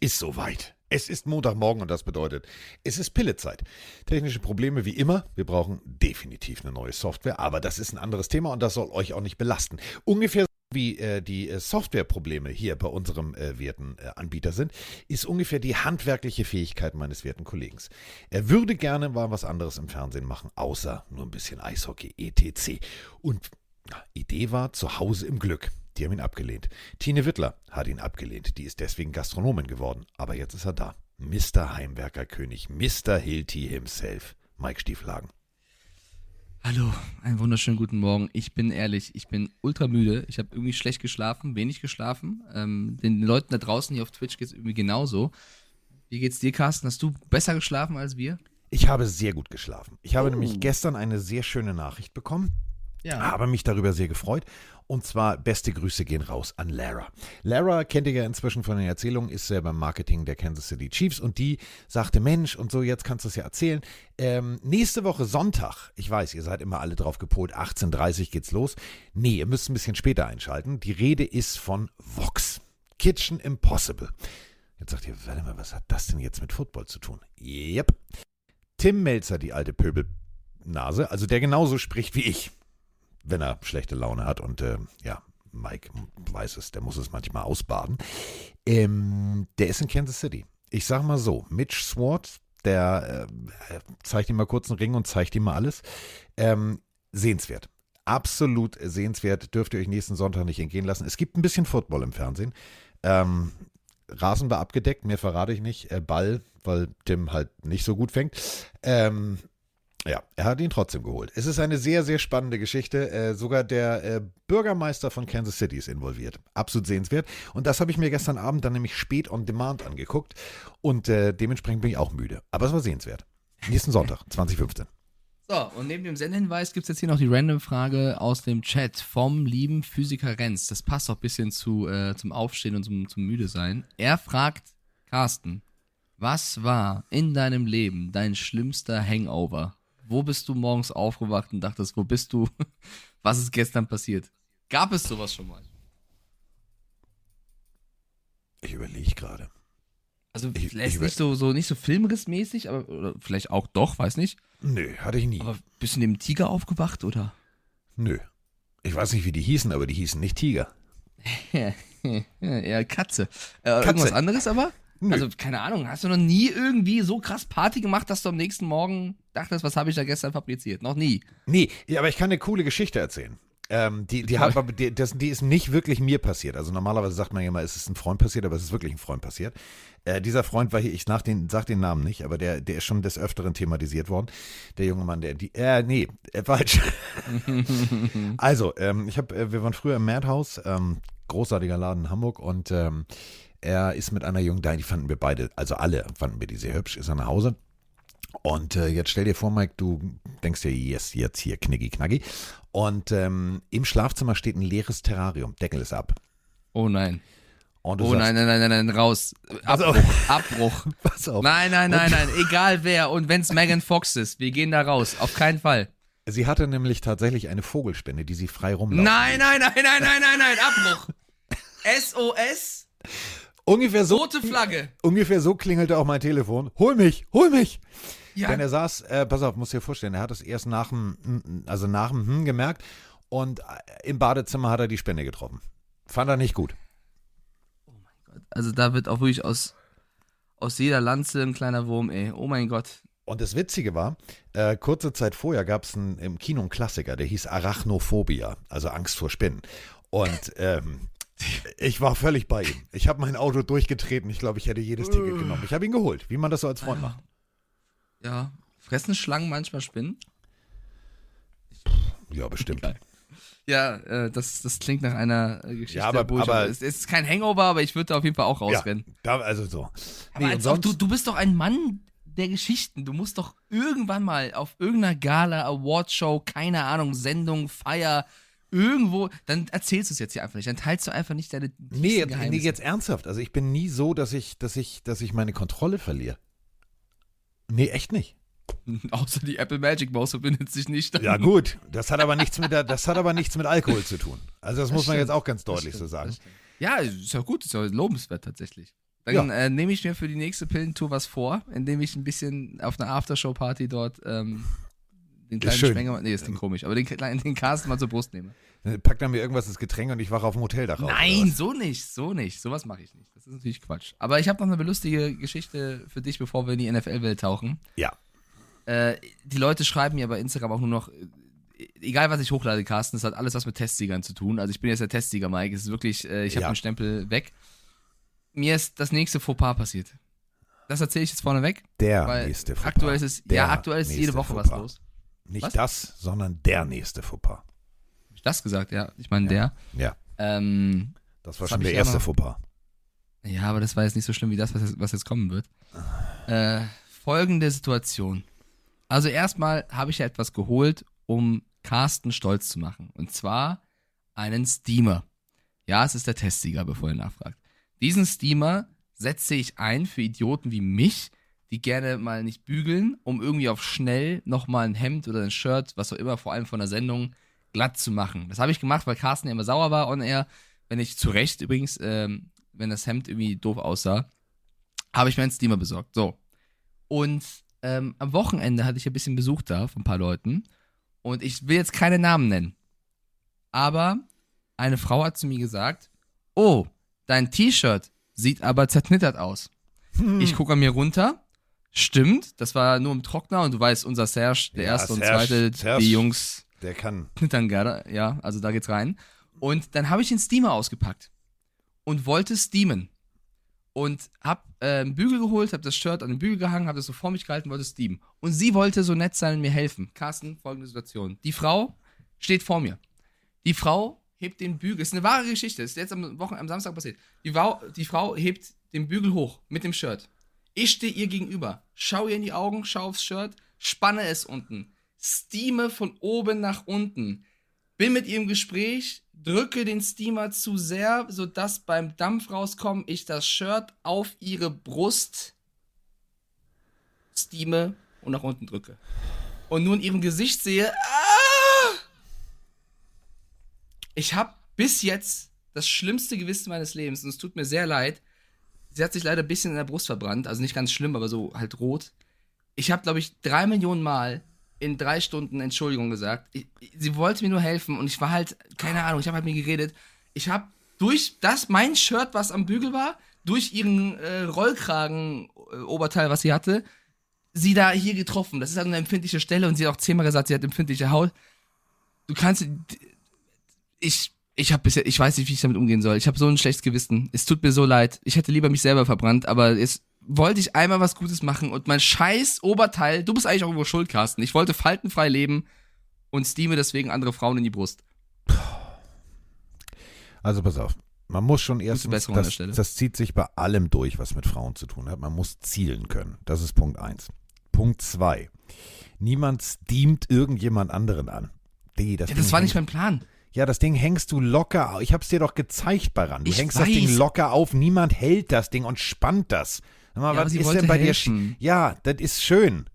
[0.00, 0.74] ist soweit.
[0.90, 2.46] Es ist Montagmorgen und das bedeutet,
[2.82, 3.62] es ist Pillezeit.
[4.06, 5.26] Technische Probleme wie immer.
[5.34, 8.88] Wir brauchen definitiv eine neue Software, aber das ist ein anderes Thema und das soll
[8.90, 9.78] euch auch nicht belasten.
[10.04, 14.72] Ungefähr wie äh, die äh, Softwareprobleme hier bei unserem äh, werten äh, Anbieter sind,
[15.08, 17.78] ist ungefähr die handwerkliche Fähigkeit meines werten Kollegen.
[18.30, 22.80] Er würde gerne mal was anderes im Fernsehen machen, außer nur ein bisschen Eishockey, etc.
[23.22, 23.50] Und
[23.88, 25.70] na, Idee war zu Hause im Glück.
[25.98, 26.68] Die haben ihn abgelehnt.
[26.98, 28.56] Tine Wittler hat ihn abgelehnt.
[28.58, 30.06] Die ist deswegen Gastronomin geworden.
[30.16, 30.94] Aber jetzt ist er da.
[31.18, 31.74] Mr.
[31.74, 33.18] Heimwerkerkönig, Mr.
[33.18, 34.36] Hilti himself.
[34.56, 35.28] Mike Stieflagen.
[36.62, 38.28] Hallo, einen wunderschönen guten Morgen.
[38.32, 40.24] Ich bin ehrlich, ich bin ultra müde.
[40.28, 42.42] Ich habe irgendwie schlecht geschlafen, wenig geschlafen.
[42.54, 45.32] Ähm, den Leuten da draußen hier auf Twitch geht es irgendwie genauso.
[46.08, 46.86] Wie geht's dir, Carsten?
[46.86, 48.38] Hast du besser geschlafen als wir?
[48.70, 49.98] Ich habe sehr gut geschlafen.
[50.02, 50.30] Ich habe Oh.
[50.30, 52.50] nämlich gestern eine sehr schöne Nachricht bekommen.
[53.02, 53.20] Ja.
[53.20, 54.44] Habe mich darüber sehr gefreut.
[54.88, 57.08] Und zwar beste Grüße gehen raus an Lara.
[57.42, 60.88] Lara kennt ihr ja inzwischen von den Erzählungen, ist selber im Marketing der Kansas City
[60.88, 61.58] Chiefs und die
[61.88, 63.82] sagte, Mensch, und so, jetzt kannst du es ja erzählen.
[64.16, 68.50] Ähm, nächste Woche Sonntag, ich weiß, ihr seid immer alle drauf gepolt, 18.30 Uhr geht's
[68.50, 68.76] los.
[69.12, 70.80] Nee, ihr müsst ein bisschen später einschalten.
[70.80, 72.62] Die Rede ist von Vox.
[72.98, 74.08] Kitchen Impossible.
[74.80, 77.20] Jetzt sagt ihr, warte mal, was hat das denn jetzt mit Football zu tun?
[77.38, 77.94] Yep.
[78.78, 82.52] Tim Melzer, die alte Pöbelnase, also der genauso spricht wie ich
[83.30, 84.40] wenn er schlechte Laune hat.
[84.40, 85.22] Und äh, ja,
[85.52, 85.90] Mike
[86.32, 87.98] weiß es, der muss es manchmal ausbaden.
[88.66, 90.44] Ähm, der ist in Kansas City.
[90.70, 93.28] Ich sag mal so, Mitch Swart, der
[93.70, 95.82] äh, zeigt ihm mal kurz einen Ring und zeigt ihm mal alles.
[96.36, 96.80] Ähm,
[97.12, 97.68] sehenswert.
[98.04, 99.54] Absolut sehenswert.
[99.54, 101.06] Dürft ihr euch nächsten Sonntag nicht entgehen lassen.
[101.06, 102.52] Es gibt ein bisschen Football im Fernsehen.
[103.02, 103.52] Ähm,
[104.08, 105.90] Rasen war abgedeckt, mehr verrate ich nicht.
[105.90, 108.34] Äh, Ball, weil Tim halt nicht so gut fängt.
[108.82, 109.38] Ähm,
[110.06, 111.32] ja, er hat ihn trotzdem geholt.
[111.34, 113.10] Es ist eine sehr, sehr spannende Geschichte.
[113.10, 116.38] Äh, sogar der äh, Bürgermeister von Kansas City ist involviert.
[116.54, 117.26] Absolut sehenswert.
[117.52, 120.34] Und das habe ich mir gestern Abend dann nämlich spät on demand angeguckt.
[120.80, 122.42] Und äh, dementsprechend bin ich auch müde.
[122.50, 123.26] Aber es war sehenswert.
[123.68, 124.86] Nächsten Sonntag, 2015.
[125.50, 129.00] So, und neben dem Sendhinweis gibt es jetzt hier noch die Random-Frage aus dem Chat
[129.00, 130.66] vom lieben Physiker Renz.
[130.66, 133.84] Das passt auch ein bisschen zu, äh, zum Aufstehen und zum, zum Müde sein.
[133.96, 134.74] Er fragt
[135.06, 135.62] Carsten,
[136.18, 139.77] was war in deinem Leben dein schlimmster Hangover?
[140.08, 142.48] Wo bist du morgens aufgewacht und dachtest, wo bist du?
[143.22, 144.30] Was ist gestern passiert?
[144.68, 145.62] Gab es sowas schon mal?
[148.62, 149.48] Ich überlege gerade.
[150.32, 153.98] Also Ich- vielleicht ich- nicht so, so nicht so filmrissmäßig, aber oder vielleicht auch doch,
[153.98, 154.38] weiß nicht.
[154.60, 155.40] Nö, hatte ich nie.
[155.40, 157.32] Aber bist du neben Tiger aufgewacht oder?
[157.96, 158.18] Nö.
[158.82, 160.72] Ich weiß nicht, wie die hießen, aber die hießen nicht Tiger.
[162.40, 163.28] ja, Katze.
[163.62, 164.72] Äh, Irgendwas anderes aber?
[165.00, 165.12] Nö.
[165.12, 168.36] Also, keine Ahnung, hast du noch nie irgendwie so krass Party gemacht, dass du am
[168.36, 170.82] nächsten Morgen dachtest, was habe ich da gestern fabriziert?
[170.82, 171.22] Noch nie.
[171.46, 173.38] Nee, ja, aber ich kann eine coole Geschichte erzählen.
[173.70, 176.56] Ähm, die, die, hat, die, das, die ist nicht wirklich mir passiert.
[176.56, 178.92] Also normalerweise sagt man ja immer, es ist ein Freund passiert, aber es ist wirklich
[178.92, 179.54] ein Freund passiert.
[180.06, 182.76] Äh, dieser Freund war hier, ich nach den, sag den Namen nicht, aber der, der
[182.76, 184.28] ist schon des Öfteren thematisiert worden.
[184.78, 186.80] Der junge Mann, der, die, äh, nee, äh, falsch.
[188.38, 192.38] also, ähm, ich habe, äh, wir waren früher im Madhouse, ähm, großartiger Laden in Hamburg
[192.38, 193.04] und ähm,
[193.60, 196.56] er ist mit einer jungen Dame, die fanden wir beide, also alle fanden wir die
[196.56, 197.56] sehr hübsch, ist er nach Hause.
[198.42, 200.00] Und äh, jetzt stell dir vor, Mike, du
[200.42, 202.22] denkst dir, yes, jetzt hier kniggi knaggi.
[202.72, 206.14] Und ähm, im Schlafzimmer steht ein leeres Terrarium, Deckel ist ab.
[206.72, 207.20] Oh nein.
[207.82, 209.34] Oh sagst, nein, nein, nein, nein, nein, raus.
[209.64, 209.96] Pass auf.
[209.96, 210.86] Abbruch, Abbruch.
[211.02, 211.42] pass auf.
[211.42, 213.10] Nein, nein, nein, nein, egal wer.
[213.10, 215.16] Und wenn es Megan Fox ist, wir gehen da raus.
[215.20, 215.88] Auf keinen Fall.
[216.26, 219.04] Sie hatte nämlich tatsächlich eine Vogelspinne, die sie frei rumlaufen.
[219.04, 221.08] Nein, nein, nein, nein, nein, nein, nein, Abbruch.
[221.84, 222.88] SOS,
[223.68, 224.88] Ungefähr so, rote Flagge.
[225.02, 226.70] ungefähr so klingelte auch mein Telefon.
[226.78, 227.80] Hol mich, hol mich.
[228.34, 230.88] Ja, Denn er saß, äh, pass auf, musst dir vorstellen, er hat es erst nach
[230.88, 232.82] dem, also nach dem hm gemerkt
[233.28, 233.64] und äh,
[234.04, 235.60] im Badezimmer hat er die Spinne getroffen.
[236.06, 236.74] Fand er nicht gut.
[238.50, 239.74] also da wird auch wirklich aus,
[240.56, 242.32] aus jeder Lanze ein kleiner Wurm, ey.
[242.32, 243.02] Oh mein Gott.
[243.26, 244.16] Und das Witzige war,
[244.54, 249.18] äh, kurze Zeit vorher gab es im Kino einen Klassiker, der hieß Arachnophobia, also Angst
[249.18, 249.60] vor Spinnen.
[250.08, 251.10] Und ähm,
[251.76, 252.74] ich war völlig bei ihm.
[252.92, 254.28] Ich habe mein Auto durchgetreten.
[254.30, 255.62] Ich glaube, ich hätte jedes Ticket genommen.
[255.64, 257.18] Ich habe ihn geholt, wie man das so als Freund macht.
[258.24, 260.18] Ja, fressen Schlangen manchmal Spinnen?
[262.32, 262.82] Ja, bestimmt.
[263.66, 265.98] Ja, äh, das, das klingt nach einer äh, Geschichte.
[265.98, 268.34] Ja, aber- ich- aber- es, es ist kein Hangover, aber ich würde da auf jeden
[268.36, 269.04] Fall auch Ja, rausrennen.
[269.22, 269.88] da, also so.
[270.34, 273.04] Aber Nee, als du, du bist doch ein Mann der Geschichten.
[273.04, 278.24] Du musst doch irgendwann mal auf irgendeiner Gala, Awardshow, keine Ahnung, Sendung, Feier,
[278.70, 280.68] irgendwo, dann erzählst du es jetzt hier einfach nicht.
[280.68, 283.26] Dann teilst du einfach nicht deine nee, jetzt, nee, jetzt ernsthaft.
[283.26, 286.38] Also ich bin nie so, dass ich, dass ich, dass ich meine Kontrolle verliere.
[287.70, 288.36] Nee, echt nicht.
[289.10, 291.20] Außer die Apple Magic Maus verbindet sich nicht.
[291.22, 291.78] Ja, gut.
[291.90, 294.38] Das hat aber nichts mit, der, das hat aber nichts mit Alkohol zu tun.
[294.60, 295.20] Also, das, muss man stimmt.
[295.20, 296.28] jetzt auch ganz Das deutlich so stimmt, sagen.
[296.28, 296.54] das stimmt.
[296.80, 298.94] Ja, ist ja gut, ist ja lobenswert tatsächlich.
[299.24, 299.54] Dann Ja.
[299.54, 302.98] äh, nehme ich mir für die nächste Pillentour was vor, indem ich ein bisschen auf
[303.00, 304.64] einer Aftershow-Party dort ähm,
[305.50, 305.92] den kleinen schön.
[305.92, 308.54] Spenger, nee, das klingt komisch, aber den kleinen, den Carsten mal zur Brust nehme.
[308.84, 311.10] Dann Packt er mir irgendwas ins Getränk und ich wache auf dem Hoteldach auf.
[311.10, 311.56] Nein, was?
[311.56, 312.60] so nicht, so nicht.
[312.60, 313.34] Sowas mache ich nicht.
[313.34, 314.12] Das ist natürlich Quatsch.
[314.18, 317.80] Aber ich habe noch eine lustige Geschichte für dich, bevor wir in die NFL-Welt tauchen.
[317.96, 318.12] Ja.
[318.86, 322.84] Äh, die Leute schreiben mir bei Instagram auch nur noch, äh, egal was ich hochlade,
[322.84, 324.58] Carsten, das hat alles was mit Testsiegern zu tun.
[324.58, 325.74] Also ich bin jetzt der Testsieger, Mike.
[325.74, 326.70] Es ist wirklich, äh, ich habe Ja.
[326.70, 327.52] den Stempel weg.
[328.52, 330.14] Mir ist das nächste Fauxpas passiert.
[330.88, 331.82] Das erzähle ich jetzt vorneweg.
[332.00, 332.88] Der nächste Fauxpas.
[332.88, 334.78] aktuell ist es, Der ja, aktuell ist jede Woche was Fauxpas.
[334.78, 335.00] los.
[335.48, 335.72] Nicht Was?
[335.72, 337.58] das, sondern der nächste Fauxpas.
[337.58, 339.10] Hab ich das gesagt, ja.
[339.16, 339.72] Ich meine der.
[339.94, 342.56] Ja, Ähm, das war Das schon der erste aber- Fauxpas.
[343.44, 345.50] Ja, aber das war jetzt nicht so schlimm wie das, was jetzt, was jetzt kommen
[345.50, 345.66] wird.
[346.46, 346.82] Äh,
[347.22, 348.44] folgende Situation.
[349.08, 353.10] Also erstmal habe ich ja etwas geholt, um Carsten stolz zu machen.
[353.14, 353.82] Und zwar
[354.34, 355.24] einen Steamer.
[355.86, 357.58] Ja, es ist der Testsieger, bevor ihr nachfragt.
[358.02, 361.30] Diesen Steamer setze ich ein für Idioten wie mich,
[361.70, 365.92] die gerne mal nicht bügeln, um irgendwie auf schnell nochmal ein Hemd oder ein Shirt,
[365.96, 367.34] was auch immer, vor allem von der Sendung,
[367.72, 368.48] glatt zu machen.
[368.48, 370.46] Das habe ich gemacht, weil Carsten ja immer sauer war on air.
[370.88, 374.30] Wenn ich zu Recht übrigens, ähm, wenn das Hemd irgendwie doof aussah,
[375.14, 376.14] habe ich mir einen Steamer besorgt.
[376.14, 376.38] So.
[377.08, 377.44] Und
[377.82, 380.64] ähm, am Wochenende hatte ich ein bisschen Besuch da von ein paar Leuten.
[381.22, 382.76] Und ich will jetzt keine Namen nennen.
[383.70, 384.18] Aber
[384.76, 386.10] eine Frau hat zu mir gesagt:
[386.54, 386.86] Oh,
[387.26, 389.70] dein T-Shirt sieht aber zerknittert aus.
[390.16, 390.40] Hm.
[390.40, 391.44] Ich gucke an mir runter.
[391.98, 395.18] Stimmt, das war nur im Trockner und du weißt, unser Serge, der Ja, erste und
[395.20, 396.04] Serge- zweite, Serge.
[396.04, 397.28] die Jungs Der kann.
[397.34, 399.18] knittern gerne, ja, also da geht's rein.
[399.60, 401.30] Und dann habe ich den Steamer ausgepackt
[402.04, 403.08] und wollte steamen.
[403.94, 407.06] Und hab äh, einen Bügel geholt, hab das Shirt an den Bügel gehangen, hab das
[407.06, 408.20] so vor mich gehalten, wollte steamen.
[408.38, 410.12] Und sie wollte so nett sein und mir helfen.
[410.14, 411.36] Carsten, folgende Situation.
[411.42, 411.96] Die Frau
[412.38, 412.96] steht vor mir.
[413.66, 416.94] Die Frau hebt den Bügel, ist eine wahre Geschichte, ist jetzt am Wochen, am Samstag
[416.94, 417.16] passiert.
[417.44, 420.28] Die, Wau- die Frau hebt den Bügel hoch mit dem Shirt.
[420.78, 424.94] Ich stehe ihr gegenüber, schau ihr in die Augen, schau aufs Shirt, spanne es unten,
[425.20, 427.44] steame von oben nach unten,
[427.96, 433.24] bin mit ihr im Gespräch, drücke den Steamer zu sehr, sodass beim Dampf rauskommen ich
[433.24, 435.56] das Shirt auf ihre Brust
[437.36, 438.96] steame und nach unten drücke.
[439.68, 441.94] Und nur in ihrem Gesicht sehe, ah!
[444.14, 448.22] ich habe bis jetzt das schlimmste Gewissen meines Lebens und es tut mir sehr leid.
[448.98, 451.28] Sie hat sich leider ein bisschen in der Brust verbrannt, also nicht ganz schlimm, aber
[451.28, 452.10] so halt rot.
[452.74, 454.42] Ich habe, glaube ich, drei Millionen Mal
[454.80, 456.48] in drei Stunden Entschuldigung gesagt.
[456.52, 456.66] Ich,
[456.98, 459.54] sie wollte mir nur helfen und ich war halt, keine Ahnung, ich habe halt mir
[459.54, 459.94] geredet.
[460.34, 460.66] Ich habe
[460.98, 466.82] durch das, mein Shirt, was am Bügel war, durch ihren äh, Rollkragen-Oberteil, was sie hatte,
[467.52, 468.58] sie da hier getroffen.
[468.58, 471.12] Das ist halt eine empfindliche Stelle und sie hat auch zehnmal gesagt, sie hat empfindliche
[471.12, 471.30] Haut.
[472.26, 472.66] Du kannst,
[474.00, 476.16] ich, ich habe bisher, ich weiß nicht, wie ich damit umgehen soll.
[476.16, 477.28] Ich habe so ein schlechtes Gewissen.
[477.32, 478.20] Es tut mir so leid.
[478.24, 481.86] Ich hätte lieber mich selber verbrannt, aber jetzt wollte ich einmal was Gutes machen und
[481.86, 484.42] mein scheiß Oberteil, du bist eigentlich auch irgendwo schuld, Carsten.
[484.42, 485.64] Ich wollte faltenfrei leben
[486.30, 488.02] und steame deswegen andere Frauen in die Brust.
[490.42, 490.96] Also pass auf.
[491.28, 494.74] Man muss schon erstens, der das, das zieht sich bei allem durch, was mit Frauen
[494.74, 495.20] zu tun hat.
[495.20, 496.36] Man muss zielen können.
[496.44, 497.28] Das ist Punkt eins.
[497.70, 498.50] Punkt zwei.
[499.18, 501.50] Niemand steamt irgendjemand anderen an.
[501.98, 503.22] Die, das Ja, das war nicht mein Plan.
[503.52, 505.00] Ja, das Ding hängst du locker auf.
[505.00, 506.44] Ich hab's dir doch gezeigt, Baran.
[506.44, 506.94] Du Ich hängst das weiß.
[506.94, 507.72] Ding locker auf.
[507.74, 509.80] Niemand hält das Ding und spannt das.
[510.14, 511.06] Mal, Ja, was ist denn bei dir?
[511.06, 511.52] helfen.
[511.52, 512.86] sch- Ja, das ist schön.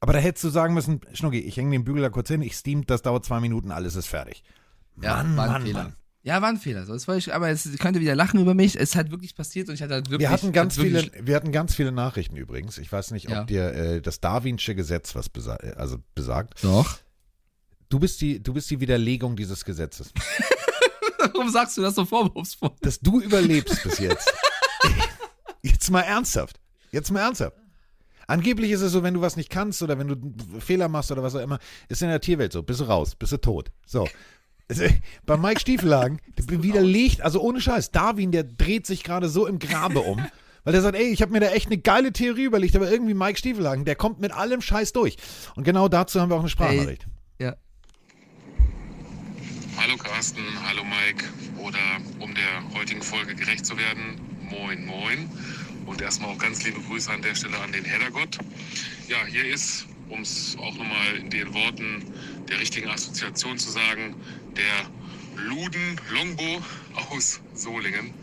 [0.00, 2.54] Aber da hättest du sagen müssen, Schnucki, ich hänge den Bügel da kurz hin, ich
[2.56, 4.42] steam, das dauert zwei Minuten, alles ist fertig.
[5.00, 5.82] Ja, Mann, war ein Mann, Fehler.
[5.84, 5.96] Mann.
[6.24, 6.86] Ja, war ein Fehler.
[6.86, 8.78] So, das ich, aber es könnte wieder lachen über mich.
[8.78, 10.20] Es hat wirklich passiert und ich hatte halt wirklich.
[10.28, 12.78] Wir hatten ganz viele, wir hatten ganz viele Nachrichten übrigens.
[12.78, 13.44] Ich weiß nicht, ob Ja.
[13.44, 16.62] dir äh, das Darwinsche Gesetz was besa äh, also besagt.
[16.62, 16.98] Doch.
[17.92, 20.14] Du bist die, du bist die Widerlegung dieses Gesetzes.
[21.18, 22.70] Warum sagst du das so vorwurfsvoll?
[22.80, 24.32] Dass du überlebst bis jetzt.
[25.62, 26.58] jetzt mal ernsthaft.
[26.90, 27.54] Jetzt mal ernsthaft.
[28.26, 30.16] Angeblich ist es so, wenn du was nicht kannst oder wenn du
[30.58, 31.58] Fehler machst oder was auch immer,
[31.90, 33.70] ist in der Tierwelt so, bist du raus, bist du tot.
[33.84, 34.08] So.
[34.70, 34.84] Also,
[35.26, 39.58] Bei Mike Stiefelhagen, der widerlegt, also ohne Scheiß, Darwin, der dreht sich gerade so im
[39.58, 40.26] Grabe um,
[40.64, 43.12] weil der sagt, ey, ich habe mir da echt eine geile Theorie überlegt, aber irgendwie
[43.12, 45.18] Mike Stiefelhagen, der kommt mit allem Scheiß durch.
[45.56, 47.04] Und genau dazu haben wir auch eine Sprachnachricht.
[47.38, 47.56] Ja.
[49.82, 51.24] Hallo Carsten, hallo Mike.
[51.58, 55.28] Oder um der heutigen Folge gerecht zu werden, moin moin.
[55.86, 58.38] Und erstmal auch ganz liebe Grüße an der Stelle an den Heddergott.
[59.08, 62.04] Ja, hier ist, um es auch nochmal in den Worten
[62.48, 64.14] der richtigen Assoziation zu sagen,
[64.56, 66.62] der Luden Longbo
[67.10, 68.14] aus Solingen.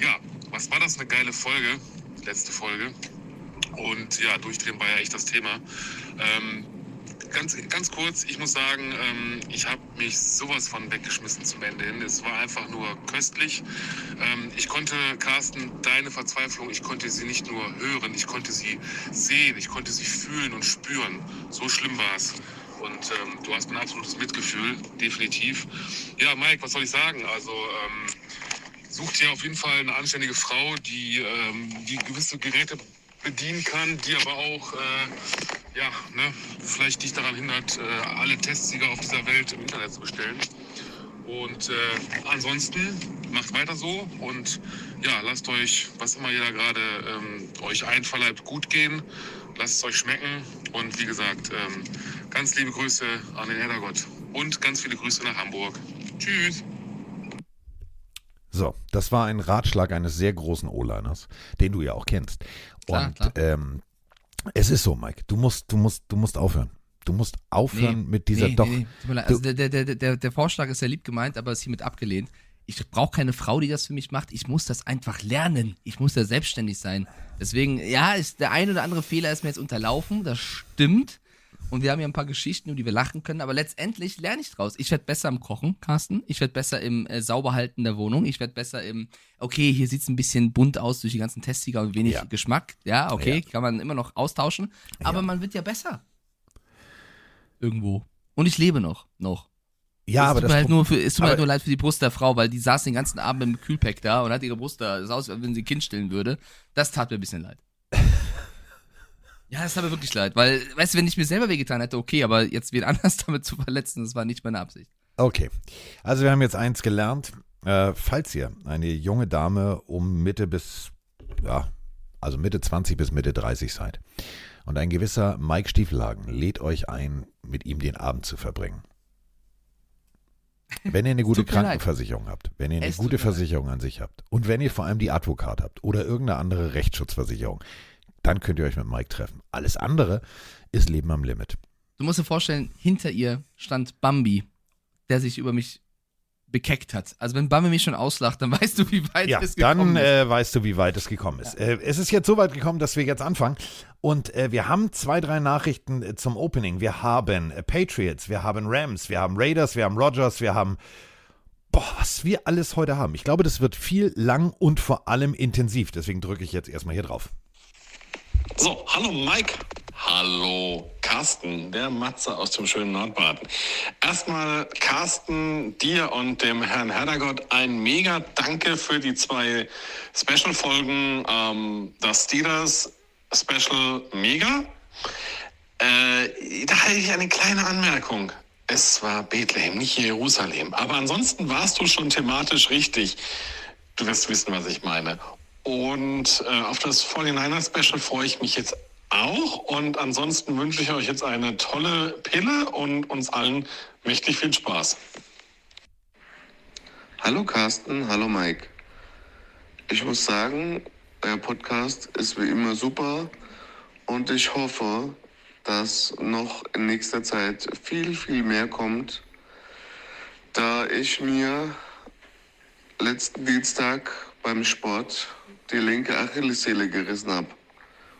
[0.00, 0.16] Ja,
[0.48, 1.78] was war das eine geile Folge,
[2.24, 2.94] letzte Folge.
[3.76, 5.60] Und ja, durchdrehen war ja echt das Thema.
[6.18, 6.64] Ähm,
[7.36, 11.84] ganz, ganz kurz, ich muss sagen, ähm, ich habe mich sowas von weggeschmissen zum Ende
[11.84, 12.00] hin.
[12.00, 13.62] Es war einfach nur köstlich.
[14.18, 18.80] Ähm, ich konnte, Carsten, deine Verzweiflung, ich konnte sie nicht nur hören, ich konnte sie
[19.12, 21.20] sehen, ich konnte sie fühlen und spüren.
[21.50, 22.32] So schlimm war es.
[22.80, 25.66] Und ähm, du hast mein absolutes Mitgefühl, definitiv.
[26.18, 27.22] Ja, Mike, was soll ich sagen?
[27.34, 28.06] Also, ähm,
[28.88, 32.78] such dir auf jeden Fall eine anständige Frau, die, ähm, die gewisse Geräte
[33.22, 37.82] bedienen kann, die aber auch, äh, ja, ne, vielleicht dich daran hindert, äh,
[38.18, 40.36] alle Testsieger auf dieser Welt im Internet zu bestellen.
[41.26, 41.72] Und äh,
[42.30, 42.80] ansonsten
[43.32, 44.60] macht weiter so und
[45.02, 49.02] ja, lasst euch, was immer ihr da gerade ähm, euch einverleibt, gut gehen.
[49.58, 51.82] Lasst es euch schmecken und wie gesagt, ähm,
[52.30, 53.04] ganz liebe Grüße
[53.36, 55.78] an den Herrgott und ganz viele Grüße nach Hamburg.
[56.18, 56.62] Tschüss.
[58.50, 61.28] So, das war ein Ratschlag eines sehr großen O-Liners,
[61.60, 62.44] den du ja auch kennst.
[62.86, 63.32] Klar, Und klar.
[63.36, 63.82] Ähm,
[64.54, 65.22] es ist so, Mike.
[65.26, 66.70] Du musst, du musst, du musst aufhören.
[67.04, 68.66] Du musst aufhören mit dieser nee, doch.
[68.66, 69.20] Nee, nee.
[69.20, 72.30] Also der, der, der, der, Vorschlag ist sehr lieb gemeint, aber ist hiermit abgelehnt.
[72.66, 74.32] Ich brauche keine Frau, die das für mich macht.
[74.32, 75.76] Ich muss das einfach lernen.
[75.84, 77.06] Ich muss ja selbstständig sein.
[77.38, 80.24] Deswegen, ja, ist der ein oder andere Fehler ist mir jetzt unterlaufen.
[80.24, 81.20] Das stimmt.
[81.70, 83.40] Und wir haben ja ein paar Geschichten, über die wir lachen können.
[83.40, 84.74] Aber letztendlich lerne ich draus.
[84.78, 86.22] Ich werde besser im Kochen, Carsten.
[86.26, 88.24] Ich werde besser im äh, Sauberhalten der Wohnung.
[88.24, 89.08] Ich werde besser im,
[89.38, 92.24] okay, hier sieht's ein bisschen bunt aus durch die ganzen Testsieger und wenig Ja.
[92.24, 92.76] Geschmack.
[92.84, 94.72] Ja, okay, kann man immer noch austauschen.
[95.02, 96.04] Aber man wird ja besser.
[97.58, 98.04] Irgendwo.
[98.34, 99.06] Und ich lebe noch.
[99.18, 99.48] Noch.
[100.06, 101.70] ja, es aber tut das halt nur für, es tut mir halt nur leid für
[101.70, 104.42] die Brust der Frau, weil die saß den ganzen Abend im Kühlpack da und hat
[104.42, 105.00] ihre Brust da.
[105.00, 106.38] Das aus, als wenn sie Kind stillen würde.
[106.74, 107.58] Das tat mir ein bisschen leid.
[109.48, 111.98] ja, das tat mir wirklich leid, weil, weißt du, wenn ich mir selber wehgetan hätte,
[111.98, 114.90] okay, aber jetzt wen anders damit zu verletzen, das war nicht meine Absicht.
[115.16, 115.50] Okay.
[116.02, 117.32] Also wir haben jetzt eins gelernt.
[117.64, 120.92] Äh, falls ihr eine junge Dame um Mitte bis,
[121.42, 121.68] ja,
[122.20, 124.00] also Mitte 20 bis Mitte 30 seid
[124.66, 128.82] und ein gewisser Mike Stiefelhagen lädt euch ein, mit ihm den Abend zu verbringen.
[130.84, 131.54] Wenn ihr eine gute mir leid.
[131.54, 133.20] Krankenversicherung habt, wenn ihr eine Es gute mir leid.
[133.20, 136.74] Versicherung an sich habt und wenn ihr vor allem die Advokat habt oder irgendeine andere
[136.74, 137.62] Rechtsschutzversicherung,
[138.26, 139.40] dann könnt ihr euch mit Mike treffen.
[139.52, 140.20] Alles andere
[140.72, 141.56] ist Leben am Limit.
[141.96, 144.44] Du musst dir vorstellen, hinter ihr stand Bambi,
[145.08, 145.80] der sich über mich
[146.48, 147.16] bekeckt hat.
[147.18, 150.04] Also wenn Bambi mich schon auslacht, dann weißt du, wie weit Ja, es gekommen dann
[150.04, 150.10] ist.
[150.10, 151.54] äh, weißt du, wie weit es gekommen ist.
[151.58, 153.56] Äh, es ist jetzt so weit gekommen, dass wir jetzt anfangen.
[154.00, 156.80] Und äh, wir haben zwei, drei Nachrichten äh, zum Opening.
[156.80, 160.76] Wir haben äh, Patriots, wir haben Rams, wir haben Raiders, wir haben Rogers, wir haben.
[161.72, 163.14] Boah, was wir alles heute haben.
[163.14, 165.90] Ich glaube, das wird viel, lang und vor allem intensiv.
[165.90, 167.30] Deswegen drücke ich jetzt erstmal hier drauf.
[168.54, 169.54] So, hallo Mike.
[169.94, 173.46] Hallo Carsten, der Matze aus dem schönen Nordbaden.
[174.00, 179.68] Erstmal Carsten, dir und dem Herrn Herdergott ein mega Danke für die zwei
[180.14, 181.24] Special-Folgen.
[181.28, 182.92] Ähm, das Steelers
[183.34, 184.64] Special mega.
[185.78, 188.32] Äh, da hätte ich eine kleine Anmerkung.
[188.68, 190.72] Es war Bethlehem, nicht Jerusalem.
[190.72, 193.16] Aber ansonsten warst du schon thematisch richtig.
[193.96, 195.18] Du wirst wissen, was ich meine.
[195.66, 198.76] Und äh, auf das 49er Special freue ich mich jetzt
[199.08, 199.56] auch.
[199.64, 203.66] Und ansonsten wünsche ich euch jetzt eine tolle Pille und uns allen
[204.04, 204.96] mächtig viel Spaß.
[207.20, 208.68] Hallo Carsten, hallo Mike.
[209.90, 210.84] Ich muss sagen,
[211.22, 213.28] euer Podcast ist wie immer super
[214.04, 215.12] und ich hoffe,
[215.64, 219.24] dass noch in nächster Zeit viel, viel mehr kommt,
[220.52, 221.74] da ich mir
[223.00, 224.12] letzten Dienstag
[224.44, 225.26] beim Sport
[225.70, 227.48] die linke Achillessehne gerissen habe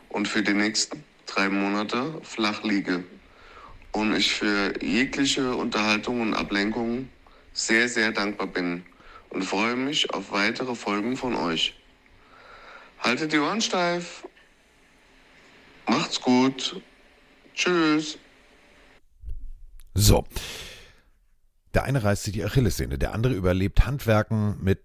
[0.09, 3.03] und für die nächsten drei Monate flach liege
[3.91, 7.09] und ich für jegliche Unterhaltung und Ablenkung
[7.53, 8.83] sehr, sehr dankbar bin
[9.29, 11.75] und freue mich auf weitere Folgen von euch.
[12.99, 14.27] Haltet die Ohren steif.
[15.87, 16.81] Macht's gut.
[17.53, 18.17] Tschüss.
[19.93, 20.25] So.
[21.73, 24.83] Der eine reißt sich die Achillessehne, der andere überlebt Handwerken mit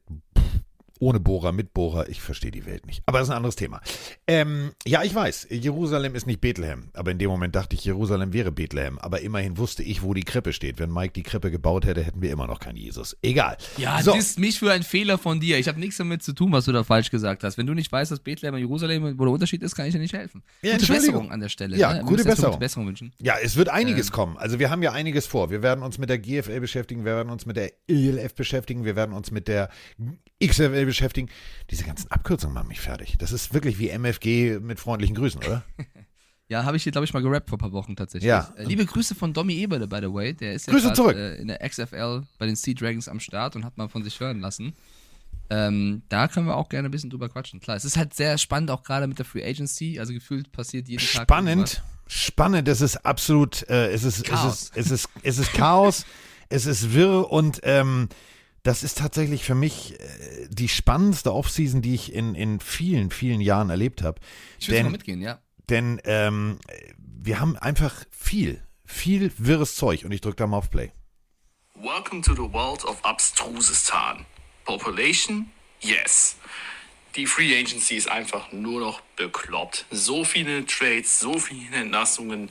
[1.02, 2.09] ohne Bohrer, mit Bohrer.
[2.09, 3.02] Ich verstehe die Welt nicht.
[3.06, 3.80] Aber das ist ein anderes Thema.
[4.28, 6.90] Ähm, ja, ich weiß, Jerusalem ist nicht Bethlehem.
[6.94, 9.00] Aber in dem Moment dachte ich, Jerusalem wäre Bethlehem.
[9.00, 10.78] Aber immerhin wusste ich, wo die Krippe steht.
[10.78, 13.16] Wenn Mike die Krippe gebaut hätte, hätten wir immer noch keinen Jesus.
[13.21, 13.56] Egal.
[13.78, 14.12] Ja, so.
[14.12, 15.59] das ist mich für ein Fehler von dir.
[15.59, 17.59] Ich habe nichts damit zu tun, was du da falsch gesagt hast.
[17.59, 19.99] Wenn du nicht weißt, dass Bethlehem und Jerusalem, wo der Unterschied ist, kann ich dir
[19.99, 20.44] nicht helfen.
[20.62, 20.87] Ja, gute.
[20.92, 21.76] Besserung an der Stelle.
[21.76, 22.04] Ja, ne?
[22.04, 22.61] Gute Besserung.
[22.61, 23.12] Besserung wünschen.
[23.21, 24.12] Ja, es wird einiges Ähm.
[24.12, 24.37] kommen.
[24.37, 25.50] Also wir haben ja einiges vor.
[25.50, 28.94] Wir werden uns mit der GFL beschäftigen, wir werden uns mit der ELF beschäftigen, wir
[28.94, 29.68] werden uns mit der
[30.46, 31.28] XFL beschäftigen.
[31.70, 33.16] Diese ganzen Abkürzungen machen mich fertig.
[33.18, 35.64] Das ist wirklich wie MFG mit freundlichen Grüßen, oder?
[36.49, 38.28] Ja, habe ich hier, glaube ich, mal gerappt vor ein paar Wochen tatsächlich.
[38.28, 38.52] Ja.
[38.58, 40.34] Äh, liebe Grüße von Domi Eberle, by the way.
[40.34, 41.16] Der ist ja Grüße grad, zurück.
[41.16, 44.20] Äh, in der XFL bei den Sea Dragons am Start und hat mal von sich
[44.20, 44.75] hören lassen.
[45.49, 47.58] Ähm, da können wir auch gerne ein bisschen drüber quatschen.
[47.61, 49.99] Klar, es ist halt sehr spannend, auch gerade mit der Free Agency.
[49.99, 51.22] Also gefühlt passiert jeden Tag.
[51.22, 52.68] Spannend, spannend.
[52.68, 54.72] Es ist absolut, äh, es, ist, Chaos.
[54.75, 56.04] es ist, es ist, es ist Chaos,
[56.50, 58.11] es ist wirr und ähm,
[58.62, 63.40] das ist tatsächlich für mich äh, die spannendste Offseason, die ich in, in vielen, vielen
[63.40, 64.21] Jahren erlebt habe.
[64.59, 65.40] Ich Denn- mal mitgehen, ja.
[65.69, 66.59] Denn ähm,
[66.99, 70.92] wir haben einfach viel, viel wirres Zeug und ich drücke da mal auf Play.
[71.76, 74.26] Welcome to the world of Abstrusistan.
[74.64, 75.50] Population?
[75.81, 76.37] Yes.
[77.16, 79.87] Die Free Agency ist einfach nur noch bekloppt.
[79.90, 82.50] So viele Trades, so viele Entlassungen.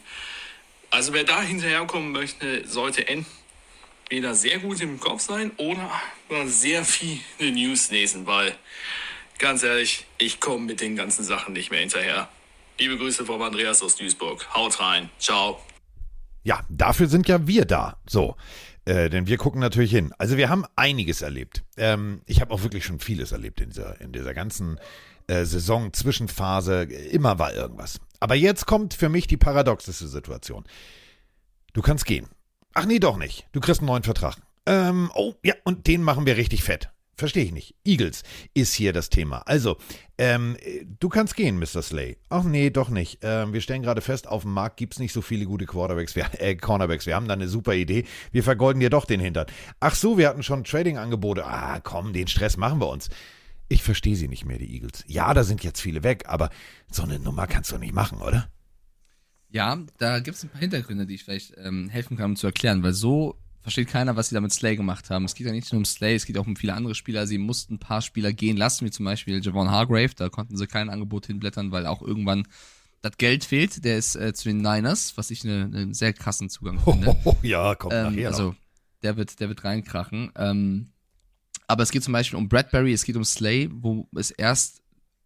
[0.89, 3.07] Also wer da hinterherkommen möchte, sollte
[4.11, 5.89] entweder sehr gut im Kopf sein oder
[6.45, 7.21] sehr viele
[7.53, 8.53] News lesen, weil
[9.39, 12.27] ganz ehrlich, ich komme mit den ganzen Sachen nicht mehr hinterher.
[12.77, 14.53] Liebe Grüße vom Andreas aus Duisburg.
[14.53, 15.09] Haut rein.
[15.17, 15.61] Ciao.
[16.43, 18.01] Ja, dafür sind ja wir da.
[18.05, 18.35] So.
[18.83, 20.11] Äh, denn wir gucken natürlich hin.
[20.17, 21.63] Also wir haben einiges erlebt.
[21.77, 24.77] Ähm, ich habe auch wirklich schon vieles erlebt in dieser, in dieser ganzen
[25.27, 26.83] äh, Saison, Zwischenphase.
[26.83, 28.01] Immer war irgendwas.
[28.19, 30.65] Aber jetzt kommt für mich die paradoxeste Situation.
[31.71, 32.27] Du kannst gehen.
[32.73, 33.47] Ach nee, doch nicht.
[33.51, 34.37] Du kriegst einen neuen Vertrag.
[34.65, 36.89] Ähm, oh, ja, und den machen wir richtig fett.
[37.21, 37.75] Verstehe ich nicht.
[37.83, 38.23] Eagles
[38.55, 39.39] ist hier das Thema.
[39.45, 39.77] Also,
[40.17, 40.57] ähm,
[40.99, 41.83] du kannst gehen, Mr.
[41.83, 42.17] Slay.
[42.29, 43.19] Ach nee, doch nicht.
[43.21, 46.15] Ähm, wir stellen gerade fest, auf dem Markt gibt es nicht so viele gute Quarterbacks,
[46.15, 47.05] wir, äh, Cornerbacks.
[47.05, 48.05] Wir haben da eine super Idee.
[48.31, 49.45] Wir vergolden dir doch den Hintern.
[49.79, 51.45] Ach so, wir hatten schon Trading-Angebote.
[51.45, 53.09] Ah, komm, den Stress machen wir uns.
[53.67, 55.03] Ich verstehe sie nicht mehr, die Eagles.
[55.05, 56.49] Ja, da sind jetzt viele weg, aber
[56.91, 58.49] so eine Nummer kannst du nicht machen, oder?
[59.51, 62.47] Ja, da gibt es ein paar Hintergründe, die ich vielleicht ähm, helfen kann, um zu
[62.47, 65.25] erklären, weil so versteht keiner, was sie da mit Slay gemacht haben.
[65.25, 67.27] Es geht ja nicht nur um Slay, es geht auch um viele andere Spieler.
[67.27, 70.11] Sie mussten ein paar Spieler gehen lassen, wie zum Beispiel Javon Hargrave.
[70.15, 72.47] Da konnten sie kein Angebot hinblättern, weil auch irgendwann
[73.01, 73.83] das Geld fehlt.
[73.85, 77.15] Der ist äh, zu den Niners, was ich eine- einen sehr krassen Zugang finde.
[77.23, 78.27] Oh, ja, kommt Ähm, nachher.
[78.29, 78.55] also,
[79.03, 80.31] der wird, der wird reinkrachen.
[80.35, 80.91] Ähm,
[81.67, 84.80] aber es geht zum Beispiel um Bradbury, es geht um Slay, wo es erst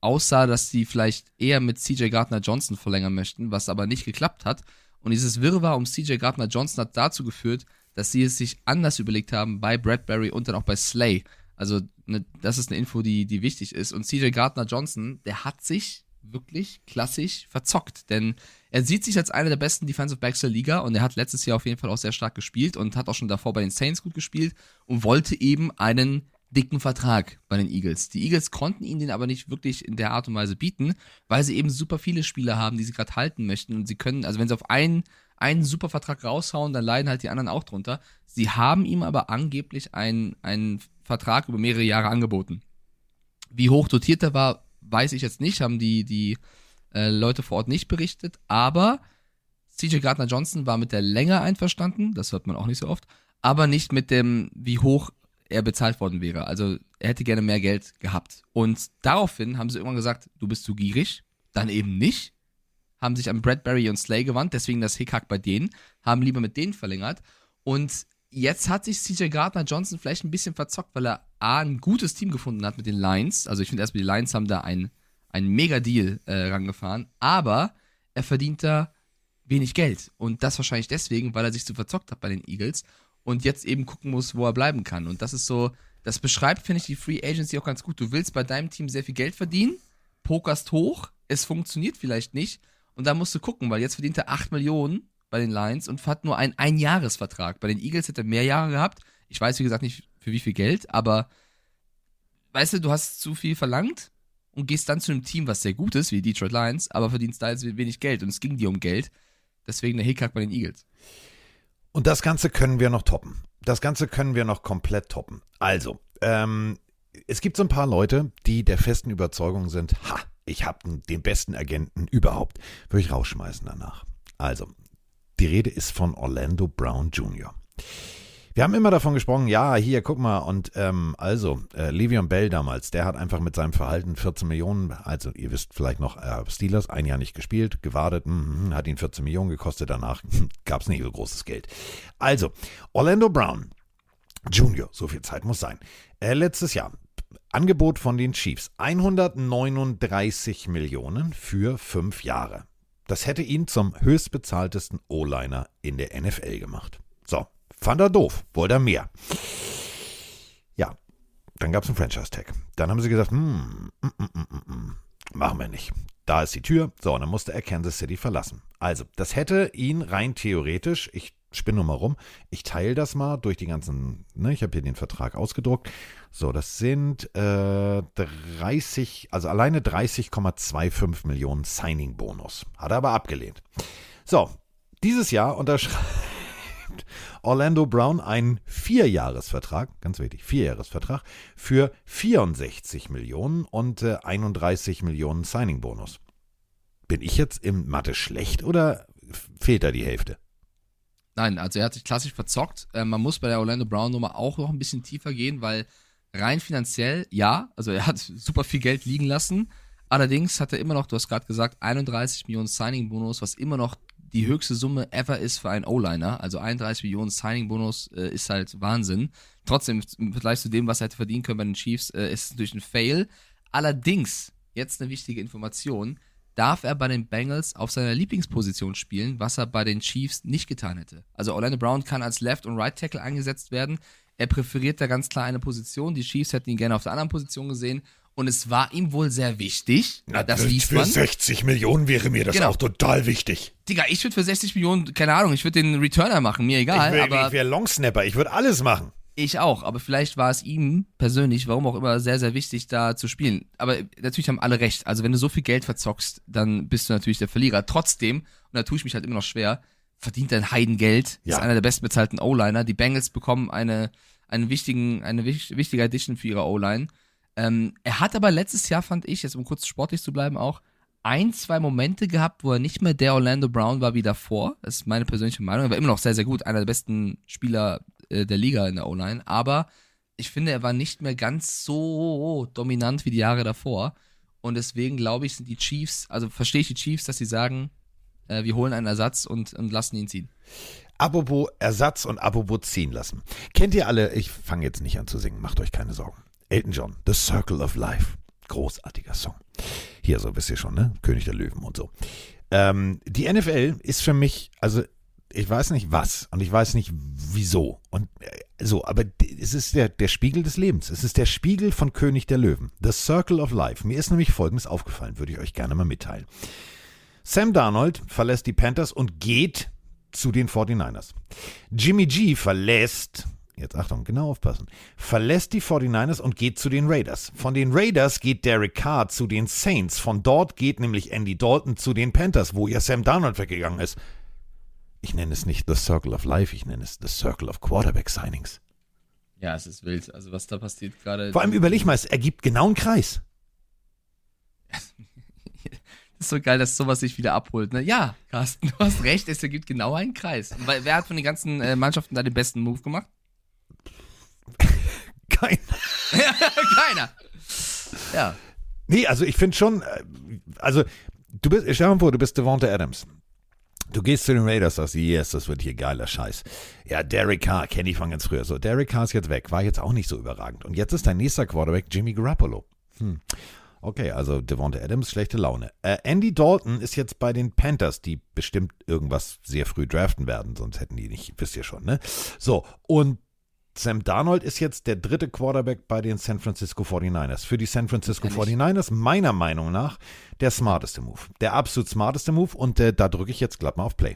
[0.06, 4.46] aussah, dass sie vielleicht eher mit CJ Gardner Johnson verlängern möchten, was aber nicht geklappt
[4.46, 4.62] hat.
[5.02, 7.66] Und dieses Wirrwarr um CJ Gardner Johnson hat dazu geführt,
[7.96, 11.24] dass sie es sich anders überlegt haben bei Bradbury und dann auch bei Slay.
[11.56, 13.94] Also, ne, das ist eine Info, die, die wichtig ist.
[13.94, 18.36] Und CJ Gardner Johnson, der hat sich wirklich klassisch verzockt, denn
[18.72, 21.46] er sieht sich als einer der besten Defensive Backs der Liga und er hat letztes
[21.46, 23.70] Jahr auf jeden Fall auch sehr stark gespielt und hat auch schon davor bei den
[23.70, 28.10] Saints gut gespielt und wollte eben einen dicken Vertrag bei den Eagles.
[28.10, 30.94] Die Eagles konnten ihn den aber nicht wirklich in der Art und Weise bieten,
[31.28, 34.26] weil sie eben super viele Spieler haben, die sie gerade halten möchten und sie können,
[34.26, 35.04] also wenn sie auf einen,
[35.38, 38.00] einen super Vertrag raushauen, dann leiden halt die anderen auch drunter.
[38.26, 42.62] Sie haben ihm aber angeblich einen, einen Vertrag über mehrere Jahre angeboten.
[43.50, 46.38] Wie hoch dotiert er war, weiß ich jetzt nicht, haben die, die
[46.94, 49.00] äh, Leute vor Ort nicht berichtet, aber
[49.72, 53.06] CJ Gardner Johnson war mit der Länge einverstanden, das hört man auch nicht so oft,
[53.42, 55.12] aber nicht mit dem, wie hoch
[55.50, 56.48] er bezahlt worden wäre.
[56.48, 58.42] Also er hätte gerne mehr Geld gehabt.
[58.54, 62.34] Und daraufhin haben sie irgendwann gesagt, du bist zu gierig, dann eben nicht,
[63.00, 65.70] haben sich an Bradbury und Slay gewandt, deswegen das Hickhack bei denen,
[66.02, 67.22] haben lieber mit denen verlängert.
[67.64, 71.80] Und jetzt hat sich CJ Gardner Johnson vielleicht ein bisschen verzockt, weil er A, ein
[71.80, 73.48] gutes Team gefunden hat mit den Lions.
[73.48, 74.92] Also ich finde erstmal, die Lions haben da einen,
[75.38, 77.76] Mega-Deal äh, rangefahren, aber
[78.14, 78.94] er verdient da
[79.44, 80.12] wenig Geld.
[80.16, 82.84] Und das wahrscheinlich deswegen, weil er sich zu verzockt hat bei den Eagles
[83.26, 85.08] und jetzt eben gucken muss, wo er bleiben kann.
[85.08, 85.72] Und das ist so,
[86.04, 88.00] das beschreibt, finde ich, die Free Agency auch ganz gut.
[88.00, 89.78] Du willst bei deinem Team sehr viel Geld verdienen,
[90.24, 92.62] pokerst hoch, es funktioniert vielleicht nicht
[92.94, 96.06] und da musst du gucken, weil jetzt verdient er 8 Millionen bei den Lions und
[96.06, 97.60] hat nur einen Einjahresvertrag.
[97.60, 99.00] Bei den Eagles hätte er mehr Jahre gehabt.
[99.28, 101.28] Ich weiß, wie gesagt, nicht für wie viel Geld, aber
[102.54, 104.12] weißt du, du hast zu viel verlangt
[104.52, 107.42] und gehst dann zu einem Team, was sehr gut ist, wie Detroit Lions, aber verdienst
[107.42, 109.12] da jetzt wenig Geld und es ging dir um Geld.
[109.66, 110.86] Deswegen der Hickhack bei den Eagles.
[111.96, 113.46] Und das Ganze können wir noch toppen.
[113.64, 115.42] Das Ganze können wir noch komplett toppen.
[115.60, 116.78] Also, ähm,
[117.26, 121.22] es gibt so ein paar Leute, die der festen Überzeugung sind, ha, ich habe den
[121.22, 122.60] besten Agenten überhaupt.
[122.90, 124.04] Würde ich rausschmeißen danach.
[124.38, 124.68] Also,
[125.40, 127.56] die Rede ist von Orlando Brown Jr.
[128.56, 132.48] Wir haben immer davon gesprochen, ja, hier, guck mal, und ähm, also, äh, Le'Veon Bell
[132.48, 136.42] damals, der hat einfach mit seinem Verhalten 14 Millionen, also ihr wisst vielleicht noch, äh,
[136.50, 140.24] Steelers, ein Jahr nicht gespielt, gewartet, mm, hat ihn 14 Millionen gekostet, danach
[140.64, 141.68] gab es nicht so großes Geld.
[142.18, 142.54] Also,
[142.94, 143.72] Orlando Brown
[144.50, 145.78] Jr., so viel Zeit muss sein.
[146.22, 146.94] Äh, letztes Jahr,
[147.52, 152.64] Angebot von den Chiefs, 139 Millionen für fünf Jahre.
[153.08, 157.02] Das hätte ihn zum höchstbezahltesten O-Liner in der NFL gemacht.
[157.82, 159.10] Fand er doof, wollte er mehr.
[160.76, 160.96] Ja,
[161.60, 162.54] dann gab es einen Franchise-Tag.
[162.76, 164.96] Dann haben sie gesagt, hm, mm, mm, mm, mm, mm,
[165.34, 165.92] machen wir nicht.
[166.26, 166.92] Da ist die Tür.
[167.02, 168.62] So, und dann musste er Kansas City verlassen.
[168.80, 172.18] Also, das hätte ihn rein theoretisch, ich spinn nur mal rum.
[172.50, 175.90] Ich teile das mal durch die ganzen, ne, ich habe hier den Vertrag ausgedruckt.
[176.32, 178.04] So, das sind äh,
[178.60, 182.66] 30, also alleine 30,25 Millionen Signing-Bonus.
[182.78, 183.62] Hat er aber abgelehnt.
[184.26, 184.50] So,
[185.04, 186.35] dieses Jahr unterschreibt
[187.42, 191.24] Orlando Brown einen Vierjahresvertrag, ganz wichtig, Vierjahresvertrag
[191.56, 196.20] für 64 Millionen und äh, 31 Millionen Signing-Bonus.
[197.08, 199.08] Bin ich jetzt im Mathe schlecht oder
[199.60, 200.38] fehlt da die Hälfte?
[201.36, 202.88] Nein, also er hat sich klassisch verzockt.
[202.94, 205.86] Äh, man muss bei der Orlando Brown Nummer auch noch ein bisschen tiefer gehen, weil
[206.34, 209.70] rein finanziell, ja, also er hat super viel Geld liegen lassen.
[210.08, 213.96] Allerdings hat er immer noch, du hast gerade gesagt, 31 Millionen Signing-Bonus, was immer noch
[214.36, 216.42] die höchste Summe ever ist für einen O-Liner.
[216.42, 219.30] Also 31 Millionen Signing-Bonus äh, ist halt Wahnsinn.
[219.66, 222.44] Trotzdem, im Vergleich zu dem, was er hätte verdienen können bei den Chiefs, äh, ist
[222.44, 223.30] es natürlich ein Fail.
[223.72, 226.20] Allerdings, jetzt eine wichtige Information,
[226.56, 230.68] darf er bei den Bengals auf seiner Lieblingsposition spielen, was er bei den Chiefs nicht
[230.68, 231.24] getan hätte.
[231.34, 234.00] Also Orlando Brown kann als Left- und Right-Tackle eingesetzt werden.
[234.36, 236.14] Er präferiert da ganz klar eine Position.
[236.14, 238.02] Die Chiefs hätten ihn gerne auf der anderen Position gesehen.
[238.38, 240.24] Und es war ihm wohl sehr wichtig.
[240.28, 241.06] Na, das für, liest für man.
[241.06, 242.70] 60 Millionen wäre mir das Genau.
[242.70, 243.74] auch total wichtig.
[243.88, 247.16] Digga, ich würde für 60 Millionen, keine Ahnung, ich würde den Returner machen, mir egal.
[247.16, 249.14] ich wär- ich wäre Longsnapper, ich würde alles machen.
[249.38, 253.16] Ich auch, aber vielleicht war es ihm persönlich, warum auch immer, sehr, sehr wichtig, da
[253.18, 253.66] zu spielen.
[253.78, 255.08] Aber natürlich haben alle recht.
[255.08, 257.86] Also wenn du so viel Geld verzockst, dann bist du natürlich der Verlierer.
[257.86, 259.82] Trotzdem, und da tue ich mich halt immer noch schwer,
[260.20, 261.56] verdient er ein Heidengeld, Ja.
[261.58, 262.84] ist einer der bestbezahlten O-Liner.
[262.86, 264.10] Die Bengals bekommen eine,
[264.48, 267.08] einen wichtigen, eine wich- wichtige Addition für ihre O-Line.
[267.56, 270.82] Ähm, er hat aber letztes Jahr, fand ich, jetzt um kurz sportlich zu bleiben auch,
[271.24, 274.78] ein, zwei Momente gehabt, wo er nicht mehr der Orlando Brown war wie davor.
[274.84, 275.86] Das ist meine persönliche Meinung.
[275.86, 276.66] Er war immer noch sehr, sehr gut.
[276.68, 279.42] Einer der besten Spieler äh, der Liga in der O-Line.
[279.48, 279.88] Aber
[280.38, 284.14] ich finde, er war nicht mehr ganz so dominant wie die Jahre davor.
[284.62, 287.90] Und deswegen glaube ich, sind die Chiefs, also verstehe ich die Chiefs, dass sie sagen,
[288.48, 290.50] äh, wir holen einen Ersatz und, und lassen ihn ziehen.
[291.18, 293.42] Apropos Ersatz und apropos ziehen lassen.
[293.74, 296.44] Kennt ihr alle, ich fange jetzt nicht an zu singen, macht euch keine Sorgen.
[296.76, 298.38] Elton John, The Circle of Life.
[298.68, 299.56] Großartiger Song.
[300.22, 301.14] Hier, so wisst ihr schon, ne?
[301.22, 302.10] König der Löwen und so.
[302.70, 305.04] Ähm, die NFL ist für mich, also
[305.54, 308.50] ich weiß nicht was und ich weiß nicht wieso und äh,
[308.84, 309.24] so, aber
[309.58, 311.10] es ist der, der Spiegel des Lebens.
[311.10, 312.92] Es ist der Spiegel von König der Löwen.
[313.02, 314.06] The Circle of Life.
[314.06, 316.46] Mir ist nämlich Folgendes aufgefallen, würde ich euch gerne mal mitteilen.
[317.44, 319.92] Sam Darnold verlässt die Panthers und geht
[320.34, 321.36] zu den 49ers.
[321.90, 327.52] Jimmy G verlässt, jetzt Achtung, genau aufpassen, verlässt die 49ers und geht zu den Raiders.
[327.56, 330.20] Von den Raiders geht Derek Carr zu den Saints.
[330.20, 334.18] Von dort geht nämlich Andy Dalton zu den Panthers, wo ja Sam Darnold weggegangen ist.
[335.22, 338.30] Ich nenne es nicht The Circle of Life, ich nenne es The Circle of Quarterback
[338.30, 338.82] Signings.
[339.60, 340.34] Ja, es ist wild.
[340.34, 341.52] Also was da passiert gerade.
[341.52, 343.42] Vor allem überleg mal, es ergibt genau einen Kreis.
[346.40, 347.94] ist so geil, dass sowas sich wieder abholt.
[347.94, 348.02] Ne?
[348.02, 350.76] Ja, Carsten, du hast recht, es ergibt genau einen Kreis.
[350.86, 353.28] Wer hat von den ganzen äh, Mannschaften da den besten Move gemacht?
[355.50, 355.78] Kein.
[356.96, 357.30] Keiner.
[358.34, 358.56] Ja.
[359.08, 360.24] Nee, also ich finde schon, äh,
[360.80, 361.04] also
[361.62, 363.26] du bist, stell dir mal vor, du bist Devonta Adams.
[364.12, 366.64] Du gehst zu den Raiders, sagst, yes, das wird hier geiler Scheiß.
[367.06, 368.64] Ja, Derek Carr, kenne ich von ganz früher.
[368.64, 370.86] So, Derek Carr ist jetzt weg, war jetzt auch nicht so überragend.
[370.86, 372.86] Und jetzt ist dein nächster Quarterback Jimmy Garoppolo.
[373.18, 373.42] Hm.
[374.02, 375.92] Okay, also Devonta Adams, schlechte Laune.
[376.04, 380.76] Äh, Andy Dalton ist jetzt bei den Panthers, die bestimmt irgendwas sehr früh draften werden,
[380.76, 382.20] sonst hätten die nicht, wisst ihr schon, ne?
[382.60, 383.40] So, und
[383.98, 387.66] Sam Darnold ist jetzt der dritte Quarterback bei den San Francisco 49ers.
[387.66, 388.76] Für die San Francisco Kenn ich.
[388.76, 390.18] 49ers meiner Meinung nach
[390.60, 391.40] der smarteste Move.
[391.62, 394.36] Der absolut smarteste Move und äh, da drücke ich jetzt glatt mal auf Play.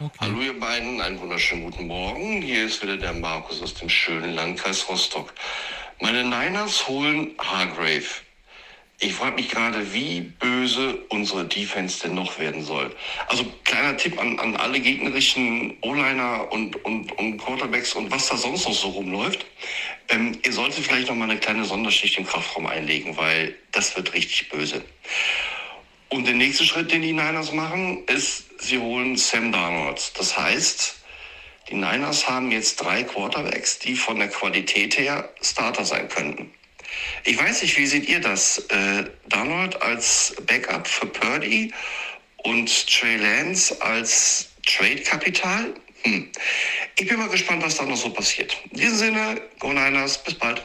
[0.00, 0.18] Okay.
[0.20, 2.42] Hallo ihr beiden, einen wunderschönen guten Morgen.
[2.42, 5.32] Hier ist wieder der Markus aus dem schönen Landkreis Rostock.
[6.00, 8.06] Meine Niners holen Hargrave.
[9.04, 12.94] Ich frage mich gerade, wie böse unsere Defense denn noch werden soll.
[13.26, 18.36] Also kleiner Tipp an, an alle gegnerischen O-Liner und, und, und Quarterbacks und was da
[18.36, 19.44] sonst noch so rumläuft.
[20.08, 24.14] Ähm, ihr solltet vielleicht noch mal eine kleine Sonderschicht im Kraftraum einlegen, weil das wird
[24.14, 24.84] richtig böse.
[26.08, 30.12] Und der nächste Schritt, den die Niners machen, ist, sie holen Sam Darnold.
[30.16, 30.94] Das heißt,
[31.70, 36.52] die Niners haben jetzt drei Quarterbacks, die von der Qualität her Starter sein könnten.
[37.24, 38.58] Ich weiß nicht, wie seht ihr das?
[38.68, 41.72] Äh, Darnold als Backup für Purdy
[42.44, 45.74] und Trey Lance als Trade-Kapital?
[46.02, 46.28] Hm.
[46.98, 48.56] Ich bin mal gespannt, was da noch so passiert.
[48.70, 50.62] In diesem Sinne, Go Niners, bis bald.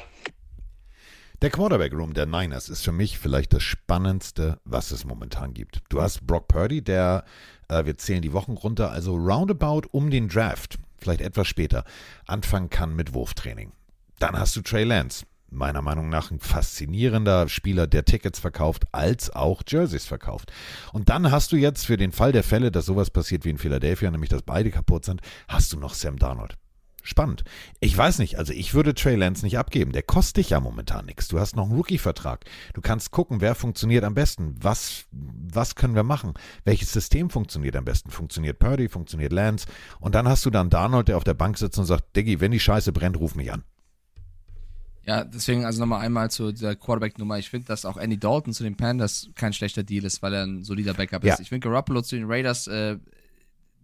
[1.44, 5.82] Der Quarterback Room der Niners ist für mich vielleicht das Spannendste, was es momentan gibt.
[5.90, 7.26] Du hast Brock Purdy, der,
[7.68, 11.86] äh, wir zählen die Wochen runter, also roundabout um den Draft, vielleicht etwas später,
[12.26, 13.72] anfangen kann mit Wurftraining.
[14.18, 15.26] Dann hast du Trey Lance.
[15.50, 20.52] Meiner Meinung nach ein faszinierender Spieler, der Tickets verkauft, als auch Jerseys verkauft.
[20.94, 23.58] Und dann hast du jetzt für den Fall der Fälle, dass sowas passiert wie in
[23.58, 26.58] Philadelphia, nämlich dass beide kaputt sind, hast du noch Sam Darnold.
[27.08, 27.46] Spannend.
[27.80, 29.94] Ich weiß nicht, also ich würde Trey Lance nicht abgeben.
[29.94, 31.30] Der kostet dich ja momentan nichts.
[31.30, 32.44] Du hast noch einen Rookie-Vertrag.
[32.74, 34.56] Du kannst gucken, wer funktioniert am besten.
[34.60, 36.34] Was, was können wir machen?
[36.66, 38.12] Welches System funktioniert am besten?
[38.12, 38.90] Funktioniert Purdy?
[38.90, 39.68] Funktioniert Lance?
[40.02, 42.52] Und dann hast du dann Darnold, der auf der Bank sitzt und sagt, Diggi, wenn
[42.52, 43.64] die Scheiße brennt, ruf mich an.
[45.08, 47.40] Ja, deswegen also nochmal einmal zu der Quarterback-Nummer.
[47.40, 50.44] Ich finde, dass auch Andy Dalton zu den Panthers kein schlechter Deal ist, weil er
[50.46, 51.34] ein solider Backup Ja.
[51.34, 51.40] ist.
[51.40, 52.98] Ich finde Garoppolo zu den Raiders, äh,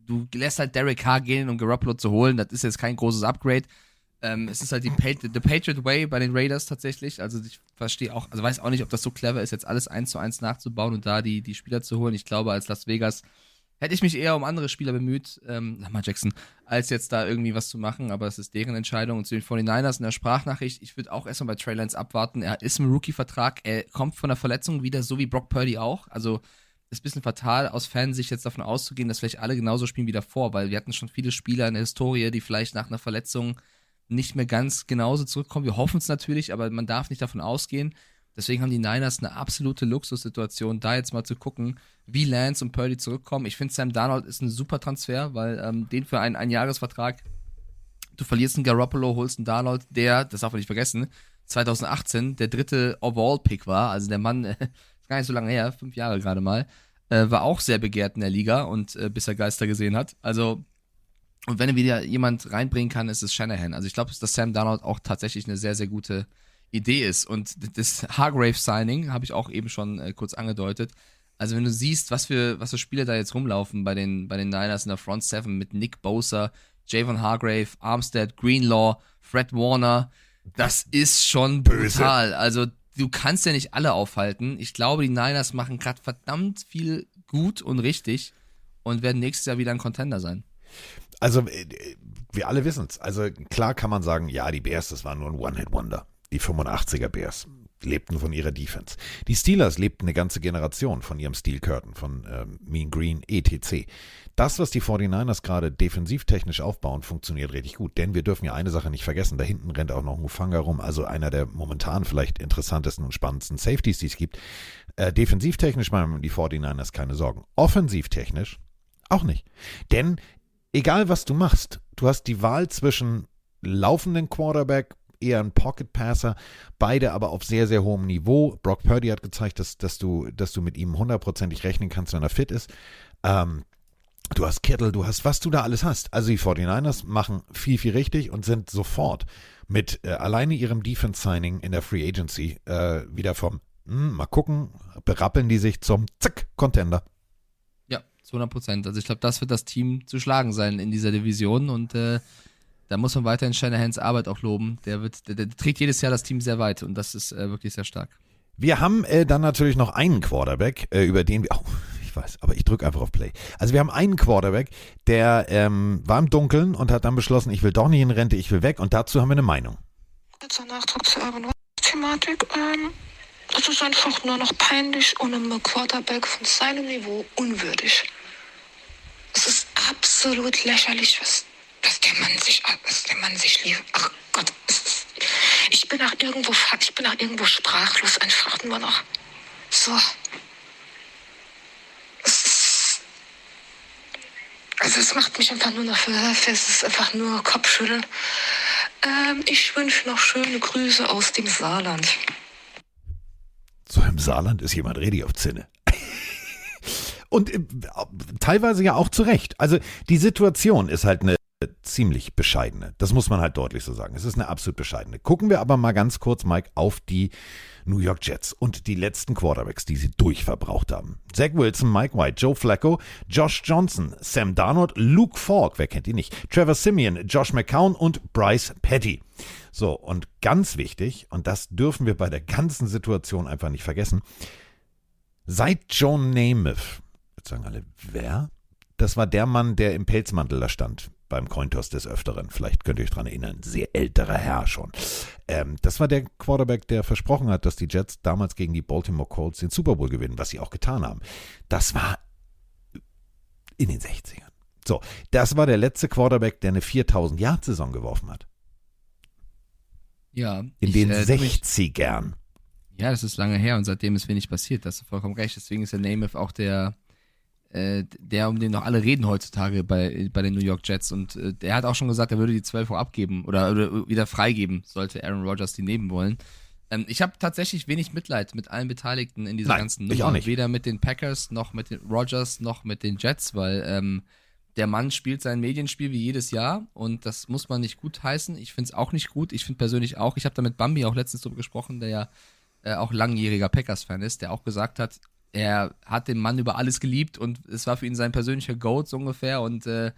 [0.05, 2.35] du lässt halt Derek Carr gehen, um Garoppolo zu holen.
[2.35, 3.63] Das ist jetzt kein großes Upgrade.
[4.21, 7.21] Ähm, es ist halt die Pat the Patriot Way bei den Raiders tatsächlich.
[7.21, 9.87] Also ich verstehe auch, also weiß auch nicht, ob das so clever ist, jetzt alles
[9.87, 12.13] eins zu eins nachzubauen und da die, die Spieler zu holen.
[12.13, 13.21] Ich glaube, als Las Vegas
[13.83, 16.33] hätte ich mich eher um andere Spieler bemüht, ähm, Lamar Jackson,
[16.65, 19.19] als jetzt da irgendwie was zu machen, aber es ist deren Entscheidung.
[19.19, 22.41] Und zu den 49ers in der Sprachnachricht, ich würde auch erstmal bei Trey Lance abwarten.
[22.41, 26.07] Er ist im Rookie-Vertrag, er kommt von der Verletzung wieder, so wie Brock Purdy auch.
[26.07, 26.41] Also
[26.89, 30.11] ist ein bisschen fatal, aus Fansicht jetzt davon auszugehen, dass vielleicht alle genauso spielen wie
[30.11, 33.59] davor, weil wir hatten schon viele Spieler in der Historie, die vielleicht nach einer Verletzung
[34.07, 35.65] nicht mehr ganz genauso zurückkommen.
[35.65, 37.95] Wir hoffen es natürlich, aber man darf nicht davon ausgehen.
[38.35, 42.71] Deswegen haben die Niners eine absolute Luxussituation, da jetzt mal zu gucken, wie Lance und
[42.71, 43.45] Purdy zurückkommen.
[43.45, 47.23] Ich finde, Sam Darnold ist ein super Transfer, weil ähm, den für einen Einjahresvertrag,
[48.17, 51.07] du verlierst einen Garoppolo, holst einen Darnold, der, das darf man nicht vergessen,
[51.45, 53.91] 2018 der dritte Overall-Pick war.
[53.91, 54.55] Also der Mann, äh,
[55.07, 56.67] gar nicht so lange her, fünf Jahre gerade mal,
[57.09, 60.15] äh, war auch sehr begehrt in der Liga und äh, bis er Geister gesehen hat.
[60.21, 60.65] Also
[61.45, 63.73] und wenn er wieder jemand reinbringen kann, ist es Shanahan.
[63.73, 66.25] Also ich glaube, dass Sam Darnold auch tatsächlich eine sehr, sehr gute
[66.73, 67.25] Idee ist.
[67.25, 70.91] Und das Hargrave-Signing habe ich auch eben schon äh, kurz angedeutet.
[71.37, 74.37] Also wenn du siehst, was für, was für Spieler da jetzt rumlaufen bei den, bei
[74.37, 76.51] den Niners in der Front Seven mit Nick Bosa,
[76.85, 80.11] Javon Hargrave, Armstead, Greenlaw, Fred Warner,
[80.55, 82.33] das ist schon brutal.
[82.33, 84.59] Also du kannst ja nicht alle aufhalten.
[84.59, 88.33] Ich glaube, die Niners machen gerade verdammt viel gut und richtig
[88.83, 90.43] und werden nächstes Jahr wieder ein Contender sein.
[91.19, 91.65] Also, äh,
[92.33, 92.99] wir alle wissen es.
[92.99, 96.05] Also, klar kann man sagen, ja, die Bears, das war nur ein One-Hit-Wonder.
[96.33, 97.47] Die 85er Bears
[97.85, 98.97] lebten von ihrer Defense.
[99.27, 103.85] Die Steelers lebten eine ganze Generation von ihrem Steel Curtain, von ähm, Mean Green, etc.
[104.35, 107.97] Das, was die 49ers gerade defensivtechnisch aufbauen, funktioniert richtig gut.
[107.97, 109.37] Denn wir dürfen ja eine Sache nicht vergessen.
[109.37, 113.57] Da hinten rennt auch noch Mufanga rum, also einer der momentan vielleicht interessantesten und spannendsten
[113.57, 114.39] Safeties, die es gibt.
[114.95, 117.43] Äh, defensivtechnisch machen die 49ers keine Sorgen.
[117.55, 118.59] Offensivtechnisch
[119.09, 119.45] auch nicht.
[119.91, 120.19] Denn
[120.71, 123.27] egal was du machst, du hast die Wahl zwischen
[123.61, 126.35] laufenden Quarterback, eher ein Pocket Passer,
[126.79, 128.59] beide aber auf sehr, sehr hohem Niveau.
[128.61, 132.23] Brock Purdy hat gezeigt, dass, dass, du, dass du mit ihm hundertprozentig rechnen kannst, wenn
[132.23, 132.71] er fit ist.
[133.23, 133.63] Ähm,
[134.35, 136.13] du hast Kittle, du hast, was du da alles hast.
[136.13, 139.25] Also die 49ers machen viel, viel richtig und sind sofort
[139.67, 144.69] mit äh, alleine ihrem Defense-Signing in der Free Agency äh, wieder vom, hm, mal gucken,
[145.05, 147.03] berappeln die sich zum Zack, Contender.
[147.87, 148.87] Ja, zu 100 Prozent.
[148.87, 152.19] Also ich glaube, das wird das Team zu schlagen sein in dieser Division und äh,
[152.93, 154.77] da muss man weiterhin Shanahans Arbeit auch loben.
[154.85, 157.49] Der wird, der, der trägt jedes Jahr das Team sehr weit und das ist äh,
[157.49, 158.07] wirklich sehr stark.
[158.55, 161.49] Wir haben äh, dann natürlich noch einen Quarterback, äh, über den wir.
[161.51, 161.63] Oh,
[162.03, 163.31] ich weiß, aber ich drücke einfach auf Play.
[163.57, 164.69] Also wir haben einen Quarterback,
[165.07, 168.35] der ähm, war im Dunkeln und hat dann beschlossen, ich will doch nicht in Rente,
[168.35, 168.79] ich will weg.
[168.79, 169.79] Und dazu haben wir eine Meinung.
[170.39, 171.51] Kurzer Nachtrag zur Urban
[171.81, 172.45] Thematik.
[172.55, 172.91] Ähm,
[173.57, 178.07] es ist einfach nur noch peinlich und einem Quarterback von seinem Niveau unwürdig.
[179.33, 181.43] Es ist absolut lächerlich, was,
[181.83, 183.83] was der Mann sich, was der Mann sich lief.
[183.93, 184.51] Ach Gott,
[185.69, 189.03] ich bin auch irgendwo, ich bin auch irgendwo sprachlos, einfach nur noch.
[189.69, 189.91] So.
[194.79, 198.05] Also es macht mich einfach nur noch, es ist einfach nur Kopfschütteln.
[199.03, 202.07] Ähm, ich wünsche noch schöne Grüße aus dem Saarland.
[203.89, 205.67] So im Saarland ist jemand richtig auf Zinne.
[207.29, 207.59] Und äh,
[208.39, 209.59] teilweise ja auch zu Recht.
[209.59, 211.35] Also die Situation ist halt eine
[211.81, 212.93] ziemlich bescheidene.
[212.97, 214.15] Das muss man halt deutlich so sagen.
[214.15, 215.19] Es ist eine absolut bescheidene.
[215.19, 217.31] Gucken wir aber mal ganz kurz, Mike, auf die
[217.85, 221.19] New York Jets und die letzten Quarterbacks, die sie durchverbraucht haben.
[221.33, 226.15] Zach Wilson, Mike White, Joe Flacco, Josh Johnson, Sam Darnold, Luke Falk, wer kennt ihn
[226.15, 229.21] nicht, Trevor Simeon, Josh McCown und Bryce Petty.
[229.71, 234.21] So, und ganz wichtig, und das dürfen wir bei der ganzen Situation einfach nicht vergessen,
[235.45, 237.01] seit John Namath,
[237.37, 238.49] jetzt sagen alle, wer?
[238.97, 242.49] Das war der Mann, der im Pelzmantel da stand beim Cointoss des Öfteren.
[242.49, 243.61] Vielleicht könnt ihr euch dran erinnern.
[243.63, 244.91] Sehr älterer Herr schon.
[245.47, 249.27] Ähm, das war der Quarterback, der versprochen hat, dass die Jets damals gegen die Baltimore
[249.27, 251.21] Colts den Super Bowl gewinnen, was sie auch getan haben.
[251.69, 252.19] Das war
[253.77, 254.49] in den 60ern.
[254.85, 258.47] So, das war der letzte Quarterback, der eine 4000 Yard Saison geworfen hat.
[260.33, 260.59] Ja.
[260.59, 262.33] In ich, den äh, tu mich- 60ern.
[262.99, 264.85] Ja, das ist lange her und seitdem ist wenig passiert.
[264.85, 265.55] Da hast du vollkommen recht.
[265.55, 266.95] Deswegen ist der Namath auch der,
[267.73, 271.11] äh, der, um den noch alle reden heutzutage bei, bei den New York Jets.
[271.11, 274.07] Und äh, der hat auch schon gesagt, er würde die 12 Uhr abgeben oder, oder
[274.07, 276.37] wieder freigeben, sollte Aaron Rodgers die nehmen wollen.
[276.91, 280.29] Ähm, ich habe tatsächlich wenig Mitleid mit allen Beteiligten in dieser Nein, ganzen ich Nummer.
[280.29, 280.45] auch nicht.
[280.45, 284.21] Weder mit den Packers noch mit den Rodgers noch mit den Jets, weil ähm,
[284.75, 288.55] der Mann spielt sein Medienspiel wie jedes Jahr und das muss man nicht gut heißen.
[288.55, 289.51] Ich finde es auch nicht gut.
[289.51, 292.29] Ich finde persönlich auch, ich habe da mit Bambi auch letztens drüber gesprochen, der ja
[292.83, 295.19] äh, auch langjähriger Packers-Fan ist, der auch gesagt hat,
[295.53, 299.07] er hat den Mann über alles geliebt und es war für ihn sein persönlicher Goat
[299.07, 300.11] so ungefähr und äh,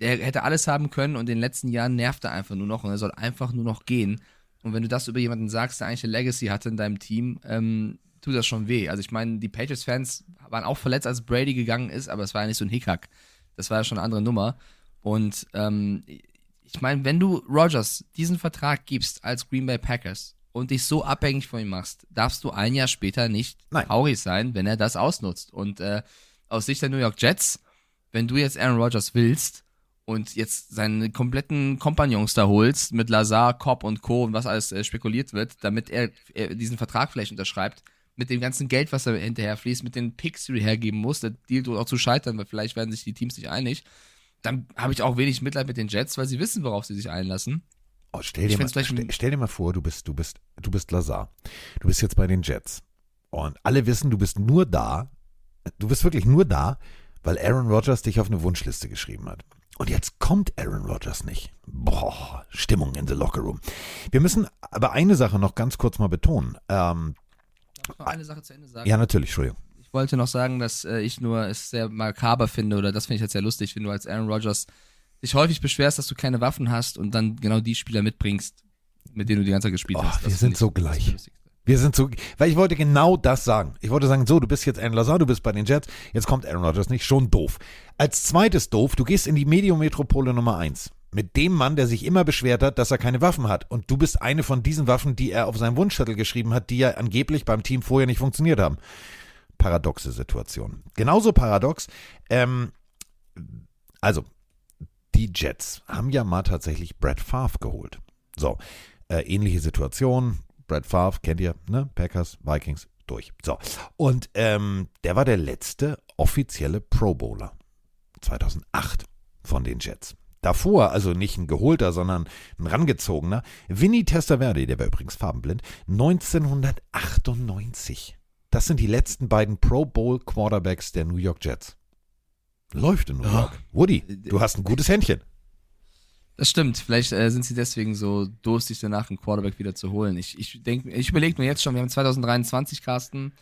[0.00, 2.84] der hätte alles haben können und in den letzten Jahren nervt er einfach nur noch
[2.84, 4.20] und er soll einfach nur noch gehen.
[4.62, 7.40] Und wenn du das über jemanden sagst, der eigentlich eine Legacy hatte in deinem Team,
[7.44, 8.88] ähm, tut das schon weh.
[8.88, 12.42] Also ich meine, die Patriots-Fans waren auch verletzt, als Brady gegangen ist, aber es war
[12.42, 13.08] ja nicht so ein Hickhack.
[13.56, 14.56] Das war ja schon eine andere Nummer.
[15.02, 20.70] Und ähm, ich meine, wenn du Rogers diesen Vertrag gibst als Green Bay Packers und
[20.70, 23.86] dich so abhängig von ihm machst, darfst du ein Jahr später nicht Nein.
[23.86, 25.52] traurig sein, wenn er das ausnutzt.
[25.52, 26.02] Und äh,
[26.48, 27.60] aus Sicht der New York Jets,
[28.12, 29.64] wenn du jetzt Aaron Rodgers willst
[30.04, 34.24] und jetzt seine kompletten Kompagnons da holst mit Lazar, Cobb und Co.
[34.24, 37.84] und was alles äh, spekuliert wird, damit er, er diesen Vertrag vielleicht unterschreibt,
[38.16, 41.22] mit dem ganzen Geld, was da hinterher fließt, mit den Picks, die du hergeben musst,
[41.22, 43.84] der Deal droht auch zu scheitern, weil vielleicht werden sich die Teams nicht einig,
[44.42, 47.08] dann habe ich auch wenig Mitleid mit den Jets, weil sie wissen, worauf sie sich
[47.08, 47.62] einlassen.
[48.12, 50.90] Oh, stell, dir mal, stell, stell dir mal vor, du bist, du bist, du bist
[50.90, 51.32] Lazar.
[51.80, 52.82] Du bist jetzt bei den Jets.
[53.30, 55.10] Und alle wissen, du bist nur da.
[55.78, 56.78] Du bist wirklich nur da,
[57.22, 59.44] weil Aaron Rodgers dich auf eine Wunschliste geschrieben hat.
[59.78, 61.52] Und jetzt kommt Aaron Rodgers nicht.
[61.66, 63.60] Boah, Stimmung in the locker room.
[64.10, 66.56] Wir müssen aber eine Sache noch ganz kurz mal betonen.
[66.68, 67.14] Ähm,
[67.86, 68.88] Darf ich noch eine Sache zu Ende sagen?
[68.88, 69.58] ja, natürlich, Entschuldigung.
[69.78, 73.16] Ich wollte noch sagen, dass äh, ich nur es sehr makaber finde, oder das finde
[73.16, 74.66] ich jetzt sehr lustig, wenn du als Aaron Rodgers
[75.22, 78.64] dich häufig beschwerst, dass du keine Waffen hast und dann genau die Spieler mitbringst,
[79.12, 80.22] mit denen du die ganze Zeit gespielt Oh, hast.
[80.22, 81.16] wir Das sind finde ich- so gleich.
[81.66, 83.74] Wir sind so, weil ich wollte genau das sagen.
[83.80, 86.26] Ich wollte sagen, so, du bist jetzt Aaron Lazar, du bist bei den Jets, jetzt
[86.26, 87.58] kommt Aaron Rodgers nicht, schon doof.
[87.98, 92.04] Als zweites doof, du gehst in die Mediometropole Nummer eins mit dem Mann, der sich
[92.06, 93.70] immer beschwert hat, dass er keine Waffen hat.
[93.70, 96.78] Und du bist eine von diesen Waffen, die er auf seinem Wunschzettel geschrieben hat, die
[96.78, 98.78] ja angeblich beim Team vorher nicht funktioniert haben.
[99.58, 100.82] Paradoxe Situation.
[100.94, 101.88] Genauso paradox,
[102.30, 102.70] ähm,
[104.00, 104.24] also,
[105.14, 108.00] die Jets haben ja mal tatsächlich Brad Favre geholt.
[108.36, 108.58] So,
[109.08, 110.40] äh, ähnliche Situation.
[110.66, 111.88] Brad Favre, kennt ihr, ne?
[111.94, 113.32] Packers, Vikings, durch.
[113.44, 113.58] So.
[113.96, 117.52] Und ähm, der war der letzte offizielle Pro Bowler.
[118.20, 119.04] 2008
[119.42, 120.14] von den Jets.
[120.42, 122.26] Davor, also nicht ein geholter, sondern
[122.58, 128.16] ein rangezogener, Vinny Testaverde, der war übrigens farbenblind, 1998.
[128.50, 131.76] Das sind die letzten beiden Pro Bowl Quarterbacks der New York Jets.
[132.72, 133.58] Läuft in New York.
[133.72, 135.20] Woody, du hast ein gutes Händchen.
[136.36, 136.78] Das stimmt.
[136.78, 140.16] Vielleicht äh, sind sie deswegen so durstig danach, einen Quarterback wieder zu holen.
[140.16, 143.32] Ich, ich denke, ich überlege mir jetzt schon, wir haben 2023, Carsten,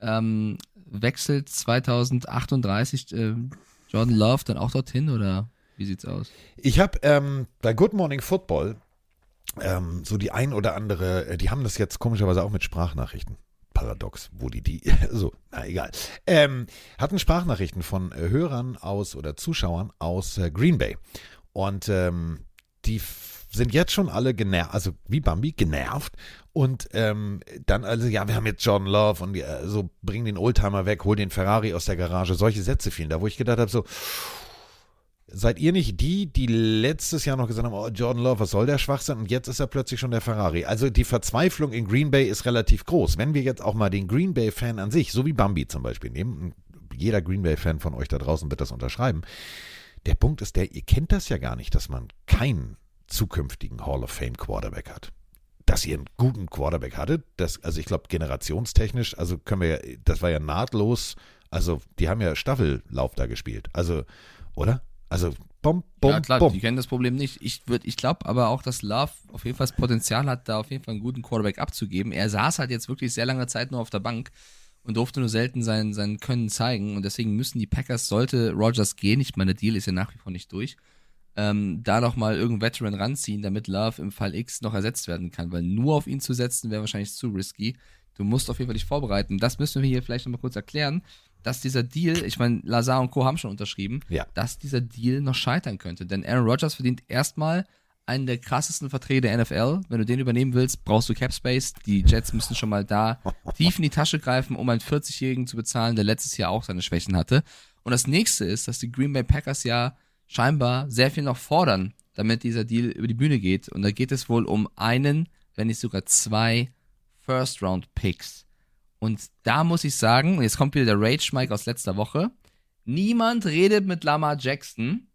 [0.00, 3.50] ähm, wechselt 2038 ähm,
[3.88, 6.30] Jordan Love dann auch dorthin oder wie sieht's aus?
[6.56, 8.76] Ich habe ähm, bei Good Morning Football
[9.60, 13.36] ähm, so die ein oder andere, äh, die haben das jetzt komischerweise auch mit Sprachnachrichten.
[13.80, 15.90] Paradox, wo die die, so, na egal.
[16.26, 16.66] Ähm,
[16.98, 20.96] hatten Sprachnachrichten von äh, Hörern aus oder Zuschauern aus äh, Green Bay.
[21.52, 22.40] Und ähm,
[22.84, 23.00] die
[23.52, 26.14] sind jetzt schon alle genervt, also wie Bambi, genervt.
[26.52, 30.36] Und ähm, dann also, ja, wir haben jetzt Jordan Love und äh, so, bring den
[30.36, 32.34] Oldtimer weg, hol den Ferrari aus der Garage.
[32.34, 33.84] Solche Sätze fielen da, wo ich gedacht habe, so,
[35.32, 38.66] Seid ihr nicht die, die letztes Jahr noch gesagt haben, oh, Jordan Love, was soll
[38.66, 39.18] der Schwachsinn?
[39.18, 40.64] Und jetzt ist er plötzlich schon der Ferrari.
[40.64, 43.16] Also die Verzweiflung in Green Bay ist relativ groß.
[43.16, 46.10] Wenn wir jetzt auch mal den Green Bay-Fan an sich, so wie Bambi zum Beispiel
[46.10, 46.54] nehmen,
[46.96, 49.22] jeder Green Bay-Fan von euch da draußen wird das unterschreiben.
[50.06, 54.02] Der Punkt ist der, ihr kennt das ja gar nicht, dass man keinen zukünftigen Hall
[54.02, 55.12] of Fame Quarterback hat.
[55.66, 59.96] Dass ihr einen guten Quarterback hattet, das, also ich glaube generationstechnisch, also können wir ja,
[60.04, 61.16] das war ja nahtlos,
[61.50, 63.68] also die haben ja Staffellauf da gespielt.
[63.72, 64.04] Also,
[64.54, 64.82] oder?
[65.10, 66.52] Also, bum, bum, ja klar, bum.
[66.52, 67.42] die kennen das Problem nicht.
[67.42, 70.60] Ich würd, ich glaube aber auch, dass Love auf jeden Fall das Potenzial hat, da
[70.60, 72.12] auf jeden Fall einen guten Quarterback abzugeben.
[72.12, 74.30] Er saß halt jetzt wirklich sehr lange Zeit nur auf der Bank
[74.84, 76.96] und durfte nur selten sein, sein Können zeigen.
[76.96, 80.14] Und deswegen müssen die Packers, sollte Rogers gehen, ich meine, der Deal ist ja nach
[80.14, 80.76] wie vor nicht durch,
[81.34, 85.50] ähm, da nochmal irgendeinen Veteran ranziehen, damit Love im Fall X noch ersetzt werden kann.
[85.50, 87.76] Weil nur auf ihn zu setzen, wäre wahrscheinlich zu risky.
[88.14, 89.38] Du musst auf jeden Fall dich vorbereiten.
[89.38, 91.02] Das müssen wir hier vielleicht nochmal kurz erklären,
[91.42, 93.24] dass dieser Deal, ich meine, Lazar und Co.
[93.24, 94.26] haben schon unterschrieben, Ja.
[94.34, 96.06] dass dieser Deal noch scheitern könnte.
[96.06, 97.66] Denn Aaron Rodgers verdient erstmal
[98.06, 99.80] einen der krassesten Verträge der NFL.
[99.88, 101.74] Wenn du den übernehmen willst, brauchst du Cap Space.
[101.86, 103.20] Die Jets müssen schon mal da
[103.56, 106.82] tief in die Tasche greifen, um einen 40-Jährigen zu bezahlen, der letztes Jahr auch seine
[106.82, 107.42] Schwächen hatte.
[107.82, 111.94] Und das nächste ist, dass die Green Bay Packers ja scheinbar sehr viel noch fordern,
[112.14, 113.68] damit dieser Deal über die Bühne geht.
[113.68, 116.70] Und da geht es wohl um einen wenn nicht sogar zwei
[117.18, 118.46] First-Round-Picks.
[119.00, 122.30] Und da muss ich sagen, jetzt kommt wieder der Rage Mike aus letzter Woche,
[122.84, 125.08] niemand redet mit Lamar Jackson.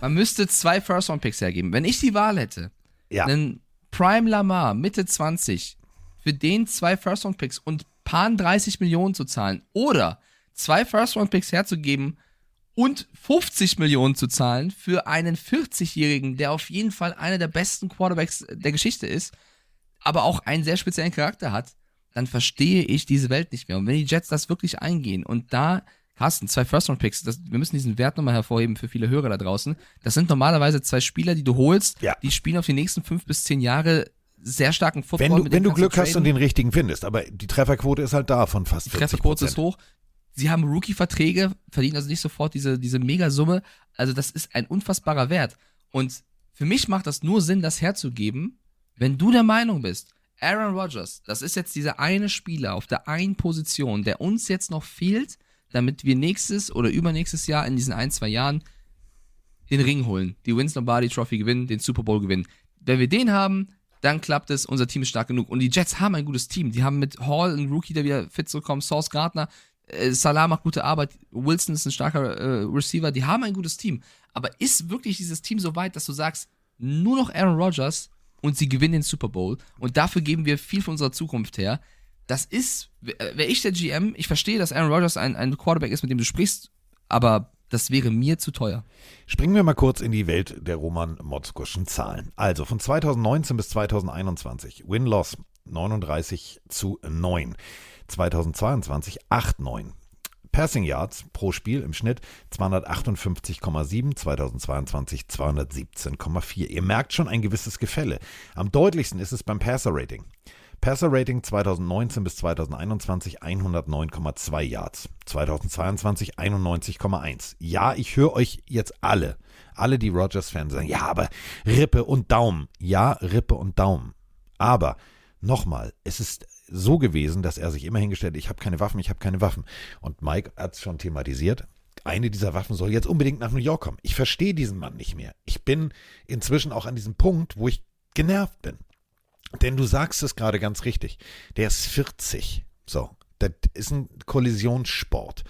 [0.00, 1.72] Man müsste zwei First-Round-Picks hergeben.
[1.72, 2.70] Wenn ich die Wahl hätte,
[3.10, 3.26] Ja.
[3.26, 5.76] einen Prime Lamar, Mitte 20,
[6.20, 10.20] für den zwei First-Round-Picks und paar 30 Millionen zu zahlen oder
[10.54, 12.18] zwei First-Round-Picks herzugeben
[12.74, 17.88] und 50 Millionen zu zahlen für einen 40-Jährigen, der auf jeden Fall einer der besten
[17.88, 19.34] Quarterbacks der Geschichte ist,
[20.00, 21.72] aber auch einen sehr speziellen Charakter hat,
[22.12, 23.78] dann verstehe ich diese Welt nicht mehr.
[23.78, 25.82] Und wenn die Jets das wirklich eingehen und da,
[26.16, 30.14] Carsten, zwei First-Round-Picks, wir müssen diesen Wert nochmal hervorheben für viele Hörer da draußen, das
[30.14, 32.14] sind normalerweise zwei Spieler, die du holst, Ja.
[32.22, 34.10] die spielen auf die nächsten fünf bis zehn Jahre
[34.44, 35.30] sehr starken Football.
[35.30, 37.04] Wenn du, wenn du Glück hast und den richtigen findest.
[37.04, 39.78] Aber die Trefferquote ist halt da von fast Die 40 Trefferquote ist hoch.
[40.34, 43.62] Sie haben Rookie-Verträge, verdienen also nicht sofort diese, diese Megasumme.
[43.96, 45.56] Also das ist ein unfassbarer Wert.
[45.92, 48.58] Und für mich macht das nur Sinn, das herzugeben,
[48.96, 53.08] wenn du der Meinung bist, Aaron Rodgers, das ist jetzt dieser eine Spieler auf der
[53.08, 55.38] einen Position, der uns jetzt noch fehlt,
[55.70, 58.62] damit wir nächstes oder übernächstes Jahr in diesen ein, zwei Jahren
[59.70, 62.46] den Ring holen, die Wins Lombardi Trophy gewinnen, den Super Bowl gewinnen.
[62.80, 63.68] Wenn wir den haben,
[64.02, 65.48] dann klappt es, unser Team ist stark genug.
[65.48, 66.72] Und die Jets haben ein gutes Team.
[66.72, 69.48] Die haben mit Hall einen Rookie, der wieder fit zurückkommt, Sauce Gardner,
[69.86, 73.76] äh, Salah macht gute Arbeit, Wilson ist ein starker äh, Receiver, die haben ein gutes
[73.76, 74.02] Team.
[74.32, 78.10] Aber ist wirklich dieses Team so weit, dass du sagst, nur noch Aaron Rodgers
[78.42, 81.80] und sie gewinnen den Super Bowl und dafür geben wir viel von unserer Zukunft her.
[82.26, 86.02] Das ist, wäre ich der GM, ich verstehe, dass Aaron Rodgers ein, ein Quarterback ist,
[86.02, 86.70] mit dem du sprichst,
[87.08, 88.84] aber das wäre mir zu teuer.
[89.26, 92.30] Springen wir mal kurz in die Welt der Roman Motzkuschen Zahlen.
[92.36, 97.56] Also von 2019 bis 2021 Win-Loss 39 zu 9.
[98.08, 99.92] 2022 8-9.
[100.52, 102.20] Passing Yards pro Spiel im Schnitt
[102.52, 106.66] 258,7, 2022 217,4.
[106.66, 108.18] Ihr merkt schon ein gewisses Gefälle.
[108.54, 110.24] Am deutlichsten ist es beim Passer Rating.
[110.82, 117.54] Passer Rating 2019 bis 2021 109,2 Yards, 2022 91,1.
[117.60, 119.38] Ja, ich höre euch jetzt alle,
[119.74, 121.28] alle die Rogers-Fans sagen, ja, aber
[121.64, 122.68] Rippe und Daumen.
[122.78, 124.14] Ja, Rippe und Daumen.
[124.58, 124.96] Aber
[125.40, 129.10] nochmal, es ist so gewesen, dass er sich immer hingestellt ich habe keine Waffen, ich
[129.10, 129.64] habe keine Waffen.
[130.00, 131.66] Und Mike hat es schon thematisiert.
[132.04, 133.98] Eine dieser Waffen soll jetzt unbedingt nach New York kommen.
[134.02, 135.34] Ich verstehe diesen Mann nicht mehr.
[135.44, 135.92] Ich bin
[136.26, 138.78] inzwischen auch an diesem Punkt, wo ich genervt bin.
[139.60, 141.18] Denn du sagst es gerade ganz richtig.
[141.56, 142.64] Der ist 40.
[142.86, 145.44] So, das ist ein Kollisionssport.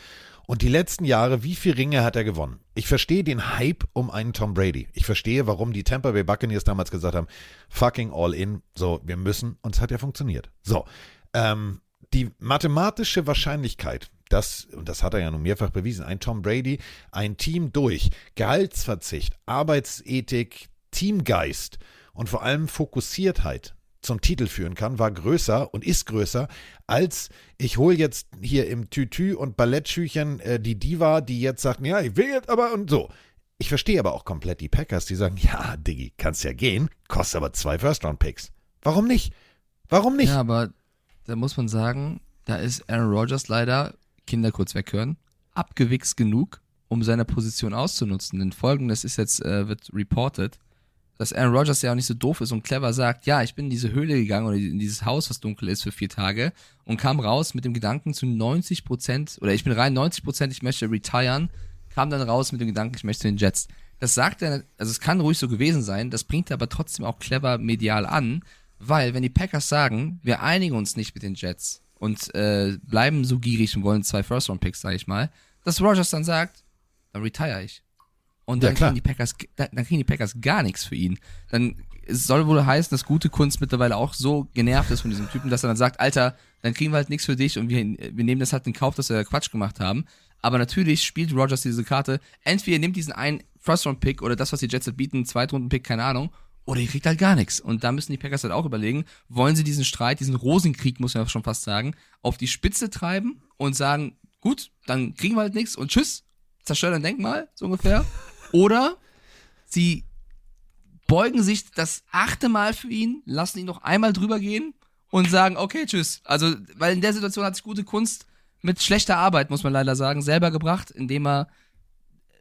[0.46, 2.60] Und die letzten Jahre, wie viele Ringe hat er gewonnen?
[2.74, 4.88] Ich verstehe den Hype um einen Tom Brady.
[4.92, 7.28] Ich verstehe, warum die Tampa Bay Buccaneers damals gesagt haben,
[7.68, 10.50] fucking all in, so, wir müssen, und es hat ja funktioniert.
[10.62, 10.84] So,
[11.32, 11.80] ähm,
[12.12, 16.78] die mathematische Wahrscheinlichkeit, dass, und das hat er ja nun mehrfach bewiesen, ein Tom Brady
[17.10, 21.78] ein Team durch Gehaltsverzicht, Arbeitsethik, Teamgeist
[22.12, 26.48] und vor allem Fokussiertheit zum Titel führen kann, war größer und ist größer,
[26.86, 31.84] als ich hole jetzt hier im Tütü und Ballettschüchern äh, die Diva, die jetzt sagt,
[31.86, 33.08] ja, ich will jetzt aber und so.
[33.58, 37.36] Ich verstehe aber auch komplett die Packers, die sagen, ja, Diggi, kannst ja gehen, kostet
[37.36, 38.50] aber zwei First-Round-Picks.
[38.82, 39.32] Warum nicht?
[39.88, 40.30] Warum nicht?
[40.30, 40.70] Ja, aber
[41.24, 43.94] da muss man sagen, da ist Aaron Rodgers leider,
[44.26, 45.16] Kinder kurz weghören,
[45.52, 48.40] abgewichst genug, um seine Position auszunutzen.
[48.40, 50.58] Denn folgendes ist jetzt, äh, wird reported,
[51.22, 53.66] dass Aaron Rodgers ja auch nicht so doof ist und clever sagt, ja, ich bin
[53.66, 56.52] in diese Höhle gegangen oder in dieses Haus, was dunkel ist, für vier Tage
[56.84, 60.52] und kam raus mit dem Gedanken zu 90 Prozent, oder ich bin rein 90 Prozent,
[60.52, 61.48] ich möchte retiren,
[61.90, 63.68] kam dann raus mit dem Gedanken, ich möchte den Jets.
[64.00, 67.04] Das sagt er, also es kann ruhig so gewesen sein, das bringt er aber trotzdem
[67.04, 68.42] auch clever medial an,
[68.80, 73.24] weil wenn die Packers sagen, wir einigen uns nicht mit den Jets und äh, bleiben
[73.24, 75.30] so gierig und wollen zwei First-Round-Picks, sag ich mal,
[75.62, 76.64] dass Rogers dann sagt,
[77.12, 77.84] dann retire ich.
[78.52, 78.90] Und Ja, dann, klar.
[78.90, 81.18] kriegen die Packers, dann dann kriegen die Packers gar nichts für ihn.
[81.50, 81.76] Dann
[82.06, 85.50] es soll wohl heißen, dass gute Kunst mittlerweile auch so genervt ist von diesem Typen,
[85.50, 88.24] dass er dann sagt, Alter, dann kriegen wir halt nichts für dich und wir, wir
[88.24, 90.04] nehmen das halt in Kauf, dass wir Quatsch gemacht haben.
[90.40, 92.18] Aber natürlich spielt Rogers diese Karte.
[92.42, 96.02] Entweder ihr nehmt diesen einen First-Round-Pick oder das, was die Jets halt bieten, Zweitrunden-Pick, keine
[96.02, 96.32] Ahnung,
[96.64, 97.60] oder ihr kriegt halt gar nichts.
[97.60, 101.14] Und da müssen die Packers halt auch überlegen, wollen sie diesen Streit, diesen Rosenkrieg, muss
[101.14, 105.54] man schon fast sagen, auf die Spitze treiben und sagen, gut, dann kriegen wir halt
[105.54, 106.24] nichts und tschüss,
[106.64, 108.04] zerstören ein Denkmal, so ungefähr.
[108.52, 108.96] Oder
[109.66, 110.04] sie
[111.06, 114.74] beugen sich das achte Mal für ihn, lassen ihn noch einmal drüber gehen
[115.10, 116.20] und sagen, okay, tschüss.
[116.24, 118.26] Also, weil in der Situation hat sich gute Kunst
[118.62, 121.48] mit schlechter Arbeit, muss man leider sagen, selber gebracht, indem er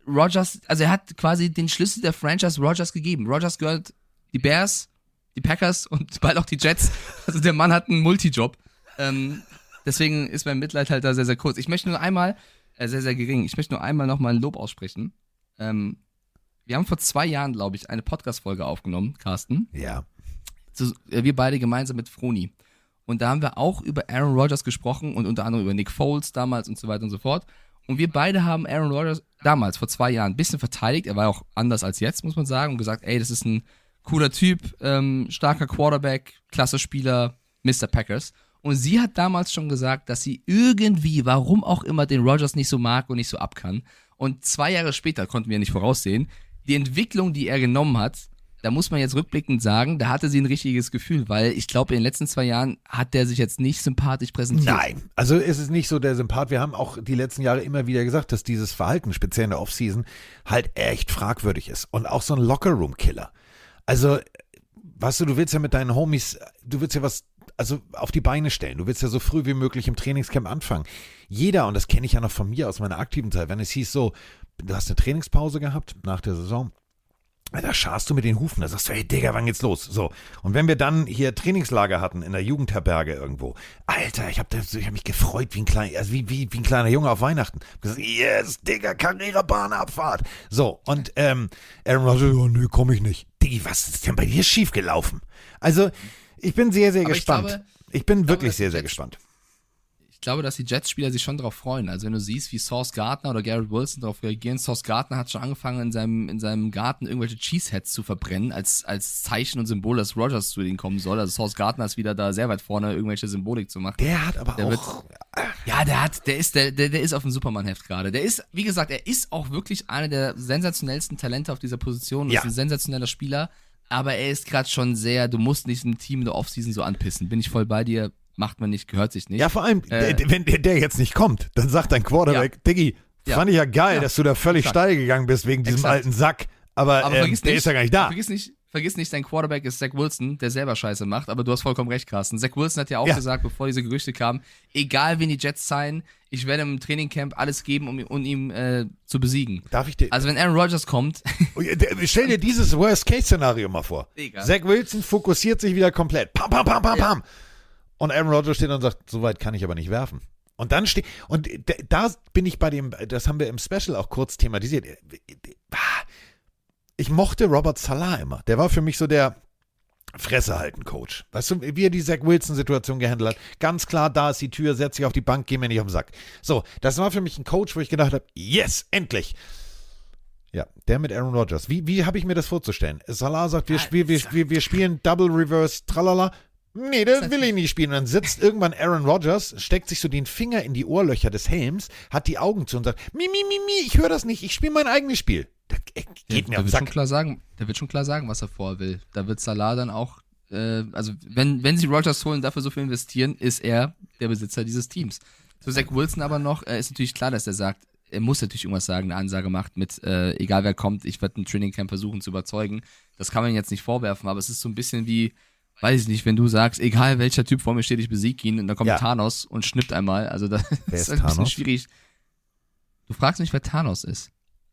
[0.07, 3.27] Rogers, also er hat quasi den Schlüssel der Franchise Rogers gegeben.
[3.27, 3.93] Rogers gehört
[4.33, 4.89] die Bears,
[5.35, 6.91] die Packers und bald auch die Jets.
[7.27, 8.57] Also der Mann hat einen Multijob.
[8.97, 9.43] Ähm,
[9.85, 11.57] deswegen ist mein Mitleid halt da sehr, sehr kurz.
[11.57, 12.37] Ich möchte nur einmal,
[12.77, 15.13] äh, sehr, sehr gering, ich möchte nur einmal nochmal ein Lob aussprechen.
[15.61, 15.97] Ähm,
[16.65, 19.69] wir haben vor zwei Jahren, glaube ich, eine Podcast-Folge aufgenommen, Carsten.
[19.73, 20.05] Ja.
[20.73, 22.51] zu, äh, wir beide gemeinsam mit Froni.
[23.05, 26.31] Und da haben wir auch über Aaron Rodgers gesprochen und unter anderem über Nick Foles
[26.31, 27.45] damals und so weiter und so fort.
[27.87, 31.07] Und wir beide haben Aaron Rodgers damals, vor zwei Jahren, ein bisschen verteidigt.
[31.07, 33.63] Er war auch anders als jetzt, muss man sagen, und gesagt, ey, das ist ein
[34.03, 37.87] cooler Typ, ähm, starker Quarterback, klasse Spieler, Mr.
[37.87, 38.33] Packers.
[38.61, 42.69] Und sie hat damals schon gesagt, dass sie irgendwie, warum auch immer, den Rodgers nicht
[42.69, 43.83] so mag und nicht so ab kann.
[44.21, 46.29] Und zwei Jahre später konnten wir nicht voraussehen,
[46.67, 48.19] die Entwicklung, die er genommen hat,
[48.61, 51.95] da muss man jetzt rückblickend sagen, da hatte sie ein richtiges Gefühl, weil ich glaube,
[51.95, 54.75] in den letzten zwei Jahren hat der sich jetzt nicht sympathisch präsentiert.
[54.75, 56.51] Nein, also es ist nicht so der Sympath.
[56.51, 59.59] Wir haben auch die letzten Jahre immer wieder gesagt, dass dieses Verhalten, speziell in der
[59.59, 60.05] Offseason,
[60.45, 61.87] halt echt fragwürdig ist.
[61.89, 63.31] Und auch so ein Lockerroom-Killer.
[63.87, 64.19] Also,
[64.99, 67.23] weißt du, du willst ja mit deinen Homies, du willst ja was
[67.57, 68.77] also auf die Beine stellen.
[68.77, 70.85] Du willst ja so früh wie möglich im Trainingscamp anfangen.
[71.27, 73.71] Jeder, und das kenne ich ja noch von mir aus meiner aktiven Zeit, wenn es
[73.71, 74.13] hieß so,
[74.57, 76.71] du hast eine Trainingspause gehabt nach der Saison,
[77.51, 79.83] da scharst du mit den Hufen, da sagst du, hey Digga, wann geht's los?
[79.83, 80.11] So.
[80.41, 83.55] Und wenn wir dann hier Trainingslager hatten in der Jugendherberge irgendwo,
[83.87, 86.87] Alter, ich habe hab mich gefreut wie ein, klein, also wie, wie, wie ein kleiner
[86.87, 87.59] Junge auf Weihnachten.
[87.81, 90.21] Gesagt, yes, Digga, Karrierebahnabfahrt.
[90.49, 91.49] So, und ähm,
[91.85, 93.27] Aaron Rodgers, oh, nö, komm ich nicht.
[93.43, 95.19] Diggi, was ist denn bei dir schiefgelaufen?
[95.59, 95.91] Also,
[96.41, 97.47] ich bin sehr, sehr Aber ich gespannt.
[97.47, 97.65] Ich, glaube-
[98.05, 99.17] bin glaube, wirklich dass sehr, sehr gespannt.
[100.11, 101.89] ich glaube, dass die Jets-Spieler sich schon darauf freuen.
[101.89, 105.31] Also wenn du siehst, wie Sauce Gardner oder Garrett Wilson darauf reagieren, Sauce Gardner hat
[105.31, 109.65] schon angefangen, in seinem, in seinem Garten irgendwelche Cheeseheads zu verbrennen, als, als Zeichen und
[109.65, 111.19] Symbol, dass Rogers zu denen kommen soll.
[111.19, 113.95] Also Sauce Gardner ist wieder da sehr weit vorne, irgendwelche Symbolik zu machen.
[113.99, 115.03] Der hat aber Der auch.
[115.65, 118.11] Ja, der hat, der ist, der, der, der ist auf dem Superman-Heft gerade.
[118.11, 122.29] Der ist, wie gesagt, er ist auch wirklich einer der sensationellsten Talente auf dieser Position.
[122.29, 122.41] Ja.
[122.41, 123.49] Ist ein sensationeller Spieler.
[123.91, 126.81] Aber er ist gerade schon sehr, du musst nicht ein Team in der Offseason so
[126.83, 127.29] anpissen.
[127.29, 128.11] Bin ich voll bei dir.
[128.37, 129.39] Macht man nicht, gehört sich nicht.
[129.39, 132.95] Ja, vor allem, Äh, wenn der, der jetzt nicht kommt, dann sagt dein Quarterback, Diggi,
[133.27, 133.35] Ja.
[133.35, 134.01] fand ich ja geil, Ja.
[134.01, 134.75] dass du da völlig Exakt.
[134.77, 135.93] steil gegangen bist wegen diesem Exakt.
[135.93, 136.45] alten Sack.
[136.73, 138.07] Aber, Aber ähm, der nicht, ist ja gar nicht da.
[138.07, 141.51] Vergiss nicht, vergiss nicht, dein Quarterback ist Zach Wilson, der selber Scheiße macht, aber du
[141.51, 142.39] hast vollkommen recht, Carsten.
[142.39, 143.15] Zach Wilson hat ja auch Ja.
[143.15, 144.41] gesagt, bevor diese Gerüchte kamen,
[144.73, 148.49] egal wen die Jets sein, ich werde im Trainingcamp alles geben, um, ihn- um ihn
[148.51, 149.61] äh, zu besiegen.
[149.69, 150.07] Darf ich dir.
[150.11, 151.21] Also wenn Aaron Rodgers kommt,
[151.55, 151.61] Oh,
[152.05, 154.07] Stell dir dieses Worst-Case-Szenario mal vor.
[154.17, 154.41] Digga.
[154.41, 156.33] Zach Wilson fokussiert sich wieder komplett.
[156.33, 157.05] Pam, pam, pam, pam, Ja.
[157.09, 157.23] pam.
[157.97, 160.21] Und Aaron Rodgers steht und sagt, so weit kann ich aber nicht werfen.
[160.55, 161.49] Und dann steht, und
[161.89, 164.85] da bin ich bei dem, das haben wir im Special auch kurz thematisiert.
[167.01, 168.43] Ich mochte Robert Salah immer.
[168.45, 169.35] Der war für mich so der
[170.19, 171.25] Fresse halten Coach.
[171.31, 173.37] Weißt du, wie er die Zach Wilson-Situation gehandelt hat.
[173.57, 175.87] Ganz klar, da ist die Tür, setz dich auf die Bank, geh mir nicht auf
[175.87, 176.11] den Sack.
[176.43, 179.33] So, das war für mich ein Coach, wo ich gedacht habe, yes, endlich.
[180.53, 181.69] Ja, der mit Aaron Rodgers.
[181.69, 182.99] Wie, wie habe ich mir das vorzustellen?
[183.07, 186.31] Salah sagt, wir, spiel, wir, wir, wir spielen Double Reverse, tralala.
[186.75, 187.89] Nee, das will ich nicht spielen.
[187.89, 191.49] Und dann sitzt irgendwann Aaron Rodgers, steckt sich so den Finger in die Ohrlöcher des
[191.49, 194.43] Helms, hat die Augen zu und sagt, mi, mi, mi, mi, ich höre das nicht,
[194.43, 195.47] ich spiele mein eigenes Spiel.
[195.71, 196.91] Das äh, geht mir der auf den wird schon Sack.
[196.91, 199.01] klar sagen, der wird schon klar sagen, was er vorher will.
[199.13, 202.83] Da wird Salah dann auch, äh, also wenn, wenn sie Rodgers holen, dafür so viel
[202.83, 205.19] investieren, ist er der Besitzer dieses Teams.
[205.59, 208.65] Zu Zach Wilson aber noch, äh, ist natürlich klar, dass er sagt, er muss natürlich
[208.65, 212.19] irgendwas sagen, eine Ansage macht mit, äh, egal wer kommt, ich werde ein Trainingcamp versuchen
[212.19, 212.81] zu überzeugen.
[213.17, 215.33] Das kann man jetzt nicht vorwerfen, aber es ist so ein bisschen wie,
[215.79, 218.59] weiß ich nicht, wenn du sagst, egal welcher Typ vor mir steht, ich besiege ihn
[218.59, 218.97] und dann kommt Ja.
[218.97, 220.27] Thanos und schnippt einmal.
[220.27, 221.85] Also das Wer ist ist ein bisschen schwierig.
[223.07, 224.31] Du fragst mich, wer Thanos ist.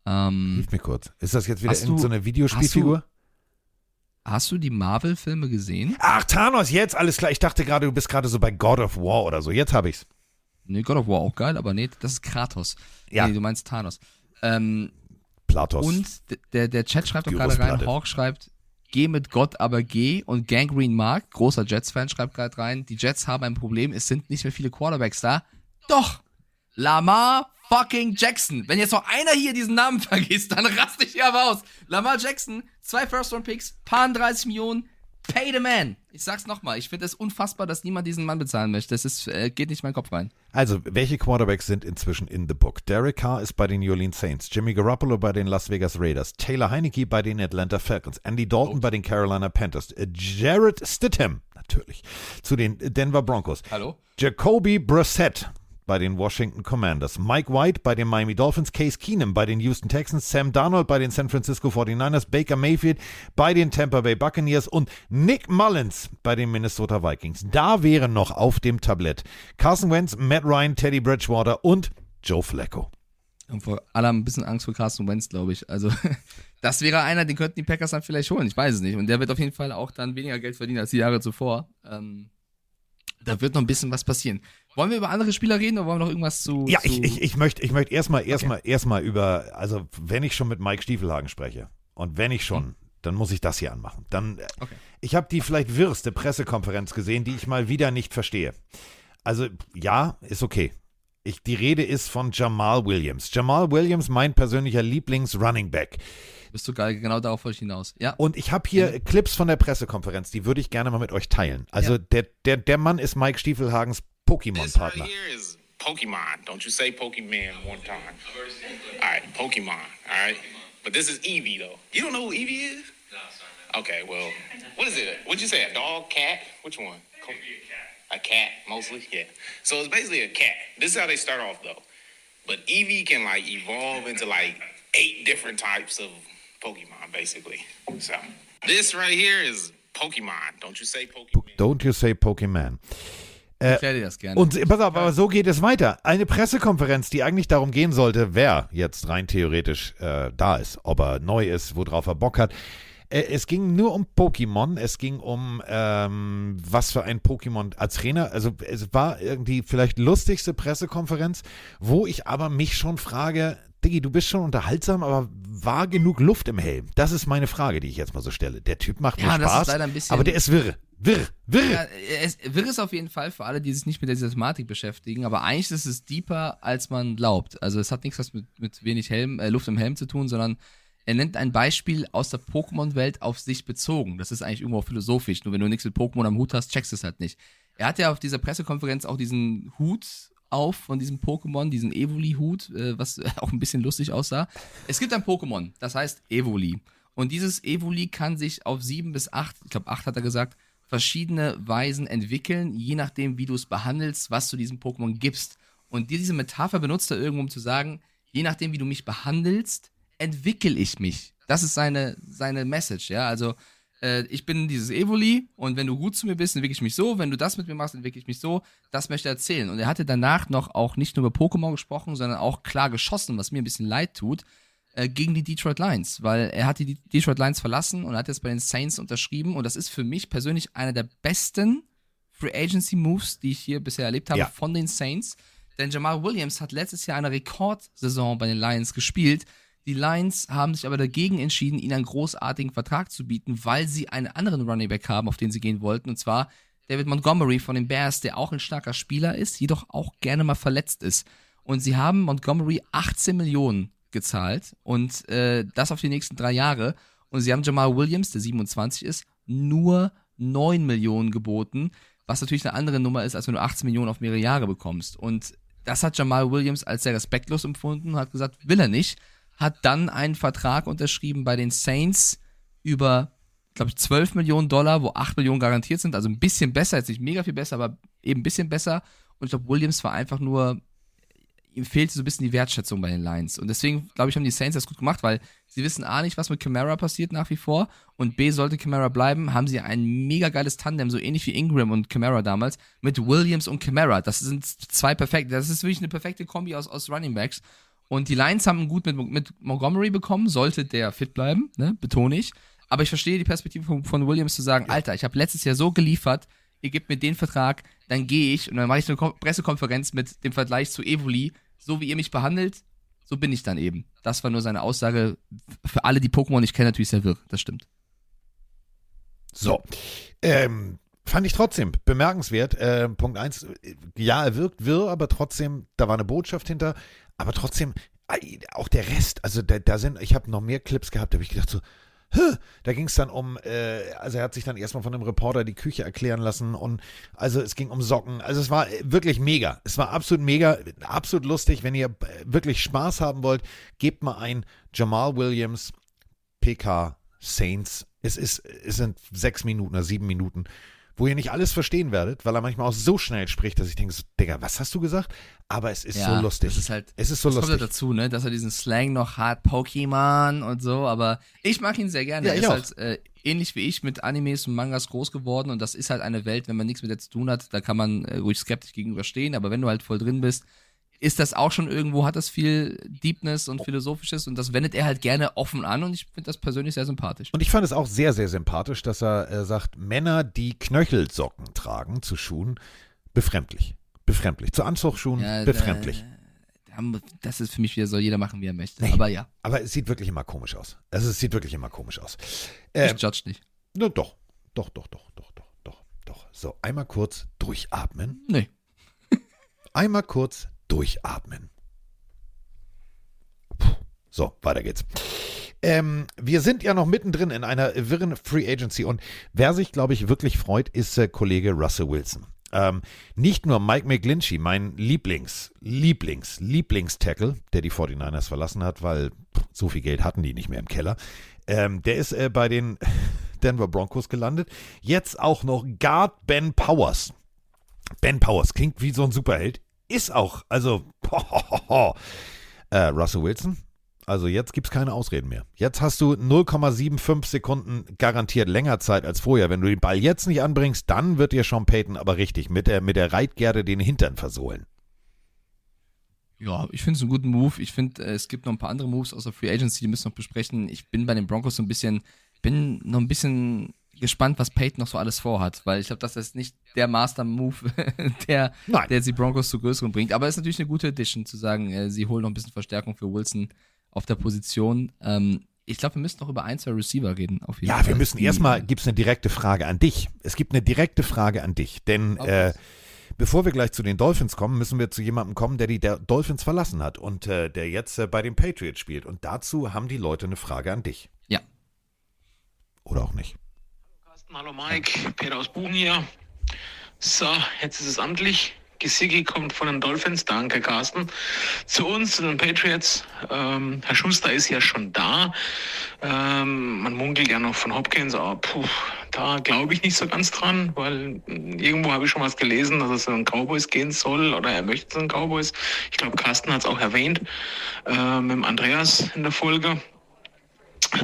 [0.08, 1.12] Ähm, Hilf mir kurz.
[1.20, 3.04] Ist das jetzt wieder du- so eine Videospielfigur?
[4.24, 5.96] Hast du die Marvel-Filme gesehen?
[6.00, 7.30] Ach, Thanos, jetzt, alles klar.
[7.30, 9.50] Ich dachte gerade, du bist gerade so bei God of War oder so.
[9.50, 10.06] Jetzt habe ich's.
[10.64, 12.76] Nee, God of War auch geil, aber nee, das ist Kratos.
[13.10, 13.26] Ja.
[13.26, 14.00] Nee, du meinst Thanos.
[14.42, 14.92] Ähm,
[15.46, 15.86] Platos.
[15.86, 16.06] und
[16.52, 17.86] der, der Chat schreibt doch gerade rein.
[17.86, 18.50] Hawk schreibt,
[18.90, 20.22] geh mit Gott, aber geh.
[20.24, 24.28] Und Gangrene Mark, großer Jets-Fan, schreibt gerade rein, die Jets haben ein Problem, es sind
[24.28, 25.42] nicht mehr viele Quarterbacks da.
[25.88, 26.20] Doch!
[26.74, 28.64] Lamar fucking Jackson.
[28.66, 31.62] Wenn jetzt noch einer hier diesen Namen vergisst, dann raste ich hier aber aus.
[31.86, 34.88] Lamar Jackson, zwei First-Round-Picks, paar 30 Millionen,
[35.28, 35.96] pay the man.
[36.10, 38.94] Ich sag's nochmal, ich finde es unfassbar, dass niemand diesen Mann bezahlen möchte.
[38.94, 40.32] Das ist, äh, geht nicht in meinen Kopf rein.
[40.52, 42.84] Also, welche Quarterbacks sind inzwischen in the book?
[42.86, 46.32] Derek Carr ist bei den New Orleans Saints, Jimmy Garoppolo bei den Las Vegas Raiders,
[46.32, 51.42] Taylor Heineke bei den Atlanta Falcons, Andy Dalton bei den Carolina Panthers, äh, Jared Stidham,
[51.54, 52.02] natürlich,
[52.42, 53.98] zu den Denver Broncos, Hallo?
[54.18, 55.50] Jacoby Brissett
[55.88, 59.88] bei den Washington Commanders, Mike White bei den Miami Dolphins, Case Keenum bei den Houston
[59.88, 62.98] Texans, Sam Darnold bei den San Francisco 49ers, Baker Mayfield
[63.34, 67.46] bei den Tampa Bay Buccaneers und Nick Mullins bei den Minnesota Vikings.
[67.50, 69.24] Da wären noch auf dem Tablett
[69.56, 71.90] Carson Wentz, Matt Ryan, Teddy Bridgewater und
[72.22, 72.90] Joe Flacco.
[73.94, 75.70] Alle haben ein bisschen Angst vor Carson Wentz, glaube ich.
[75.70, 75.90] Also,
[76.60, 78.46] das wäre einer, den könnten die Packers dann vielleicht holen.
[78.46, 78.96] Ich weiß es nicht.
[78.96, 81.70] Und der wird auf jeden Fall auch dann weniger Geld verdienen als die Jahre zuvor.
[81.82, 82.28] Ähm,
[83.24, 84.40] da wird noch ein bisschen was passieren.
[84.78, 86.64] Wollen wir über andere Spieler reden oder wollen wir noch irgendwas zu.
[86.68, 90.34] Ja, zu ich, ich, ich möchte ich möchte erstmal erstmal erstmal über also wenn ich
[90.36, 94.06] schon mit Mike Stiefelhagen spreche und wenn ich schon dann muss ich das hier anmachen.
[94.10, 94.74] Dann, Okay.
[95.00, 98.54] ich habe die vielleicht wirrste Pressekonferenz gesehen, die ich mal wieder nicht verstehe.
[99.24, 100.72] Also ja, ist okay.
[101.24, 103.32] Ich, die Rede ist von Jamal Williams.
[103.32, 105.98] Jamal Williams, mein persönlicher Lieblings-Running Back.
[106.52, 107.94] Bist du geil, genau darauf wollte ich hinaus.
[107.98, 108.14] Ja.
[108.16, 111.28] Und ich habe hier Clips von der Pressekonferenz, die würde ich gerne mal mit euch
[111.28, 111.66] teilen.
[111.70, 111.98] Also Ja.
[111.98, 115.04] der, der, der Mann ist Mike Stiefelhagens This right Pokémon-Partner.
[115.04, 116.44] here is Pokemon.
[116.44, 118.14] Don't you say Pokemon one time.
[118.94, 119.68] All right, Pokemon.
[119.68, 120.36] All right,
[120.84, 121.78] but this is Eevee though.
[121.92, 122.84] You don't know who Eevee is?
[123.10, 123.82] No, sorry.
[123.82, 124.30] Okay, well,
[124.76, 125.18] what is it?
[125.24, 125.70] What'd you say?
[125.70, 126.40] A dog, cat?
[126.62, 126.98] Which one?
[128.10, 129.06] A cat, mostly.
[129.12, 129.24] Yeah.
[129.62, 130.54] So it's basically a cat.
[130.78, 131.82] This is how they start off though.
[132.46, 134.60] But Eevee can like evolve into like
[134.94, 136.08] eight different types of
[136.62, 137.60] Pokemon, basically.
[137.98, 138.14] So
[138.66, 140.60] this right here is Pokemon.
[140.60, 141.56] Don't you say Pokemon?
[141.56, 142.14] Don't you say
[143.60, 144.40] Dir das gerne.
[144.40, 145.98] Und pass auf, aber so geht es weiter.
[146.04, 151.00] Eine Pressekonferenz, die eigentlich darum gehen sollte, wer jetzt rein theoretisch äh, da ist, ob
[151.00, 152.52] er neu ist, worauf er Bock hat.
[153.10, 157.94] Äh, es ging nur um Pokémon, es ging um ähm, was für ein Pokémon als
[157.94, 158.32] Trainer.
[158.32, 161.42] Also es war irgendwie vielleicht lustigste Pressekonferenz,
[161.80, 166.48] wo ich aber mich schon frage, Diggi, du bist schon unterhaltsam, aber war genug Luft
[166.48, 166.86] im Helm?
[166.94, 168.60] Das ist meine Frage, die ich jetzt mal so stelle.
[168.60, 170.76] Der Typ macht Ja, mir das ist Spaß, leider ein bisschen- aber der ist wirr.
[171.00, 171.70] Wirr, wirr.
[171.70, 171.84] Ja,
[172.22, 175.24] es wirr ist auf jeden Fall für alle, die sich nicht mit dieser Thematik beschäftigen,
[175.24, 177.62] aber eigentlich ist es deeper, als man glaubt.
[177.62, 180.26] Also es hat nichts was mit, mit wenig Helm, äh, Luft im Helm zu tun,
[180.28, 180.56] sondern
[181.06, 184.18] er nennt ein Beispiel aus der Pokémon-Welt auf sich bezogen.
[184.18, 185.44] Das ist eigentlich irgendwo philosophisch.
[185.44, 187.38] Nur wenn du nichts mit Pokémon am Hut hast, checkst du es halt nicht.
[187.76, 190.04] Er hat ja auf dieser Pressekonferenz auch diesen Hut
[190.50, 194.48] auf von diesem Pokémon, diesen Evoli-Hut, äh, was auch ein bisschen lustig aussah.
[194.86, 196.80] Es gibt ein Pokémon, das heißt Evoli.
[197.14, 200.56] Und dieses Evoli kann sich auf sieben bis acht, ich glaube acht hat er gesagt,
[200.86, 205.58] verschiedene Weisen entwickeln, je nachdem, wie du es behandelst, was du diesem Pokémon gibst.
[205.88, 208.00] Und diese Metapher benutzt er irgendwo, um zu sagen,
[208.32, 211.34] je nachdem, wie du mich behandelst, entwickle ich mich.
[211.46, 213.28] Das ist seine, seine Message, ja.
[213.28, 213.54] Also,
[214.02, 216.94] äh, ich bin dieses Evoli und wenn du gut zu mir bist, entwickle ich mich
[216.94, 217.18] so.
[217.18, 218.62] Wenn du das mit mir machst, entwickle ich mich so.
[218.90, 219.68] Das möchte er erzählen.
[219.70, 223.36] Und er hatte danach noch auch nicht nur über Pokémon gesprochen, sondern auch klar geschossen,
[223.38, 224.42] was mir ein bisschen leid tut,
[224.94, 228.42] äh, gegen die Detroit Lions, weil er hat die Detroit Lions verlassen und hat jetzt
[228.42, 231.82] bei den Saints unterschrieben und das ist für mich persönlich einer der besten
[232.30, 234.46] Free Agency Moves, die ich hier bisher erlebt habe Ja.
[234.46, 235.36] von den Saints.
[235.78, 239.44] Denn Jamal Williams hat letztes Jahr eine Rekordsaison bei den Lions gespielt.
[239.88, 244.10] Die Lions haben sich aber dagegen entschieden, ihm einen großartigen Vertrag zu bieten, weil sie
[244.10, 246.50] einen anderen Running Back haben, auf den sie gehen wollten, und zwar
[246.88, 250.56] David Montgomery von den Bears, der auch ein starker Spieler ist, jedoch auch gerne mal
[250.56, 251.26] verletzt ist.
[251.62, 256.94] Und sie haben Montgomery 18 Millionen gezahlt und äh, das auf die nächsten drei Jahre.
[257.30, 261.92] Und sie haben Jamal Williams, der 27 ist, nur 9 Millionen geboten,
[262.26, 265.16] was natürlich eine andere Nummer ist, als wenn du 18 Millionen auf mehrere Jahre bekommst.
[265.16, 269.18] Und das hat Jamal Williams als sehr respektlos empfunden und hat gesagt, will er nicht.
[269.58, 272.40] Hat dann einen Vertrag unterschrieben bei den Saints
[272.82, 273.32] über,
[273.74, 276.14] glaube ich, 12 Millionen Dollar, wo 8 Millionen garantiert sind.
[276.14, 279.02] Also ein bisschen besser, jetzt nicht mega viel besser, aber eben ein bisschen besser.
[279.38, 280.80] Und ich glaube, Williams war einfach nur,
[281.74, 283.58] ihm fehlte so ein bisschen die Wertschätzung bei den Lions.
[283.58, 286.36] Und deswegen, glaube ich, haben die Saints das gut gemacht, weil sie wissen A nicht,
[286.36, 287.88] was mit Camara passiert nach wie vor.
[288.16, 291.90] Und B, sollte Camara bleiben, haben sie ein mega geiles Tandem, so ähnlich wie Ingram
[291.90, 294.20] und Camara damals, mit Williams und Camara.
[294.20, 297.62] Das sind zwei perfekte, das ist wirklich eine perfekte Kombi aus, aus Running Backs.
[298.08, 302.38] Und die Lions haben gut mit, mit Montgomery bekommen, sollte der fit bleiben, ne, betone
[302.38, 302.52] ich.
[302.88, 305.74] Aber ich verstehe die Perspektive von, von Williams zu sagen, Alter, ich habe letztes Jahr
[305.74, 306.48] so geliefert,
[306.80, 310.14] ihr gebt mir den Vertrag, dann gehe ich und dann mache ich eine Ko- Pressekonferenz
[310.14, 311.52] mit dem Vergleich zu Evoli.
[311.76, 312.82] So wie ihr mich behandelt,
[313.24, 314.06] so bin ich dann eben.
[314.22, 315.38] Das war nur seine Aussage.
[315.84, 317.36] Für alle, die Pokémon nicht kennen, natürlich sehr wirr.
[317.48, 317.86] Das stimmt.
[319.52, 319.82] So.
[320.42, 322.76] Ähm, fand ich trotzdem bemerkenswert.
[322.80, 326.94] Ähm, Punkt eins, äh, ja, er wirkt wirr, aber trotzdem, da war eine Botschaft hinter.
[327.38, 327.94] Aber trotzdem,
[328.72, 331.44] auch der Rest, also da, da sind, ich habe noch mehr Clips gehabt, da habe
[331.44, 331.80] ich gedacht so?
[332.82, 335.64] Da ging es dann um, äh, also er hat sich dann erstmal von einem Reporter
[335.64, 337.00] die Küche erklären lassen und
[337.34, 338.42] also es ging um Socken.
[338.42, 339.80] Also es war äh, wirklich mega.
[339.84, 341.82] Es war absolut mega, absolut lustig.
[341.82, 343.62] Wenn ihr äh, wirklich Spaß haben wollt,
[343.98, 345.92] gebt mal ein Jamal Williams
[346.60, 348.06] PK Saints.
[348.20, 350.64] Es ist, es sind sechs Minuten oder sieben Minuten,
[351.18, 353.96] wo ihr nicht alles verstehen werdet, weil er manchmal auch so schnell spricht, dass ich
[353.96, 355.34] denke, so, Digga, was hast du gesagt?
[355.68, 356.70] Aber es ist so lustig.
[356.70, 357.80] Das ist halt, es ist so das kommt lustig.
[357.80, 361.98] halt dazu, ne, dass er diesen Slang noch hat, Pokémon und so, aber ich mag
[361.98, 362.46] ihn sehr gerne.
[362.46, 362.70] Ja, er ist auch.
[362.70, 366.22] halt äh, ähnlich wie ich mit Animes und Mangas groß geworden und das ist halt
[366.22, 368.58] eine Welt, wenn man nichts mit der zu tun hat, da kann man äh, ruhig
[368.58, 370.64] skeptisch gegenüberstehen, aber wenn du halt voll drin bist,
[371.20, 375.04] ist das auch schon irgendwo, hat das viel Deepness und Philosophisches und das wendet er
[375.04, 377.52] halt gerne offen an und ich finde das persönlich sehr sympathisch.
[377.52, 381.74] Und ich fand es auch sehr, sehr sympathisch, dass er äh, sagt, Männer, die Knöchelsocken
[381.74, 382.78] tragen zu Schuhen,
[383.34, 383.96] befremdlich.
[384.26, 384.72] Befremdlich.
[384.72, 386.24] Zu Anzugsschuhen, ja, befremdlich.
[386.86, 387.02] Da,
[387.42, 389.02] das ist für mich wieder soll jeder machen, wie er möchte.
[389.02, 389.48] Nee, aber ja.
[389.62, 390.98] Aber es sieht wirklich immer komisch aus.
[391.10, 392.36] Also es sieht wirklich immer komisch aus.
[392.92, 393.62] Äh, ich ähm, judge nicht.
[393.94, 394.36] Na doch,
[394.74, 396.48] doch, doch, doch, doch, doch, doch, doch.
[396.52, 398.44] So, einmal kurz durchatmen.
[398.48, 398.68] Nee.
[399.92, 401.70] einmal kurz durchatmen.
[404.30, 405.04] So, weiter geht's.
[405.80, 409.20] Ähm, wir sind ja noch mittendrin in einer wirren Free Agency und
[409.52, 412.46] wer sich, glaube ich, wirklich freut, ist äh, Kollege Russell Wilson.
[412.72, 413.02] Ähm,
[413.34, 419.30] nicht nur Mike McGlinchey, mein Lieblings, Lieblings, Lieblingstackle, der die 49ers verlassen hat, weil
[419.72, 421.16] so viel Geld hatten die nicht mehr im Keller.
[421.66, 422.98] Ähm, der ist äh, bei den
[423.62, 424.68] Denver Broncos gelandet.
[425.00, 427.32] Jetzt auch noch Guard Ben Powers.
[428.20, 429.80] Ben Powers klingt wie so ein Superheld.
[430.08, 430.64] Ist auch.
[430.68, 431.04] Also,
[432.90, 433.76] äh, Russell Wilson.
[434.28, 435.64] Also jetzt gibt es keine Ausreden mehr.
[435.74, 439.70] Jetzt hast du 0,75 Sekunden garantiert länger Zeit als vorher.
[439.70, 442.88] Wenn du den Ball jetzt nicht anbringst, dann wird dir Sean Payton aber richtig mit
[442.88, 444.84] der, mit der Reitgerde den Hintern versohlen.
[446.58, 447.80] Ja, ich finde es einen guten Move.
[447.80, 450.08] Ich finde, äh, es gibt noch ein paar andere Moves aus der Free Agency, die
[450.08, 450.90] müssen wir noch besprechen.
[450.90, 452.22] Ich bin bei den Broncos so ein bisschen,
[452.60, 456.36] bin noch ein bisschen gespannt, was Peyton noch so alles vorhat, weil ich glaube, das
[456.36, 457.76] ist nicht der Master-Move,
[458.48, 459.08] der, Nein.
[459.08, 460.32] der die Broncos zu größeren bringt.
[460.32, 462.72] Aber es ist natürlich eine gute Addition, zu sagen, äh, sie holen noch ein bisschen
[462.72, 463.68] Verstärkung für Wilson
[464.10, 465.12] auf der Position.
[465.20, 467.62] Ähm, ich glaube, wir müssen noch über ein, zwei Receiver reden.
[467.62, 468.08] Auf jeden Ja, Fall.
[468.08, 470.28] wir müssen erstmal, gibt es eine direkte Frage an dich.
[470.42, 472.04] Es gibt eine direkte Frage an dich.
[472.04, 472.68] Denn Okay.
[472.68, 472.72] äh,
[473.38, 476.62] bevor wir gleich zu den Dolphins kommen, müssen wir zu jemandem kommen, der die Dolphins
[476.62, 479.24] verlassen hat und äh, der jetzt äh, bei den Patriots spielt.
[479.24, 481.30] Und dazu haben die Leute eine Frage an dich.
[481.46, 481.60] Ja.
[483.04, 483.56] Oder auch nicht.
[484.54, 486.24] Hallo Mike, Peter aus Buchen hier.
[487.18, 487.46] So,
[487.82, 488.72] jetzt ist es amtlich.
[488.98, 491.26] Gesicki kommt von den Dolphins, danke Carsten.
[491.84, 493.24] Zu uns, zu den Patriots.
[493.50, 495.52] Ähm, Herr Schuster ist ja schon da.
[496.22, 498.84] Ähm, man munkelt ja noch von Hopkins, aber puh,
[499.32, 503.10] da glaube ich nicht so ganz dran, weil irgendwo habe ich schon was gelesen, dass
[503.10, 505.74] es zu den Cowboys gehen soll oder er möchte zu den Cowboys.
[506.10, 507.42] Ich glaube, Carsten hat es auch erwähnt
[508.06, 510.00] äh, mit dem Andreas in der Folge.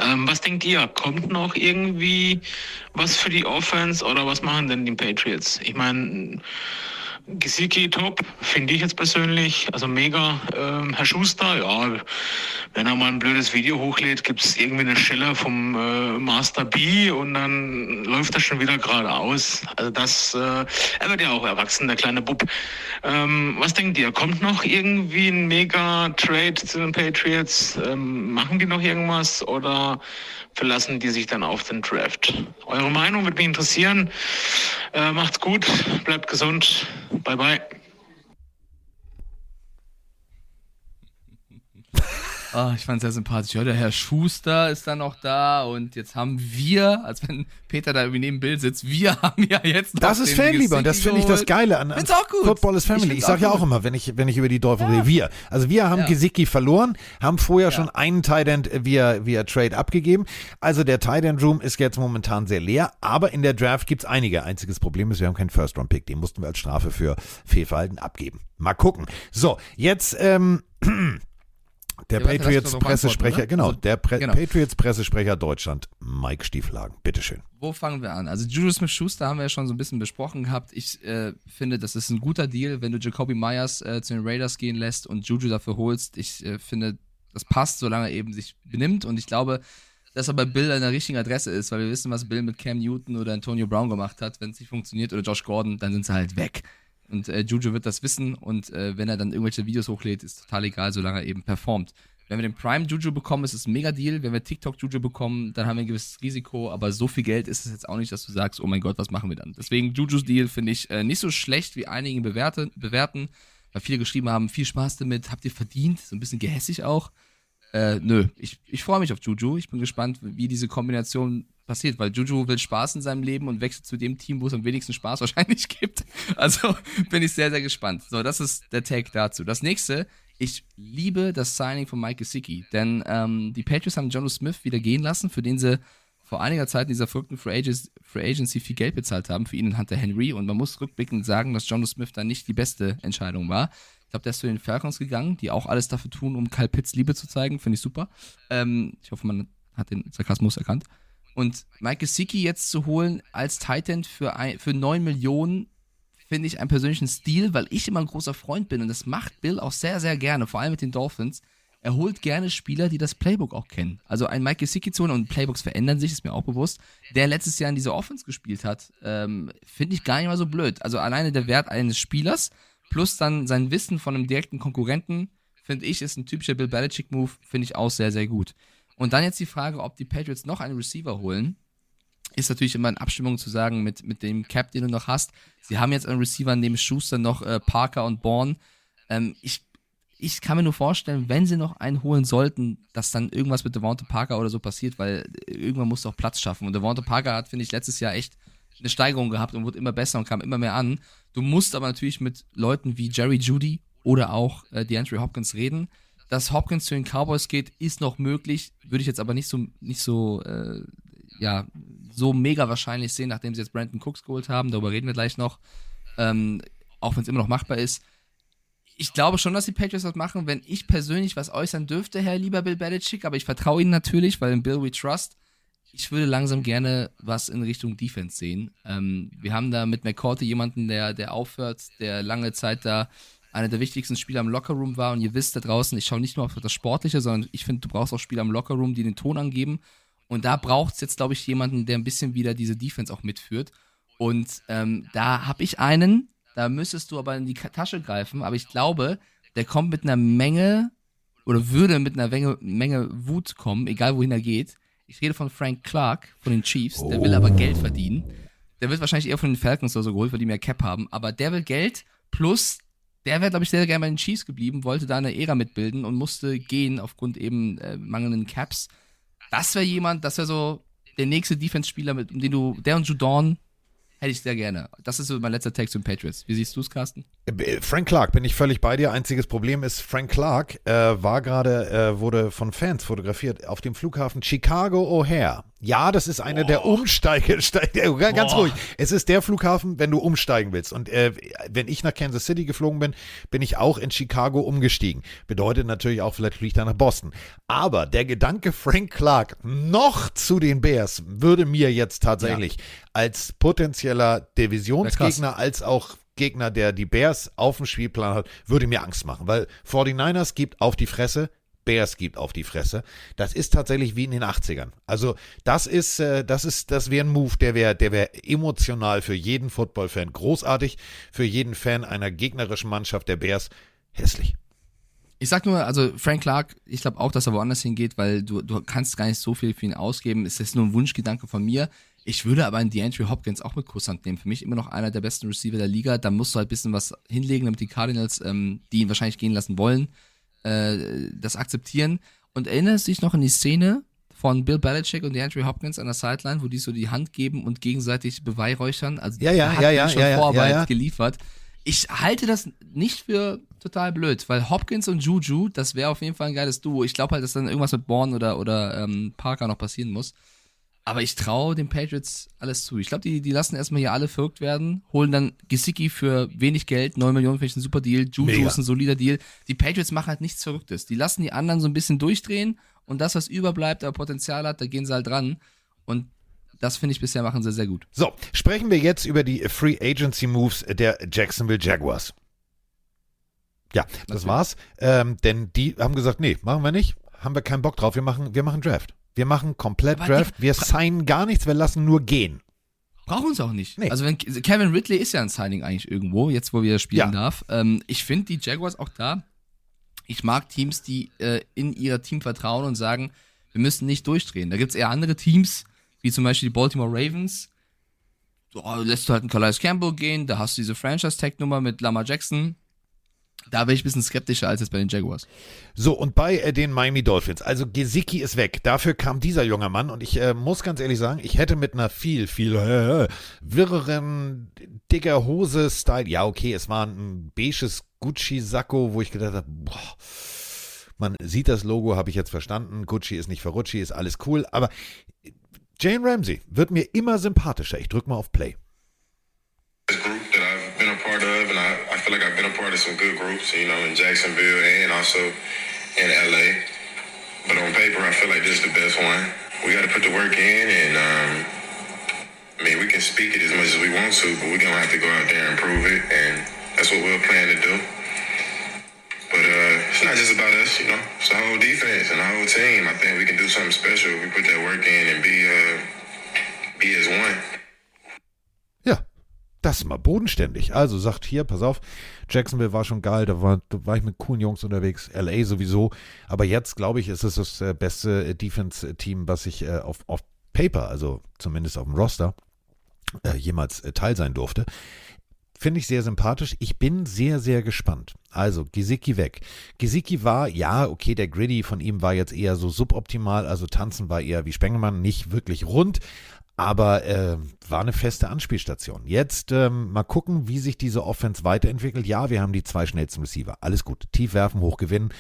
[0.03, 0.87] Ähm, was denkt ihr?
[0.89, 2.41] Kommt noch irgendwie
[2.95, 5.61] was für die Offense oder was machen denn die Patriots?
[5.63, 6.39] Ich meine,
[7.27, 9.67] Gesicki top, finde ich jetzt persönlich.
[9.73, 10.39] Also mega.
[10.55, 11.99] Ähm, Herr Schuster, ja,
[12.75, 16.67] wenn er mal ein blödes Video hochlädt, gibt es irgendwie eine Stelle vom äh, Master
[16.67, 19.63] B und dann läuft er schon wieder geradeaus.
[19.77, 22.45] Also das, äh, er wird ja auch erwachsen, der kleine Bub.
[23.03, 24.13] Ähm, was denkt ihr?
[24.13, 27.79] Kommt noch irgendwie ein Mega-Trade zu den Patriots?
[27.87, 29.99] Ähm, machen die noch irgendwas oder
[30.55, 32.35] verlassen die sich dann auf den Draft?
[32.67, 34.11] Eure Meinung würde mich interessieren.
[34.93, 35.67] Äh, macht's gut,
[36.05, 36.87] bleibt gesund.
[37.23, 37.61] Bye bye.
[42.55, 43.55] Ah, ich fand sehr sympathisch.
[43.55, 47.93] Ja, der Herr Schuster ist dann noch da und jetzt haben wir, als wenn Peter
[47.93, 50.87] da irgendwie neben dem Bild sitzt, wir haben ja jetzt noch Das ist Fanliebe und
[50.87, 51.45] das finde ich das.
[51.47, 52.05] Geile an, an.
[52.45, 53.05] Football is Ich Family.
[53.07, 55.31] Ich, find's sage ja auch immer, wenn ich, wenn ich über die Dolphins rede, wir.
[55.51, 56.07] Also wir haben Ja.
[56.07, 57.73] Gesicki verloren, haben vorher Ja.
[57.73, 60.25] schon einen Tight End via, via Trade abgegeben.
[60.61, 64.03] Also der Tight End Room ist jetzt momentan sehr leer, aber in der Draft gibt
[64.03, 64.45] es einige.
[64.45, 66.07] Einziges Problem ist, wir haben keinen First Round Pick.
[66.07, 68.41] Den mussten wir als Strafe für Fehlverhalten abgeben.
[68.59, 69.07] Mal gucken.
[69.33, 70.63] So, jetzt ähm,
[72.11, 73.79] der Ja, warte, lass mich Patriots doch noch Pressesprecher, beantworten, genau, oder?
[73.79, 74.33] der Pre Genau.
[74.35, 76.97] Patriots Pressesprecher Deutschland, Mike Stieflagen.
[77.03, 77.43] Bitteschön.
[77.61, 78.29] Wo fangen wir an?
[78.29, 80.71] Also Juju Smith-Schuster haben wir ja schon so ein bisschen besprochen gehabt.
[80.73, 84.27] Ich äh, finde, das ist ein guter Deal, wenn du Jacoby Myers äh, zu den
[84.27, 86.17] Raiders gehen lässt und Juju dafür holst.
[86.19, 86.99] Ich äh, finde,
[87.33, 89.61] das passt, solange er eben sich benimmt und ich glaube,
[90.15, 92.57] dass er bei Bill an der richtigen Adresse ist, weil wir wissen, was Bill mit
[92.57, 94.41] Cam Newton oder Antonio Brown gemacht hat.
[94.41, 96.63] Wenn es nicht funktioniert oder Josh Gordon, dann sind sie halt weg.
[97.09, 100.43] Und äh, Juju wird das wissen und äh, wenn er dann irgendwelche Videos hochlädt, ist
[100.43, 101.93] total egal, solange er eben performt.
[102.29, 104.23] Wenn wir den Prime Juju bekommen, ist es ein Mega-Deal.
[104.23, 107.49] Wenn wir TikTok Juju bekommen, dann haben wir ein gewisses Risiko, aber so viel Geld
[107.49, 109.53] ist es jetzt auch nicht, dass du sagst, oh mein Gott, was machen wir dann?
[109.57, 113.29] Deswegen Jujus Deal finde ich äh, nicht so schlecht, wie einigen bewerte, bewerten,
[113.73, 117.13] weil viele geschrieben haben, viel Spaß damit, habt ihr verdient, so ein bisschen gehässig auch.
[117.75, 119.59] Äh, nö, ich, ich freue mich auf Juju.
[119.59, 123.61] Ich bin gespannt, wie diese Kombination passiert, weil Juju will Spaß in seinem Leben und
[123.61, 126.05] wechselt zu dem Team, wo es am wenigsten Spaß wahrscheinlich gibt.
[126.37, 126.75] Also
[127.11, 128.03] bin ich sehr, sehr gespannt.
[128.09, 129.45] So, das ist der Take dazu.
[129.45, 130.07] Das nächste,
[130.39, 134.79] ich liebe das Signing von Mike Gesicki, denn ähm, die Patriots haben Jono Smith wieder
[134.79, 135.79] gehen lassen, für den sie
[136.25, 137.63] vor einiger Zeit in dieser verrückten Free
[138.15, 140.33] Agency, viel Geld bezahlt haben, für ihn und Hunter Henry.
[140.33, 143.71] Und man muss rückblickend sagen, dass Jono Smith da nicht die beste Entscheidung war.
[144.01, 146.69] Ich glaube, der ist zu den Falcons gegangen, die auch alles dafür tun, um Kyle
[146.69, 147.59] Pitts Liebe zu zeigen.
[147.59, 148.09] Finde ich super.
[148.49, 150.85] Ähm, ich hoffe, man hat den Sarkasmus erkannt.
[151.35, 155.69] Und Mike Gesicki jetzt zu holen als Titan für, ein, für 9 Millionen,
[156.27, 159.41] finde ich einen persönlichen Stil, weil ich immer ein großer Freund bin und das macht
[159.41, 161.43] Bill auch sehr, sehr gerne, vor allem mit den Dolphins.
[161.81, 164.01] Er holt gerne Spieler, die das Playbook auch kennen.
[164.07, 166.81] Also ein Mike Gesicki zu holen und Playbooks verändern sich, ist mir auch bewusst,
[167.15, 170.47] der letztes Jahr in dieser Offense gespielt hat, ähm, finde ich gar nicht mal so
[170.47, 170.81] blöd.
[170.83, 172.51] Also alleine der Wert eines Spielers
[172.89, 175.29] plus dann sein Wissen von einem direkten Konkurrenten
[175.65, 178.55] finde ich, ist ein typischer Bill Belichick-Move, finde ich auch sehr, sehr gut.
[178.97, 181.57] Und dann jetzt die Frage, ob die Patriots noch einen Receiver holen.
[182.37, 185.33] Ist natürlich immer in Abstimmung zu sagen mit, mit dem Cap, den du noch hast.
[185.63, 188.57] Sie haben jetzt einen Receiver neben Schuster noch äh, Parker und Bourne.
[189.09, 189.65] Ähm, ich,
[190.19, 193.75] ich kann mir nur vorstellen, wenn sie noch einen holen sollten, dass dann irgendwas mit
[193.75, 196.67] Devonta Parker oder so passiert, weil irgendwann musst du auch Platz schaffen.
[196.67, 198.37] Und Devonta Parker hat, finde ich, letztes Jahr echt
[198.81, 201.01] eine Steigerung gehabt und wurde immer besser und kam immer mehr an.
[201.33, 205.89] Du musst aber natürlich mit Leuten wie Jerry Judy oder auch äh, DeAndre Hopkins reden.
[206.35, 209.69] Dass Hopkins zu den Cowboys geht, ist noch möglich, würde ich jetzt aber nicht so,
[209.79, 210.83] nicht so, äh,
[211.39, 211.65] ja,
[212.11, 214.73] so mega wahrscheinlich sehen, nachdem sie jetzt Brandon Cooks geholt haben.
[214.73, 215.61] Darüber reden wir gleich noch.
[216.19, 216.61] Ähm,
[216.99, 218.03] auch wenn es immer noch machbar ist.
[218.97, 220.49] Ich glaube schon, dass die Patriots das machen.
[220.49, 224.41] Wenn ich persönlich was äußern dürfte, Herr lieber Bill Belichick, aber ich vertraue Ihnen natürlich,
[224.41, 225.37] weil in Bill we trust.
[225.93, 228.75] Ich würde langsam gerne was in Richtung Defense sehen.
[228.85, 233.09] Ähm, wir haben da mit McCourty jemanden, der, der aufhört, der lange Zeit da
[233.55, 235.13] einer der wichtigsten Spieler im Lockerroom war.
[235.13, 237.81] Und ihr wisst da draußen, ich schaue nicht nur auf das Sportliche, sondern ich finde,
[237.81, 239.81] du brauchst auch Spieler im Lockerroom, die den Ton angeben.
[240.27, 243.23] Und da braucht es jetzt, glaube ich, jemanden, der ein bisschen wieder diese Defense auch
[243.23, 243.71] mitführt.
[244.19, 248.43] Und ähm, da habe ich einen, da müsstest du aber in die Tasche greifen.
[248.43, 249.21] Aber ich glaube,
[249.55, 250.91] der kommt mit einer Menge
[251.47, 254.79] oder würde mit einer Menge, Menge Wut kommen, egal wohin er geht.
[255.07, 257.07] Ich rede von Frank Clark von den Chiefs.
[257.07, 258.25] Der will aber Geld verdienen.
[258.81, 261.07] Der wird wahrscheinlich eher von den Falcons oder so geholt, weil die mehr Cap haben.
[261.13, 262.79] Aber der will Geld plus
[263.27, 266.05] der wäre, glaube ich, sehr, gerne bei den Chiefs geblieben, wollte da eine Ära mitbilden
[266.05, 268.89] und musste gehen aufgrund eben äh, mangelnden Caps.
[269.51, 270.85] Das wäre jemand, das wäre so
[271.17, 273.59] der nächste Defense-Spieler, mit dem du, der und Judon
[274.25, 274.89] hätte ich sehr gerne.
[275.03, 276.45] Das ist so mein letzter Text zu den Patriots.
[276.47, 277.25] Wie siehst du es, Carsten?
[277.47, 279.13] Äh, Frank Clark, bin ich völlig bei dir.
[279.13, 283.95] Einziges Problem ist, Frank Clark äh, war gerade, äh, wurde von Fans fotografiert auf dem
[283.95, 285.63] Flughafen Chicago O'Hare.
[285.81, 286.67] Ja, das ist eine Boah.
[286.69, 287.59] der Umsteige.
[287.59, 288.61] Ganz Boah.
[288.61, 288.73] ruhig.
[288.97, 290.95] Es ist der Flughafen, wenn du umsteigen willst.
[290.95, 291.33] Und äh,
[291.69, 293.15] wenn ich nach Kansas City geflogen bin,
[293.51, 295.23] bin ich auch in Chicago umgestiegen.
[295.47, 297.33] Bedeutet natürlich auch, vielleicht fliege ich da nach Boston.
[297.69, 302.83] Aber der Gedanke, Frank Clark noch zu den Bears, würde mir jetzt tatsächlich ja.
[303.15, 309.03] Als potenzieller Divisionsgegner, als auch Gegner, der die Bears auf dem Spielplan hat, würde mir
[309.03, 309.47] Angst machen.
[309.47, 311.49] Weil 49ers gibt auf die Fresse,
[311.85, 313.05] Bears gibt auf die Fresse.
[313.37, 314.89] Das ist tatsächlich wie in den 80ern.
[315.07, 319.23] Also das ist, äh, das ist, das wäre ein Move, der wäre, der wäre emotional
[319.23, 320.99] für jeden Football-Fan großartig,
[321.31, 323.69] für jeden Fan einer gegnerischen Mannschaft der Bears
[324.13, 324.55] hässlich.
[325.39, 328.63] Ich sag nur, also Frank Clark, ich glaube auch, dass er woanders hingeht, weil du,
[328.63, 330.47] du kannst gar nicht so viel für ihn ausgeben.
[330.47, 331.91] Es ist nur ein Wunschgedanke von mir.
[332.27, 334.39] Ich würde aber einen DeAndre Hopkins auch mit Kusshand nehmen.
[334.39, 336.17] Für mich immer noch einer der besten Receiver der Liga.
[336.17, 339.37] Da musst du halt ein bisschen was hinlegen, damit die Cardinals, ähm, die ihn wahrscheinlich
[339.37, 340.09] gehen lassen wollen,
[340.63, 342.21] äh, das akzeptieren.
[342.55, 346.07] Und erinnerst du dich noch an die Szene von Bill Belichick und DeAndre Hopkins an
[346.07, 349.19] der Sideline, wo die so die Hand geben und gegenseitig beweihräuchern?
[349.19, 350.85] Also ja, ja, ja, ja, schon ja, Vorarbeit ja, ja.
[350.87, 351.37] geliefert.
[351.85, 356.35] Ich halte das nicht für total blöd, weil Hopkins und Juju, das wäre auf jeden
[356.35, 357.05] Fall ein geiles Duo.
[357.05, 360.33] Ich glaube halt, dass dann irgendwas mit Bourne oder, oder ähm, Parker noch passieren muss.
[361.07, 362.97] Aber ich traue den Patriots alles zu.
[362.99, 366.87] Ich glaube, die, die lassen erstmal hier alle verrückt werden, holen dann Gesicki für wenig
[366.87, 368.69] Geld, 9 Millionen finde ich ein super Deal, Juju Mega.
[368.69, 369.39] ist ein solider Deal.
[369.69, 371.05] Die Patriots machen halt nichts Verrücktes.
[371.05, 374.81] Die lassen die anderen so ein bisschen durchdrehen und das, was überbleibt, aber Potenzial hat,
[374.81, 375.59] da gehen sie halt dran.
[376.07, 376.31] Und
[376.81, 378.07] das finde ich bisher machen sie sehr gut.
[378.11, 382.33] So, sprechen wir jetzt über die Free Agency Moves der Jacksonville Jaguars.
[383.95, 384.47] Ja, das Natürlich.
[384.47, 384.77] war's.
[384.99, 387.15] Ähm, denn die haben gesagt, nee, machen wir nicht.
[387.39, 388.15] Haben wir keinen Bock drauf.
[388.15, 389.15] Wir machen, wir machen Draft.
[389.35, 390.55] Wir machen komplett Aber die- Draft.
[390.61, 391.67] Wir signen gar nichts.
[391.67, 392.61] Wir lassen nur gehen.
[393.27, 393.99] Brauchen sie auch nicht.
[393.99, 394.11] Nee.
[394.11, 397.31] Also wenn Kevin Ridley ist ja ein Signing eigentlich irgendwo, jetzt wo wir spielen Ja.
[397.31, 397.65] darf.
[397.69, 399.43] Ähm, ich finde die Jaguars auch da.
[400.27, 403.33] Ich mag Teams, die äh, in ihr Team vertrauen und sagen,
[403.73, 404.71] wir müssen nicht durchdrehen.
[404.71, 405.85] Da gibt es eher andere Teams,
[406.21, 407.71] wie zum Beispiel die Baltimore Ravens.
[408.73, 412.25] So, lässt du halt einen Calais Campbell gehen, da hast du diese Franchise-Tag-Nummer mit Lamar
[412.25, 412.77] Jackson.
[413.71, 415.47] Da bin ich ein bisschen skeptischer als jetzt bei den Jaguars.
[415.95, 418.83] So, und bei äh, den Miami Dolphins, also Gesicki ist weg.
[418.83, 421.95] Dafür kam dieser junge Mann und ich äh, muss ganz ehrlich sagen, ich hätte mit
[421.95, 423.29] einer viel, viel äh,
[423.61, 424.71] wirreren,
[425.11, 430.17] dicker Hose-Style, ja okay, es war ein beiges Gucci-Sakko, wo ich gedacht habe, boah,
[431.19, 434.67] man sieht das Logo, habe ich jetzt verstanden, Gucci ist nicht Ferrucci, ist alles cool,
[434.73, 434.89] aber
[436.01, 437.99] Jane Ramsey wird mir immer sympathischer.
[437.99, 438.77] Ich drück mal auf Play.
[442.25, 445.13] Feel like I've been a part of some good groups, you know, in Jacksonville and
[445.13, 445.53] also
[446.17, 446.81] in LA.
[447.69, 449.45] But on paper, I feel like this is the best one.
[449.85, 451.53] We got to put the work in, and um,
[452.81, 454.97] I mean, we can speak it as much as we want to, but we're gonna
[454.97, 456.65] have to go out there and prove it, and
[456.97, 457.97] that's what we're planning to do.
[459.53, 461.21] But uh, it's not just about us, you know.
[461.37, 463.05] It's the whole defense and the whole team.
[463.05, 465.69] I think we can do something special if we put that work in and be
[465.69, 466.01] uh,
[466.97, 467.84] be as one.
[469.85, 470.95] Das ist mal bodenständig.
[470.95, 472.01] Also sagt hier, pass auf,
[472.49, 476.11] Jacksonville war schon geil, da war, da war ich mit coolen Jungs unterwegs, LA sowieso.
[476.49, 480.21] Aber jetzt, glaube ich, ist es das äh, beste äh, Defense-Team, was ich äh, auf,
[480.27, 480.41] auf
[480.73, 482.55] Paper, also zumindest auf dem Roster,
[483.59, 484.87] jemals Teil sein durfte.
[485.79, 486.77] Finde ich sehr sympathisch.
[486.79, 488.35] Ich bin sehr, sehr gespannt.
[488.49, 489.61] Also, Gesicki weg.
[489.99, 493.67] Gesicki war, ja, okay, der Gritty von ihm war jetzt eher so suboptimal.
[493.67, 496.21] Also, Tanzen war eher wie Spengemann, nicht wirklich rund.
[496.77, 497.57] Aber äh,
[497.89, 499.27] war eine feste Anspielstation.
[499.27, 502.27] Jetzt ähm, mal gucken, wie sich diese Offense weiterentwickelt.
[502.27, 503.77] Ja, wir haben die zwei schnellsten Receiver.
[503.81, 504.25] Alles gut.
[504.33, 505.31] Tief werfen, hoch gewinnen.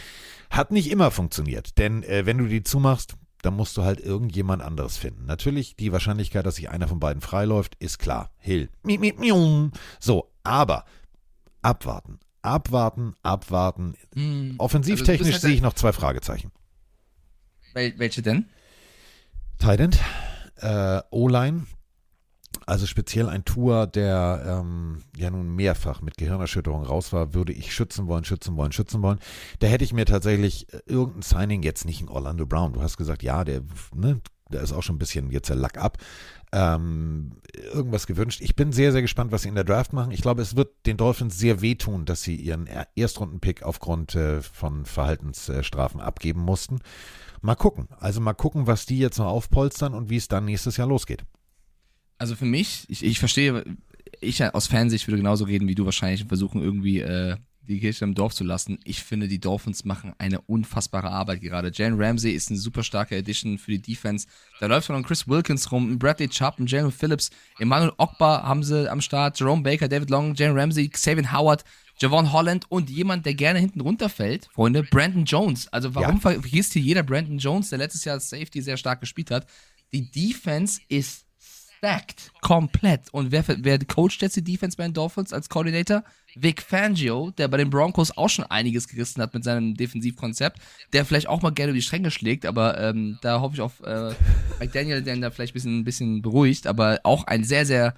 [0.51, 1.76] Hat nicht immer funktioniert.
[1.78, 5.26] Denn äh, wenn du die zumachst, dann musst du halt irgendjemand anderes finden.
[5.26, 8.30] Natürlich, die Wahrscheinlichkeit, dass sich einer von beiden freiläuft, ist klar.
[8.39, 8.70] Hill.
[9.99, 10.85] So, aber
[11.62, 12.20] abwarten.
[12.43, 13.95] Abwarten, abwarten.
[14.14, 14.55] Hm.
[14.59, 16.53] Offensivtechnisch Also halt sehe ich noch zwei Fragezeichen.
[17.72, 18.47] Wel welche denn?
[19.59, 19.99] Tident,
[20.57, 21.66] äh, O-Line,
[22.66, 27.74] also speziell ein Tour, der ähm, ja nun mehrfach mit Gehirnerschütterung raus war, würde ich
[27.74, 29.18] schützen wollen, schützen wollen, schützen wollen.
[29.59, 32.96] Da hätte ich mir tatsächlich äh, irgendein Signing, jetzt nicht ein Orlando Brown, du hast
[32.96, 33.62] gesagt, ja, der,
[33.94, 35.98] ne, der ist auch schon ein bisschen jetzt der Lack ab,
[36.52, 37.32] ähm,
[37.72, 38.40] irgendwas gewünscht.
[38.40, 40.12] Ich bin sehr, sehr gespannt, was sie in der Draft machen.
[40.12, 44.40] Ich glaube, es wird den Dolphins sehr wehtun, dass sie ihren Er- Erstrundenpick aufgrund äh,
[44.40, 46.78] von Verhaltensstrafen abgeben mussten.
[47.45, 47.88] Mal gucken.
[48.01, 51.24] Also mal gucken, was die jetzt noch aufpolstern und wie es dann nächstes Jahr losgeht.
[52.16, 53.62] Also für mich, ich, ich verstehe,
[54.22, 57.36] ich aus Fansicht würde genauso reden wie du wahrscheinlich und versuchen irgendwie äh,
[57.68, 58.78] die Kirche im Dorf zu lassen.
[58.84, 61.70] Ich finde, die Dolphins machen eine unfassbare Arbeit gerade.
[61.70, 64.26] Jalen Ramsey ist eine super starke Addition für die Defense.
[64.61, 67.28] Da läuft noch ein Chris Wilkins rum, ein Bradley Chubb, ein Jalen Phillips,
[67.59, 71.62] Emmanuel Ogba haben sie am Start, Jerome Baker, David Long, Jalen Ramsey, Xavier Howard,
[72.01, 75.68] Javon Holland und jemand, der gerne hinten runterfällt, Freunde, Brandon Jones.
[75.72, 76.20] Also warum Ja.
[76.20, 79.47] vergisst hier jeder Brandon Jones, der letztes Jahr als Safety sehr stark gespielt hat?
[79.92, 81.24] Die Defense ist
[81.78, 82.32] stacked.
[82.40, 83.12] Komplett.
[83.12, 86.03] Und wer, wer coacht jetzt die Defense bei den Dolphins als Coordinator?
[86.34, 90.59] Vic Fangio, der bei den Broncos auch schon einiges gerissen hat mit seinem Defensivkonzept,
[90.92, 93.80] der vielleicht auch mal gerne über die Stränge schlägt, aber ähm, da hoffe ich auf
[93.84, 94.12] äh,
[94.59, 97.95] McDaniel, der ihn da vielleicht ein bisschen, ein bisschen beruhigt, aber auch ein sehr, sehr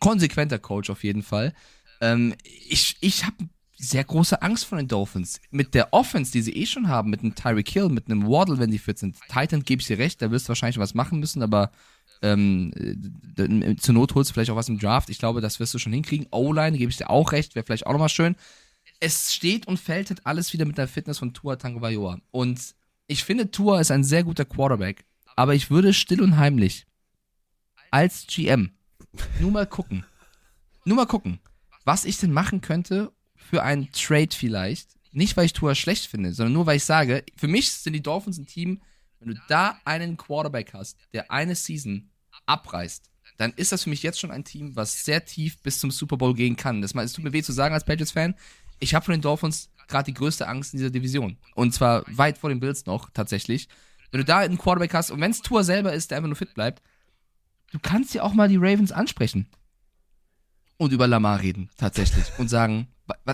[0.00, 1.52] konsequenter Coach auf jeden Fall.
[2.00, 2.34] Ähm,
[2.68, 3.36] ich ich habe
[3.80, 5.40] sehr große Angst vor den Dolphins.
[5.50, 8.58] Mit der Offense, die sie eh schon haben, mit einem Tyreek Hill, mit einem Waddle,
[8.58, 9.16] wenn die fit sind.
[9.28, 11.72] Titan gebe ich dir recht, da wirst du wahrscheinlich was machen müssen, aber
[12.20, 12.72] ähm,
[13.38, 15.08] äh, zur Not holst du vielleicht auch was im Draft.
[15.08, 16.26] Ich glaube, das wirst du schon hinkriegen.
[16.30, 18.36] O-Line, gebe ich dir auch recht, wäre vielleicht auch nochmal schön.
[19.00, 22.20] Es steht und fällt halt alles wieder mit der Fitness von Tua Tagovailoa.
[22.30, 22.74] Und
[23.06, 26.86] ich finde, Tua ist ein sehr guter Quarterback, aber ich würde still und heimlich
[27.90, 28.70] als GM
[29.40, 30.04] nur mal gucken,
[30.84, 31.40] nur mal gucken,
[31.90, 34.90] was ich denn machen könnte für einen Trade vielleicht.
[35.10, 38.00] Nicht, weil ich Tua schlecht finde, sondern nur, weil ich sage, für mich sind die
[38.00, 38.80] Dolphins ein Team,
[39.18, 42.08] wenn du da einen Quarterback hast, der eine Season
[42.46, 45.90] abreißt, dann ist das für mich jetzt schon ein Team, was sehr tief bis zum
[45.90, 46.80] Super Bowl gehen kann.
[46.80, 48.36] Das, es tut mir weh zu sagen als Patriots-Fan,
[48.78, 51.38] ich habe von den Dolphins gerade die größte Angst in dieser Division.
[51.56, 53.66] Und zwar weit vor den Bills noch, tatsächlich.
[54.12, 56.36] Wenn du da einen Quarterback hast und wenn es Tour selber ist, der einfach nur
[56.36, 56.84] fit bleibt,
[57.72, 59.48] du kannst ja auch mal die Ravens ansprechen.
[60.80, 62.24] Und über Lamar reden, tatsächlich.
[62.38, 62.88] und sagen,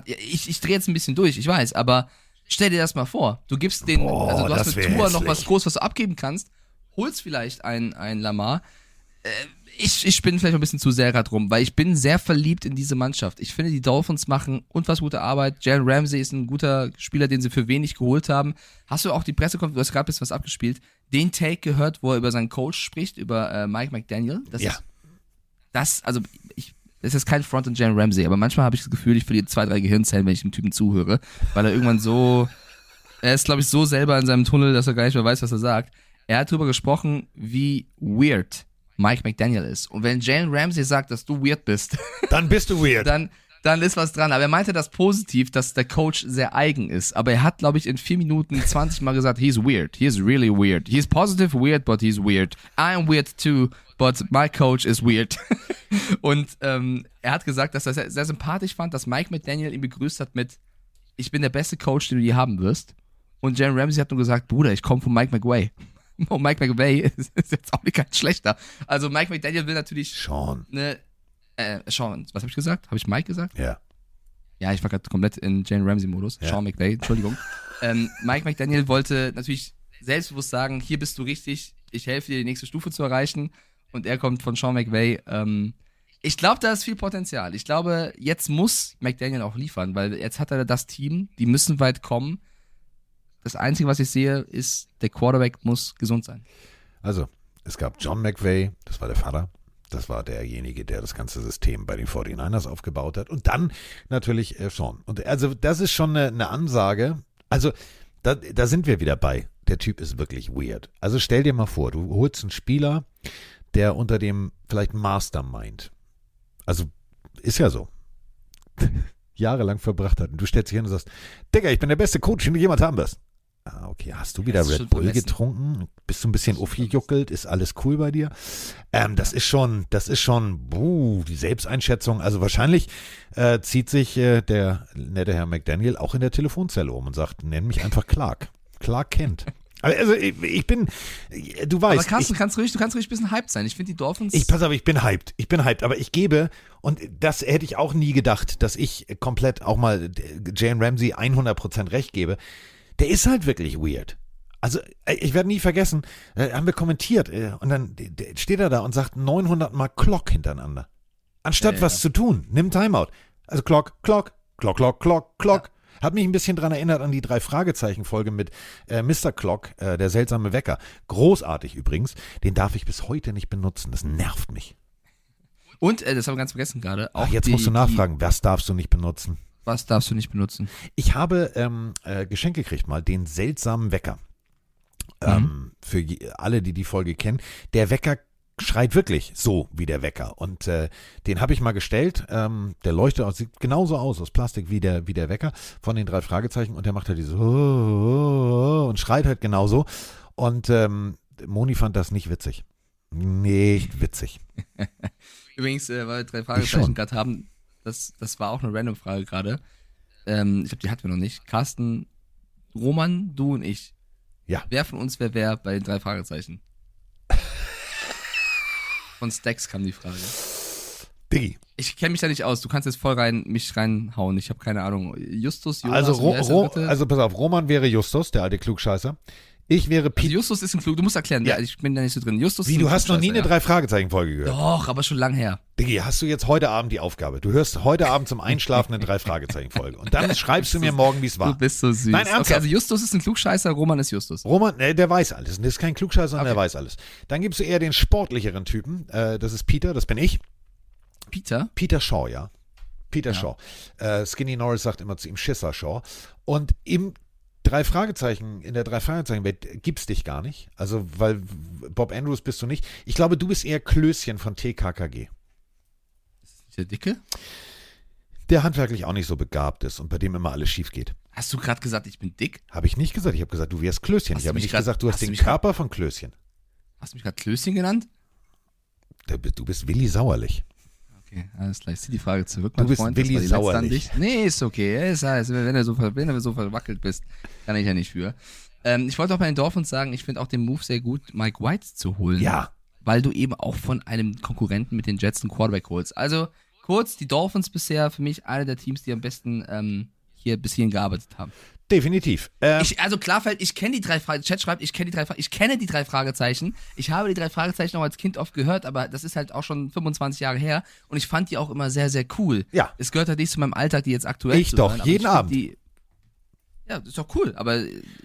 [0.04, 2.08] ich, ich drehe jetzt ein bisschen durch, ich weiß, aber
[2.48, 3.40] stell dir das mal vor.
[3.46, 6.16] Du gibst den, Boah, also du hast mit Tour noch was Großes, was du abgeben
[6.16, 6.50] kannst,
[6.96, 8.62] holst vielleicht ein, ein Lamar.
[9.22, 9.30] Äh,
[9.78, 12.64] ich, ich bin vielleicht ein bisschen zu sehr gerade rum, weil ich bin sehr verliebt
[12.64, 13.38] in diese Mannschaft.
[13.38, 15.64] Ich finde, die Dolphins machen unfassbar gute Arbeit.
[15.64, 18.54] Jalen Ramsey ist ein guter Spieler, den sie für wenig geholt haben.
[18.88, 20.80] Hast du auch die Pressekonferenz, du hast gerade ein bisschen was abgespielt,
[21.12, 24.40] den Take gehört, wo er über seinen Coach spricht, über äh, Mike McDaniel?
[24.50, 24.72] Das Ja.
[24.72, 24.82] ist
[25.72, 26.20] das, also
[26.54, 26.74] ich,
[27.06, 29.46] das ist kein Front an Jalen Ramsey, aber manchmal habe ich das Gefühl, ich verliere
[29.46, 31.20] zwei, drei Gehirnzellen, wenn ich dem Typen zuhöre,
[31.54, 32.48] weil er irgendwann so,
[33.22, 35.40] er ist, glaube ich, so selber in seinem Tunnel, dass er gar nicht mehr weiß,
[35.42, 35.94] was er sagt.
[36.26, 39.88] Er hat darüber gesprochen, wie weird Mike McDaniel ist.
[39.90, 41.96] Und wenn Jalen Ramsey sagt, dass du weird bist,
[42.30, 43.06] Dann bist du weird.
[43.06, 43.30] dann,
[43.66, 44.32] dann ist was dran.
[44.32, 47.14] Aber er meinte das positiv, dass der Coach sehr eigen ist.
[47.14, 49.96] Aber er hat, glaube ich, in vier Minuten 20 Mal gesagt, he's weird.
[49.96, 50.88] He's really weird.
[50.88, 52.56] He's positive weird, but he's weird.
[52.76, 55.36] I'm weird too, but my coach is weird.
[56.20, 59.80] Und ähm, er hat gesagt, dass er sehr, sehr sympathisch fand, dass Mike McDaniel ihn
[59.80, 60.58] begrüßt hat mit,
[61.16, 62.94] ich bin der beste Coach, den du je haben wirst.
[63.40, 65.70] Und Jalen Ramsey hat nur gesagt, Bruder, ich komme von Mike McVay.
[66.28, 68.56] Und Mike McVay ist, ist jetzt auch nicht ganz schlechter.
[68.86, 70.66] Also Mike McDaniel will natürlich Sean.
[70.72, 70.98] eine,
[71.56, 72.86] äh, Sean, was habe ich gesagt?
[72.86, 73.58] Habe ich Mike gesagt?
[73.58, 73.78] Ja.
[74.58, 76.38] Ja, ich war gerade komplett in Jane Ramsey-Modus.
[76.40, 76.48] Ja.
[76.48, 77.36] Sean McVay, Entschuldigung.
[77.82, 82.44] ähm, Mike McDaniel wollte natürlich selbstbewusst sagen, hier bist du richtig, ich helfe dir, die
[82.44, 83.50] nächste Stufe zu erreichen.
[83.92, 85.20] Und er kommt von Sean McVay.
[85.26, 85.74] Ähm,
[86.22, 87.54] ich glaube, da ist viel Potenzial.
[87.54, 91.78] Ich glaube, jetzt muss McDaniel auch liefern, weil jetzt hat er das Team, die müssen
[91.80, 92.40] weit kommen.
[93.44, 96.44] Das Einzige, was ich sehe, ist, der Quarterback muss gesund sein.
[97.02, 97.28] Also,
[97.64, 99.50] es gab John McVay, das war der Vater.
[99.96, 103.30] Das war derjenige, der das ganze System bei den 49ers aufgebaut hat.
[103.30, 103.72] Und dann
[104.08, 105.02] natürlich äh, Sean.
[105.06, 107.18] Und also das ist schon eine, eine Ansage.
[107.48, 107.72] Also
[108.22, 109.48] da, da sind wir wieder bei.
[109.68, 110.90] Der Typ ist wirklich weird.
[111.00, 113.04] Also stell dir mal vor, du holst einen Spieler,
[113.74, 115.90] der unter dem vielleicht Mastermind,
[116.66, 116.84] also
[117.42, 117.88] ist ja so,
[119.34, 120.30] jahrelang verbracht hat.
[120.30, 121.10] Und du stellst dich hin und sagst,
[121.54, 123.18] Digga, ich bin der beste Coach, den du jemals haben wirst.
[123.68, 125.88] Ah, okay, hast du wieder Red Bull getrunken?
[126.06, 127.32] Bist du ein bisschen schon aufgejuckelt?
[127.32, 128.30] Ist alles cool bei dir?
[128.92, 132.20] Ähm, das ist schon, das ist schon, buh, die Selbsteinschätzung.
[132.20, 132.88] Also wahrscheinlich
[133.34, 137.42] äh, zieht sich äh, der nette Herr McDaniel auch in der Telefonzelle um und sagt,
[137.42, 138.50] nenn mich einfach Clark.
[138.78, 139.46] Clark Kent.
[139.82, 140.88] Also ich, ich bin,
[141.66, 143.66] du Aber weißt, Carsten, ich, du kannst ruhig, du kannst ruhig ein bisschen hyped sein.
[143.66, 144.32] Ich finde die Dolphins.
[144.32, 145.34] ich pass auf, ich bin hyped.
[145.36, 146.48] Ich bin hyped, aber ich gebe,
[146.80, 150.10] und das hätte ich auch nie gedacht, dass ich komplett auch mal
[150.56, 152.38] Jane Ramsey 100% recht gebe.
[152.98, 154.18] Der ist halt wirklich weird.
[154.60, 156.02] Also, äh, ich werde nie vergessen,
[156.34, 157.94] äh, haben wir kommentiert, äh, und dann
[158.36, 160.88] steht er da und sagt 900 Mal Clock hintereinander.
[161.42, 162.00] Anstatt Ja, ja, was ja.
[162.00, 163.06] zu tun, nimm Timeout.
[163.46, 165.70] Also Clock, Clock, Clock, Clock, Clock, Clock.
[166.02, 168.50] Hat mich ein bisschen dran erinnert an die drei Fragezeichen-Folge mit
[168.88, 169.32] äh, Mr.
[169.32, 170.78] Clock, äh, der seltsame Wecker.
[171.08, 172.14] Großartig übrigens.
[172.44, 173.92] Den darf ich bis heute nicht benutzen.
[173.92, 174.76] Das nervt mich.
[175.78, 177.14] Und, äh, das haben wir ganz vergessen gerade.
[177.14, 179.38] Auch Ach, jetzt die, musst du nachfragen, was darfst du nicht benutzen?
[179.66, 180.68] Was darfst du nicht benutzen?
[180.94, 184.18] Ich habe ähm, äh, geschenkt gekriegt mal den seltsamen Wecker.
[185.20, 187.40] Ähm, für je, alle, die die Folge kennen.
[187.74, 188.16] Der Wecker
[188.60, 190.38] schreit wirklich so wie der Wecker.
[190.38, 190.88] Und äh,
[191.26, 192.24] den habe ich mal gestellt.
[192.28, 195.52] Ähm, der leuchtet aus, sieht genauso aus, aus Plastik wie der, wie der Wecker
[195.82, 196.76] von den drei Fragezeichen.
[196.76, 199.84] Und der macht halt dieses und schreit halt genauso.
[200.36, 202.64] Und ähm, Moni fand das nicht witzig.
[203.10, 204.38] Nicht witzig.
[205.56, 206.44] Übrigens, äh, weil wir drei.
[206.44, 207.48] Fragezeichen gerade haben,
[207.86, 209.60] das, das war auch eine random Frage gerade.
[210.26, 211.46] Ähm, ich glaube, die hatten wir noch nicht.
[211.46, 212.06] Carsten,
[212.74, 213.94] Roman, du und ich.
[214.46, 214.64] Ja.
[214.68, 216.60] Wer von uns wer wer bei den drei Fragezeichen?
[219.18, 220.16] Von Stacks kam die Frage.
[221.32, 221.58] Diggi.
[221.76, 222.60] Ich kenne mich da nicht aus.
[222.60, 224.36] Du kannst jetzt voll rein mich reinhauen.
[224.36, 225.16] Ich habe keine Ahnung.
[225.18, 229.16] Justus, Jonas, Also, Ro Ro also pass auf, Roman wäre Justus, der alte Klugscheißer.
[229.68, 230.32] Ich wäre Also Pete.
[230.34, 230.96] Justus ist ein Klug.
[230.96, 231.44] Du musst erklären.
[231.44, 231.56] Ja.
[231.56, 231.62] Ja.
[231.62, 232.38] Ich bin da nicht so drin.
[232.38, 234.48] Justus Wie, ist ein du hast noch nie eine Klugscheißer, Drei-Fragezeichen-Folge gehört?
[234.56, 234.76] ja.
[234.76, 235.58] Doch, aber schon lang her.
[235.80, 237.40] Diggi, hast du jetzt heute Abend die Aufgabe?
[237.40, 239.98] Du hörst heute Abend zum Einschlafen eine Drei-Fragezeichen-Folge.
[239.98, 241.58] Und dann schreibst du mir morgen, wie es Du war.
[241.58, 242.06] bist so süß.
[242.06, 242.54] Nein, okay, ernsthaft.
[242.60, 244.44] also Justus ist ein Klugscheißer, Roman ist Justus.
[244.44, 245.56] Roman, äh, der weiß alles.
[245.58, 246.60] Das ist kein Klugscheißer, sondern der Okay.
[246.60, 246.96] weiß alles.
[247.26, 249.08] Dann gibst du eher den sportlicheren Typen.
[249.08, 250.38] Äh, das ist Peter, das bin ich.
[251.30, 251.68] Peter?
[251.74, 252.50] Peter Shaw, ja.
[253.10, 253.34] Peter Ja.
[253.34, 253.56] Shaw.
[253.98, 256.02] Äh, Skinny Norris sagt immer zu ihm Schisser Shaw.
[256.44, 257.14] Und im
[257.66, 260.68] drei Fragezeichen, in der drei Fragezeichen Welt gibt's dich gar nicht.
[260.76, 261.42] Also, weil
[261.90, 262.86] Bob Andrews bist du nicht.
[263.04, 265.28] Ich glaube, du bist eher Klößchen von TKKG.
[266.42, 267.16] Ist der Dicke?
[268.50, 271.14] Der handwerklich auch nicht so begabt ist und bei dem immer alles schief geht.
[271.32, 272.60] Hast du gerade gesagt, ich bin dick?
[272.70, 273.34] Habe ich nicht gesagt.
[273.34, 274.36] Ich habe gesagt, du wärst Klößchen.
[274.36, 276.32] Hast ich habe nicht grad- gesagt, du hast, hast den mich grad- Körper von Klößchen.
[277.00, 278.06] Hast du mich gerade Klößchen genannt?
[279.26, 280.64] Du bist- Du bist Willi Sauerlich.
[281.36, 281.92] Okay, alles klar.
[281.92, 283.16] Ich zieh die Frage zurück, Du mein bist Freund.
[283.16, 284.08] Willi an Sauerlich.
[284.08, 284.18] dich.
[284.18, 285.10] Nee, ist okay.
[285.10, 287.24] Ist heißt, wenn du so, wenn du so verwackelt bist,
[287.66, 288.34] kann ich ja nicht für.
[288.84, 291.34] Ähm, ich wollte auch bei den Dolphins sagen, ich finde auch den Move sehr gut,
[291.34, 292.40] Mike White zu holen.
[292.40, 292.70] Ja.
[293.00, 296.16] Weil du eben auch von einem Konkurrenten mit den Jets einen Quarterback holst.
[296.16, 296.48] Also,
[296.82, 300.08] kurz, die Dolphins bisher für mich eine der Teams, die am besten ähm,
[300.46, 301.52] hier bis hierhin gearbeitet haben.
[301.90, 302.50] Definitiv.
[302.60, 304.46] Ähm, Ich, also Klarfeld, ich kenne die drei Fragezeichen.
[304.48, 306.74] Chat schreibt, ich kenne die drei ich kenne die drei Fragezeichen.
[306.94, 309.62] Ich habe die drei Fragezeichen auch als Kind oft gehört, aber das ist halt auch
[309.62, 312.64] schon 25 Jahre her und ich fand die auch immer sehr, sehr cool.
[312.72, 312.92] Ja.
[312.98, 315.22] Es gehört halt nicht zu meinem Alltag, die jetzt aktuell Ich zu doch, hören, jeden
[315.22, 315.52] ich Abend.
[315.52, 315.78] Die,
[316.88, 317.82] ja, das ist doch cool, aber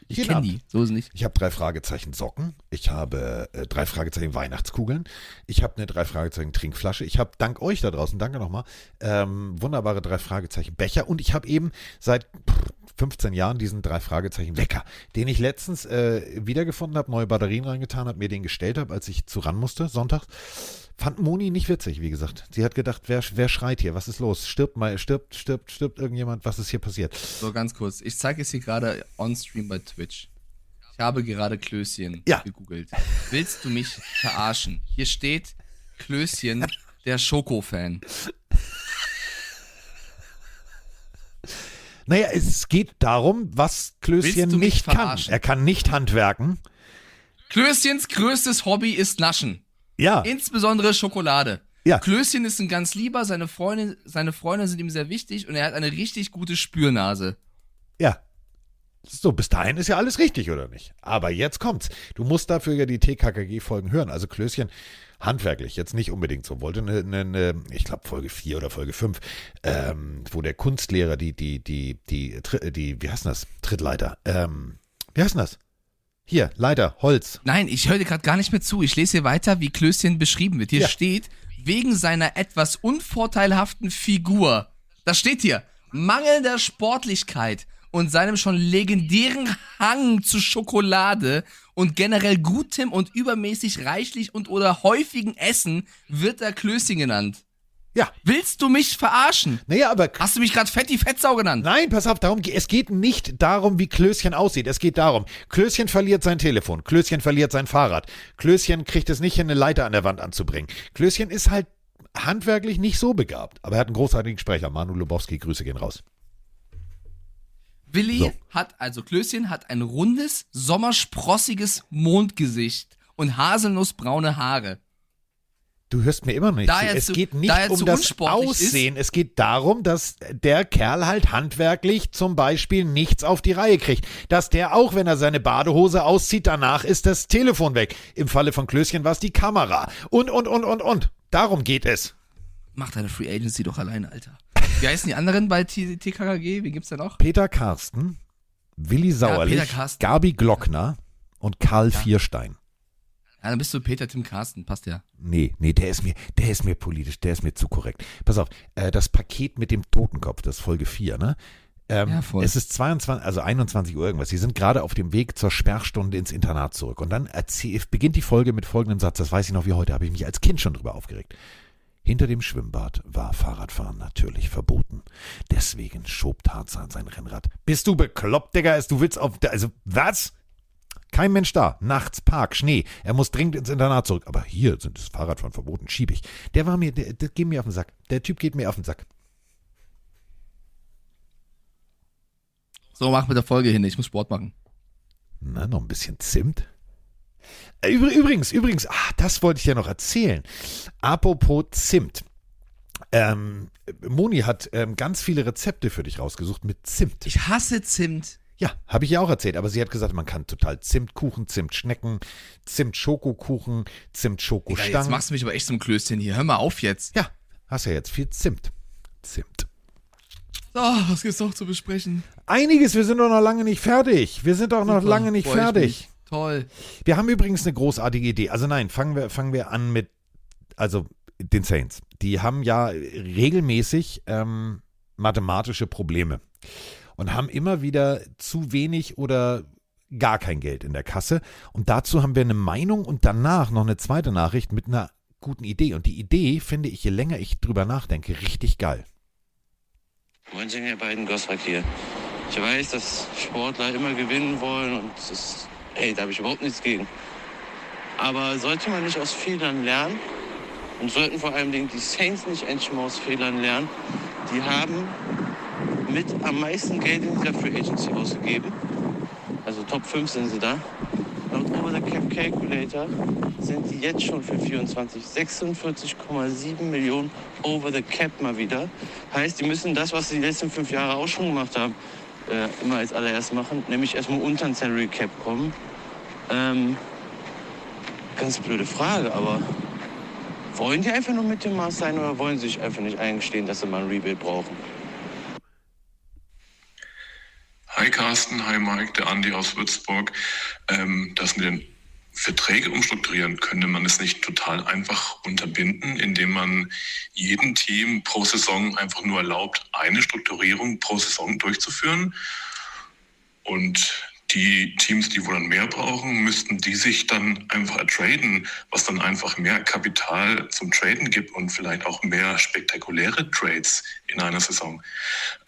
[0.07, 0.59] ich kenne die.
[0.67, 1.09] So ist nicht.
[1.13, 2.53] Ich habe drei Fragezeichen Socken.
[2.73, 5.03] Ich habe äh, drei Fragezeichen Weihnachtskugeln.
[5.45, 7.03] Ich habe eine drei Fragezeichen Trinkflasche.
[7.03, 8.63] Ich habe dank euch da draußen, danke nochmal,
[9.01, 11.09] ähm, wunderbare drei Fragezeichen Becher.
[11.09, 14.85] Und ich habe eben seit pff, 15 Jahren diesen drei Fragezeichen Wecker,
[15.17, 19.09] den ich letztens äh, wiedergefunden habe, neue Batterien reingetan habe, mir den gestellt habe, als
[19.09, 20.27] ich zu ran musste, sonntags.
[20.97, 22.47] Fand Moni nicht witzig, wie gesagt.
[22.51, 23.95] Sie hat gedacht, wer, wer schreit hier?
[23.95, 24.47] Was ist los?
[24.47, 26.45] Stirbt mal, stirbt, stirbt, stirbt irgendjemand?
[26.45, 27.15] Was ist hier passiert?
[27.15, 27.99] So, ganz kurz.
[27.99, 30.29] Ich zeige es hier gerade on-stream bei Twitch.
[31.01, 32.41] Ich habe gerade Klößchen Ja.
[32.41, 32.91] gegoogelt.
[33.31, 34.81] Willst du mich verarschen?
[34.95, 35.55] Hier steht
[35.97, 36.67] Klößchen,
[37.07, 38.01] der Schoko-Fan.
[42.05, 45.19] Naja, es geht darum, was Klößchen nicht kann.
[45.27, 46.59] Er kann nicht handwerken.
[47.49, 49.65] Klößchens größtes Hobby ist Naschen.
[49.97, 51.61] Ja, Insbesondere Schokolade.
[51.83, 51.97] Ja.
[51.97, 55.65] Klößchen ist ein ganz lieber, seine Freunde, seine Freunde sind ihm sehr wichtig und er
[55.65, 57.37] hat eine richtig gute Spürnase.
[57.99, 58.21] ja.
[59.03, 60.93] So, bis dahin ist ja alles richtig, oder nicht?
[61.01, 61.89] Aber jetzt kommt's.
[62.15, 64.09] Du musst dafür ja die TKKG-Folgen hören.
[64.11, 64.69] Also Klößchen,
[65.19, 66.61] handwerklich, jetzt nicht unbedingt so.
[66.61, 69.19] Wollte eine, eine, eine ich glaube Folge 4 oder Folge 5,
[69.63, 73.47] ähm, wo der Kunstlehrer die, die, die, die, Tri- die, wie heißt denn das?
[73.63, 74.17] Trittleiter.
[74.25, 74.77] Ähm,
[75.15, 75.57] wie heißt das?
[76.23, 77.41] Hier, Leiter, Holz.
[77.43, 78.83] Nein, ich höre dir gerade gar nicht mehr zu.
[78.83, 80.69] Ich lese hier weiter, wie Klößchen beschrieben wird.
[80.69, 80.87] Hier Ja.
[80.87, 81.29] steht,
[81.63, 84.67] wegen seiner etwas unvorteilhaften Figur.
[85.05, 85.63] Das steht hier.
[85.91, 91.43] Mangelnder Sportlichkeit und seinem schon legendären Hang zu Schokolade
[91.73, 97.43] und generell gutem und übermäßig reichlich und oder häufigen Essen wird er Klößchen genannt.
[97.93, 98.09] Ja.
[98.23, 99.59] Willst du mich verarschen?
[99.67, 101.65] Naja, aber Hast du mich gerade Fetti Fettsau genannt?
[101.65, 104.67] Nein, pass auf, darum, es geht nicht darum, wie Klößchen aussieht.
[104.67, 108.07] Es geht darum, Klößchen verliert sein Telefon, Klößchen verliert sein Fahrrad,
[108.37, 110.67] Klößchen kriegt es nicht hin, eine Leiter an der Wand anzubringen.
[110.93, 111.67] Klößchen ist halt
[112.15, 114.69] handwerklich nicht so begabt, aber er hat einen großartigen Sprecher.
[114.69, 116.03] Manu Lubowski, Grüße gehen raus.
[117.93, 118.31] Willi So.
[118.49, 124.79] hat, also Klößchen hat ein rundes, sommersprossiges Mondgesicht und haselnussbraune Haare.
[125.89, 126.85] Du hörst mir immer noch nicht Da zu.
[126.95, 128.95] Es zu- geht nicht um das Aussehen.
[128.95, 134.07] Es geht darum, dass der Kerl halt handwerklich zum Beispiel nichts auf die Reihe kriegt.
[134.29, 137.97] Dass der auch, wenn er seine Badehose auszieht, danach ist das Telefon weg.
[138.15, 139.91] Im Falle von Klößchen war es die Kamera.
[140.09, 141.11] Und, und, und, und, und.
[141.29, 142.15] Darum geht es.
[142.73, 144.37] Mach deine Free Agency doch alleine, Alter.
[144.81, 146.63] Wie heißen die anderen bei TKKG?
[146.63, 147.19] Wie gibt's da noch?
[147.19, 148.17] Peter Carsten,
[148.77, 149.99] Willi Sauerlich, Peter Carsten.
[150.01, 150.97] Gabi Glockner
[151.37, 152.57] und Karl Vierstein.
[153.43, 155.03] Ja, dann bist du Peter Tim Carsten, passt ja.
[155.19, 158.03] Nee, nee, der ist mir, der ist mir politisch, der ist mir zu korrekt.
[158.25, 161.35] Pass auf, äh, das Paket mit dem Totenkopf, das ist Folge 4, ne?
[161.89, 162.43] Ähm, Ja, voll.
[162.43, 164.29] Es ist 22, also 21 Uhr irgendwas.
[164.29, 167.01] Sie sind gerade auf dem Weg zur Sperrstunde ins Internat zurück.
[167.01, 167.29] Und dann
[167.89, 169.17] beginnt die Folge mit folgendem Satz.
[169.17, 171.35] Das weiß ich noch wie heute, habe ich mich als Kind schon drüber aufgeregt.
[172.11, 175.01] Hinter dem Schwimmbad war Fahrradfahren natürlich verboten.
[175.49, 177.47] Deswegen schob Tarzan sein Rennrad.
[177.65, 178.75] Bist du bekloppt, Digga?
[178.75, 180.33] Ist- Du willst auf, also, was?
[181.13, 181.77] Kein Mensch da.
[181.79, 182.83] Nachts Park, Schnee.
[183.05, 184.23] Er muss dringend ins Internat zurück.
[184.25, 185.87] Aber hier sind das Fahrradfahren verboten.
[185.87, 186.21] Schieb ich.
[186.53, 187.93] Der war mir, der, der geht mir auf den Sack.
[188.09, 189.05] Der Typ geht mir auf den Sack.
[192.91, 194.51] So, mach mit der Folge hin, ich muss Sport machen.
[195.39, 196.67] Na, noch ein bisschen Zimt.
[197.83, 200.43] Übr- Übrigens, übrigens, ah, das wollte ich ja noch erzählen.
[201.01, 202.23] Apropos Zimt.
[203.11, 203.69] Ähm,
[204.07, 207.25] Moni hat ähm, ganz viele Rezepte für dich rausgesucht mit Zimt.
[207.25, 208.37] Ich hasse Zimt.
[208.57, 212.19] Ja, habe ich ja auch erzählt, aber sie hat gesagt, man kann total Zimtkuchen, Zimtschnecken,
[212.65, 215.09] Zimt-Schokokuchen, jetzt Zimt-Schokostangen.
[215.09, 216.35] machst du mich aber echt zum Klößchen hier.
[216.35, 217.15] Hör mal auf jetzt.
[217.15, 217.27] Ja,
[217.67, 218.71] hast ja jetzt viel Zimt.
[219.23, 219.65] Zimt.
[220.75, 222.23] So, was gibt's noch zu besprechen?
[222.45, 224.45] Einiges, wir sind doch noch lange nicht fertig.
[224.45, 226.07] Wir sind doch noch Super, lange nicht fertig.
[226.31, 226.65] Toll.
[227.03, 228.49] Wir haben übrigens eine großartige Idee.
[228.49, 230.09] Also nein, fangen wir, fangen wir an mit,
[230.77, 231.05] also
[231.39, 231.99] den Saints.
[232.21, 234.81] Die haben ja regelmäßig ähm,
[235.17, 236.39] mathematische Probleme
[237.17, 239.65] und haben immer wieder zu wenig oder
[240.17, 241.41] gar kein Geld in der Kasse.
[241.73, 245.09] Und dazu haben wir eine Meinung und danach noch eine zweite Nachricht mit einer
[245.41, 245.95] guten Idee.
[245.95, 249.03] Und die Idee finde ich, je länger ich drüber nachdenke, richtig geil.
[250.53, 251.83] Moin, sind ihr beiden Gossack hier.
[252.49, 256.81] Ich weiß, dass Sportler immer gewinnen wollen und das hey, da habe ich überhaupt nichts
[256.81, 257.07] gegen.
[258.17, 260.19] Aber sollte man nicht aus Fehlern lernen?
[261.01, 263.89] Und sollten vor allem die Saints nicht endlich mal aus Fehlern lernen?
[264.53, 265.07] Die haben
[266.13, 268.71] mit am meisten Geld in dieser Free Agency ausgegeben.
[269.65, 270.77] Also Top 5 sind sie da.
[271.51, 273.07] Laut Over the Cap Calculator
[273.59, 277.31] sind die jetzt schon für 24 46,7 Millionen
[277.63, 278.89] over the cap mal wieder.
[279.33, 281.95] Heißt, die müssen das, was sie die letzten fünf Jahre auch schon gemacht haben,
[282.51, 285.73] äh, immer als allererst machen, nämlich erstmal unter den Salary Cap kommen.
[286.49, 286.97] Ähm,
[288.37, 289.61] ganz blöde Frage, aber
[290.73, 293.65] wollen die einfach nur mit dem Maß sein oder wollen sie sich einfach nicht eingestehen,
[293.65, 294.75] dass sie mal ein Rebuild brauchen?
[297.89, 300.31] Hi Carsten, hi Mike, der Andi aus Würzburg.
[300.89, 301.90] Ähm, das mit den
[302.41, 306.91] Verträge umstrukturieren, könnte man es nicht total einfach unterbinden, indem man
[307.33, 312.33] jedem Team pro Saison einfach nur erlaubt, eine Strukturierung pro Saison durchzuführen.
[313.63, 319.05] Und die Teams, die wohl dann mehr brauchen, müssten die sich dann einfach ertraden, was
[319.05, 324.59] dann einfach mehr Kapital zum Traden gibt und vielleicht auch mehr spektakuläre Trades in einer
[324.59, 324.99] Saison.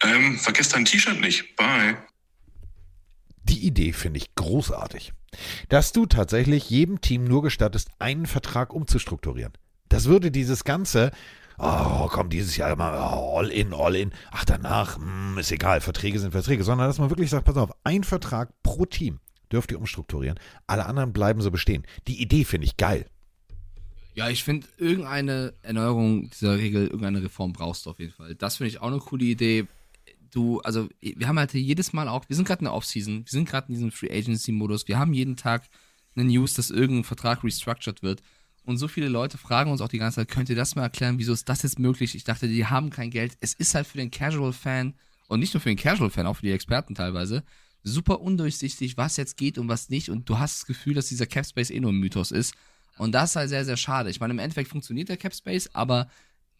[0.02, 1.54] Ähm, vergesst dein T-Shirt nicht.
[1.54, 1.96] Bye.
[3.44, 5.12] Die Idee finde ich großartig.
[5.68, 9.52] Dass du tatsächlich jedem Team nur gestattest, einen Vertrag umzustrukturieren.
[9.88, 11.10] Das würde dieses ganze,
[11.58, 15.80] oh, komm, dieses Jahr immer oh, all in, all in, ach danach, hm, ist egal,
[15.80, 19.20] Verträge sind Verträge, sondern dass man wirklich sagt, pass auf, ein Vertrag pro Team
[19.52, 21.84] dürft ihr umstrukturieren, alle anderen bleiben so bestehen.
[22.08, 23.06] Die Idee finde ich geil.
[24.14, 28.34] Ja, ich finde, irgendeine Erneuerung dieser Regel, irgendeine Reform brauchst du auf jeden Fall.
[28.36, 29.66] Das finde ich auch eine coole Idee.
[30.34, 33.30] Du, also, wir haben halt jedes Mal auch, wir sind gerade in der Offseason, wir
[33.30, 35.62] sind gerade in diesem Free Agency-Modus, wir haben jeden Tag
[36.16, 38.20] eine News, dass irgendein Vertrag restructured wird.
[38.64, 41.18] Und so viele Leute fragen uns auch die ganze Zeit, könnt ihr das mal erklären,
[41.18, 42.16] wieso ist das jetzt möglich?
[42.16, 43.36] Ich dachte, die haben kein Geld.
[43.40, 44.94] Es ist halt für den Casual-Fan
[45.28, 47.44] und nicht nur für den Casual-Fan, auch für die Experten teilweise,
[47.84, 50.08] super undurchsichtig, was jetzt geht und was nicht.
[50.08, 52.54] Und du hast das Gefühl, dass dieser Cap-Space eh nur ein Mythos ist.
[52.98, 54.10] Und das ist halt sehr, sehr schade.
[54.10, 56.08] Ich meine, im Endeffekt funktioniert der Cap Space, aber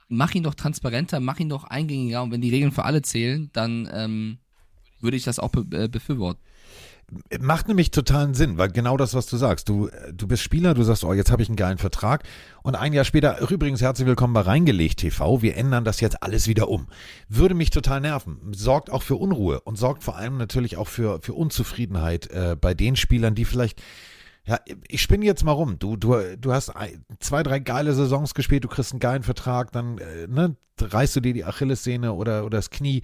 [0.09, 3.51] mach ihn doch transparenter, mach ihn doch eingängiger und wenn die Regeln für alle zählen,
[3.53, 4.39] dann ähm,
[5.01, 6.41] würde ich das auch be äh, befürworten.
[7.39, 9.69] Macht nämlich totalen Sinn, weil genau das, was du sagst.
[9.69, 12.25] Du, du bist Spieler, du sagst, oh, jetzt habe ich einen geilen Vertrag.
[12.63, 15.43] Und ein Jahr später, übrigens, herzlich willkommen bei Reingelegt TV.
[15.43, 16.89] Wir ändern das jetzt alles wieder um.
[17.29, 18.39] Würde mich total nerven.
[18.53, 22.73] Sorgt auch für Unruhe und sorgt vor allem natürlich auch für, für Unzufriedenheit äh, bei
[22.73, 23.83] den Spielern, die vielleicht
[24.47, 25.79] ja, ich spinne jetzt mal rum.
[25.79, 26.73] Du, du, du hast
[27.21, 31.21] zwei, drei geile Saisons gespielt, du kriegst einen geilen Vertrag, dann äh, ne, reißt du
[31.21, 33.03] dir die Achillessehne oder, oder das Knie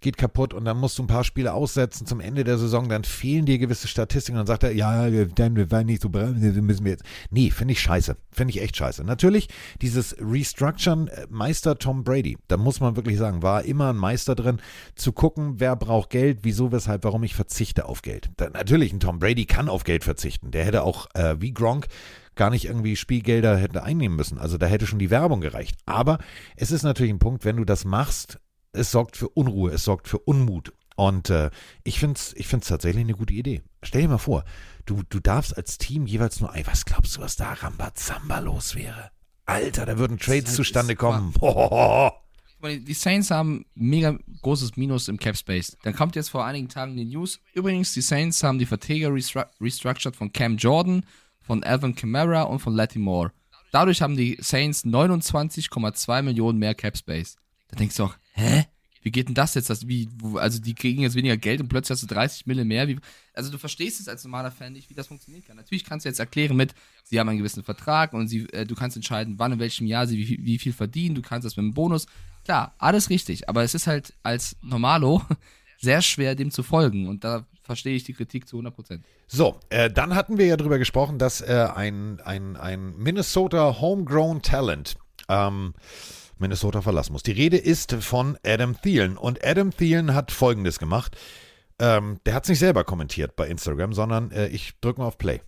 [0.00, 3.04] geht kaputt und dann musst du ein paar Spiele aussetzen zum Ende der Saison, dann
[3.04, 6.36] fehlen dir gewisse Statistiken und dann sagt er, ja, dann wir waren nicht so bereit,
[6.36, 7.04] müssen wir jetzt.
[7.30, 8.16] Nee, finde ich scheiße.
[8.30, 9.04] Finde ich echt scheiße.
[9.04, 9.48] Natürlich,
[9.82, 14.34] dieses Restructuren, äh, Meister Tom Brady, da muss man wirklich sagen, war immer ein Meister
[14.34, 14.60] drin,
[14.94, 18.30] zu gucken, wer braucht Geld, wieso, weshalb, warum ich verzichte auf Geld.
[18.36, 20.50] Da, natürlich, ein Tom Brady kann auf Geld verzichten.
[20.50, 21.86] Der hätte auch, äh, wie Gronk,
[22.34, 24.38] gar nicht irgendwie Spielgelder hätte einnehmen müssen.
[24.38, 25.76] Also da hätte schon die Werbung gereicht.
[25.86, 26.18] Aber
[26.56, 28.38] es ist natürlich ein Punkt, wenn du das machst,
[28.72, 30.72] es sorgt für Unruhe, es sorgt für Unmut.
[30.96, 31.50] Und äh,
[31.82, 33.62] ich finde es ich find's tatsächlich eine gute Idee.
[33.82, 34.44] Stell dir mal vor,
[34.84, 38.74] du, du darfst als Team jeweils nur, ey, was glaubst du, was da Rambazamba los
[38.74, 39.10] wäre?
[39.46, 41.34] Alter, da würden Trades halt zustande kommen.
[42.62, 45.76] Die Saints haben mega großes Minus im Cap Space.
[45.82, 47.40] Dann kommt jetzt vor einigen Tagen die News.
[47.54, 51.04] Übrigens, die Saints haben die Verträge restru restructured von Cam Jordan,
[51.40, 53.32] von Alvin Kamara und von Letty Moore.
[53.72, 57.36] Dadurch haben die Saints 29,2 Millionen mehr Cap Space.
[57.68, 58.66] Da denkst du auch, hä?
[59.02, 59.70] Wie geht denn das jetzt?
[59.70, 62.86] Das, wie, also die kriegen jetzt weniger Geld und plötzlich hast du 30 Mille mehr.
[62.88, 62.98] Wie,
[63.32, 65.56] also du verstehst es als normaler Fan nicht, wie das funktionieren kann.
[65.56, 66.74] Natürlich kannst du jetzt erklären mit,
[67.04, 70.06] sie haben einen gewissen Vertrag und sie, äh, du kannst entscheiden, wann in welchem Jahr
[70.06, 71.14] sie wie, wie viel verdienen.
[71.14, 72.06] Du kannst das mit einem Bonus.
[72.44, 73.48] Klar, alles richtig.
[73.48, 75.22] Aber es ist halt als Normalo
[75.78, 77.08] sehr schwer, dem zu folgen.
[77.08, 79.00] Und da verstehe ich die Kritik zu 100%.
[79.28, 84.42] So, äh, dann hatten wir ja darüber gesprochen, dass äh, ein, ein, ein Minnesota Homegrown
[84.42, 84.96] Talent
[85.28, 85.74] ähm,
[86.40, 87.22] Minnesota verlassen muss.
[87.22, 89.16] Die Rede ist von Adam Thielen.
[89.16, 91.16] Und Adam Thielen hat Folgendes gemacht.
[91.78, 95.18] Ähm, der hat es nicht selber kommentiert bei Instagram, sondern äh, ich drücke mal auf
[95.18, 95.40] Play.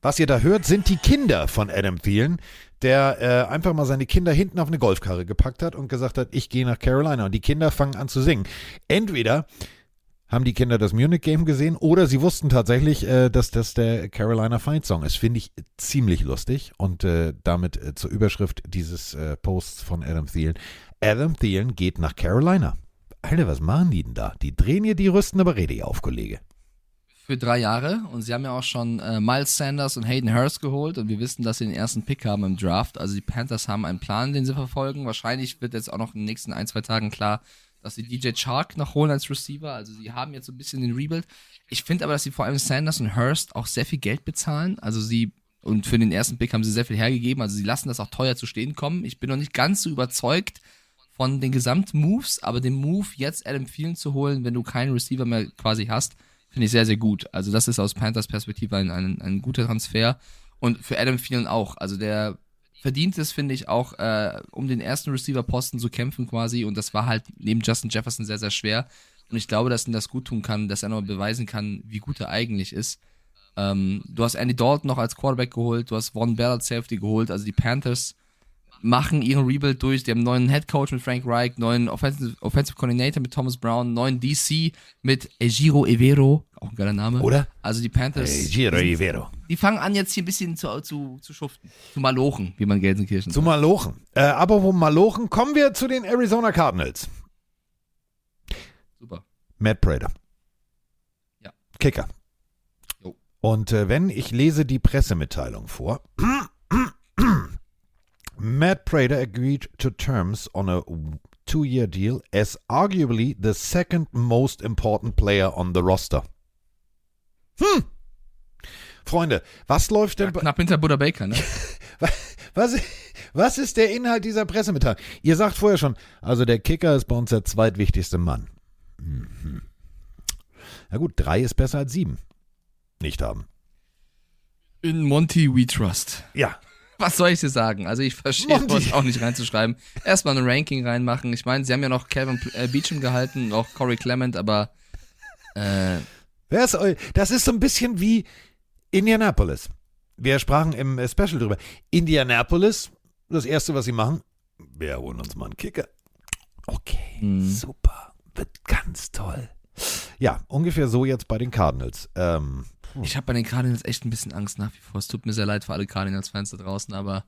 [0.00, 2.40] Was ihr da hört, sind die Kinder von Adam Thielen,
[2.82, 6.28] der äh, einfach mal seine Kinder hinten auf eine Golfkarre gepackt hat und gesagt hat,
[6.30, 7.24] ich gehe nach Carolina.
[7.24, 8.44] Und die Kinder fangen an zu singen.
[8.86, 9.46] Entweder
[10.28, 14.08] haben die Kinder das Munich Game gesehen oder sie wussten tatsächlich, äh, dass das der
[14.08, 15.16] Carolina Fight Song ist.
[15.16, 20.26] Finde ich ziemlich lustig und äh, damit äh, zur Überschrift dieses äh, Posts von Adam
[20.26, 20.54] Thielen.
[21.00, 22.76] Adam Thielen geht nach Carolina.
[23.22, 24.34] Alter, was machen die denn da?
[24.42, 26.40] Die drehen hier die Rüsten aber Rede auf, Kollege
[27.28, 30.62] für drei Jahre und sie haben ja auch schon äh, Miles Sanders und Hayden Hurst
[30.62, 32.96] geholt und wir wissen, dass sie den ersten Pick haben im Draft.
[32.96, 35.04] Also die Panthers haben einen Plan, den sie verfolgen.
[35.04, 37.42] Wahrscheinlich wird jetzt auch noch in den nächsten ein, zwei Tagen klar,
[37.82, 39.72] dass sie DJ Chark noch holen als Receiver.
[39.72, 41.26] Also sie haben jetzt so ein bisschen den Rebuild.
[41.68, 44.78] Ich finde aber, dass sie vor allem Sanders und Hurst auch sehr viel Geld bezahlen.
[44.78, 47.42] Also sie und für den ersten Pick haben sie sehr viel hergegeben.
[47.42, 49.04] Also sie lassen das auch teuer zu stehen kommen.
[49.04, 50.60] Ich bin noch nicht ganz so überzeugt
[51.12, 55.24] von den Gesamtmoves, aber den Move jetzt Adam Thielen zu holen, wenn du keinen Receiver
[55.24, 56.14] mehr quasi hast,
[56.48, 57.26] finde ich sehr, sehr gut.
[57.34, 60.18] Also das ist aus Panthers Perspektive ein, ein, ein guter Transfer.
[60.60, 61.76] Und für Adam Thielen auch.
[61.76, 62.38] Also der
[62.80, 66.64] verdient es, finde ich, auch, äh, um den ersten Receiver-Posten zu kämpfen quasi.
[66.64, 68.88] Und das war halt neben Justin Jefferson sehr, sehr schwer.
[69.30, 71.98] Und ich glaube, dass ihm das gut tun kann, dass er noch beweisen kann, wie
[71.98, 73.00] gut er eigentlich ist.
[73.56, 76.96] Ähm, du hast Andy Dalton noch als Quarterback geholt, du hast Von Bell als Safety
[76.96, 77.30] geholt.
[77.30, 78.14] Also die Panthers
[78.80, 80.04] machen ihren Rebuild durch.
[80.04, 83.56] Die haben einen neuen Head Coach mit Frank Reich, neuen Offensive, Offensive Coordinator mit Thomas
[83.56, 84.72] Brown, neuen DC
[85.02, 87.20] mit Ejiro Evero, auch ein geiler Name.
[87.20, 87.48] Oder?
[87.62, 88.30] Also die Panthers.
[88.30, 89.28] Ejiro Evero.
[89.48, 91.70] Die fangen an jetzt hier ein bisschen zu, zu, zu schuften.
[91.94, 94.02] Zu malochen, wie man Gelsenkirchen Zu malochen.
[94.14, 97.08] Äh, aber wo malochen, kommen wir zu den Arizona Cardinals.
[98.98, 99.24] Super.
[99.58, 100.10] Matt Prater.
[101.44, 101.52] Ja.
[101.78, 102.08] Kicker.
[103.02, 103.16] Jo.
[103.40, 106.02] Und äh, wenn ich lese die Pressemitteilung vor,
[108.40, 110.82] Matt Prater agreed to terms on a
[111.46, 116.22] two year deal as arguably the second most important player on the roster.
[117.60, 117.84] Hm.
[119.04, 120.32] Freunde, was läuft denn.
[120.34, 121.36] Ja, knapp hinter Buddha Baker, ne?
[122.54, 122.76] was,
[123.32, 124.98] was ist der Inhalt dieser Pressemitteilung?
[125.22, 128.48] Ihr sagt vorher schon, also der Kicker ist bei uns der zweitwichtigste Mann.
[128.98, 129.62] Mhm.
[130.90, 132.18] Na gut, drei ist besser als sieben.
[133.00, 133.46] Nicht haben.
[134.82, 136.22] In Monty we trust.
[136.34, 136.58] Ja,
[136.98, 137.86] was soll ich dir sagen?
[137.86, 139.76] Also ich verstehe es auch nicht reinzuschreiben.
[140.04, 141.32] Erstmal ein Ranking reinmachen.
[141.32, 144.70] Ich meine, sie haben ja noch Calvin äh, Beecham gehalten, auch Corey Clement, aber
[145.54, 145.98] äh,
[146.50, 146.76] Wer ist,
[147.14, 148.24] das ist so ein bisschen wie
[148.90, 149.68] Indianapolis.
[150.16, 151.56] Wir sprachen im äh, Special drüber.
[151.90, 152.90] Indianapolis,
[153.28, 154.22] das erste, was sie machen,
[154.58, 155.86] wir holen uns mal einen Kicker.
[156.66, 157.48] Okay, Mhm.
[157.50, 158.14] super.
[158.34, 159.48] Wird ganz toll.
[160.18, 162.08] Ja, ungefähr so jetzt bei den Cardinals.
[162.14, 162.64] Ähm,
[163.02, 164.98] Ich habe bei den Cardinals echt ein bisschen Angst nach wie vor.
[164.98, 167.24] Es tut mir sehr leid für alle Cardinals-Fans da draußen, aber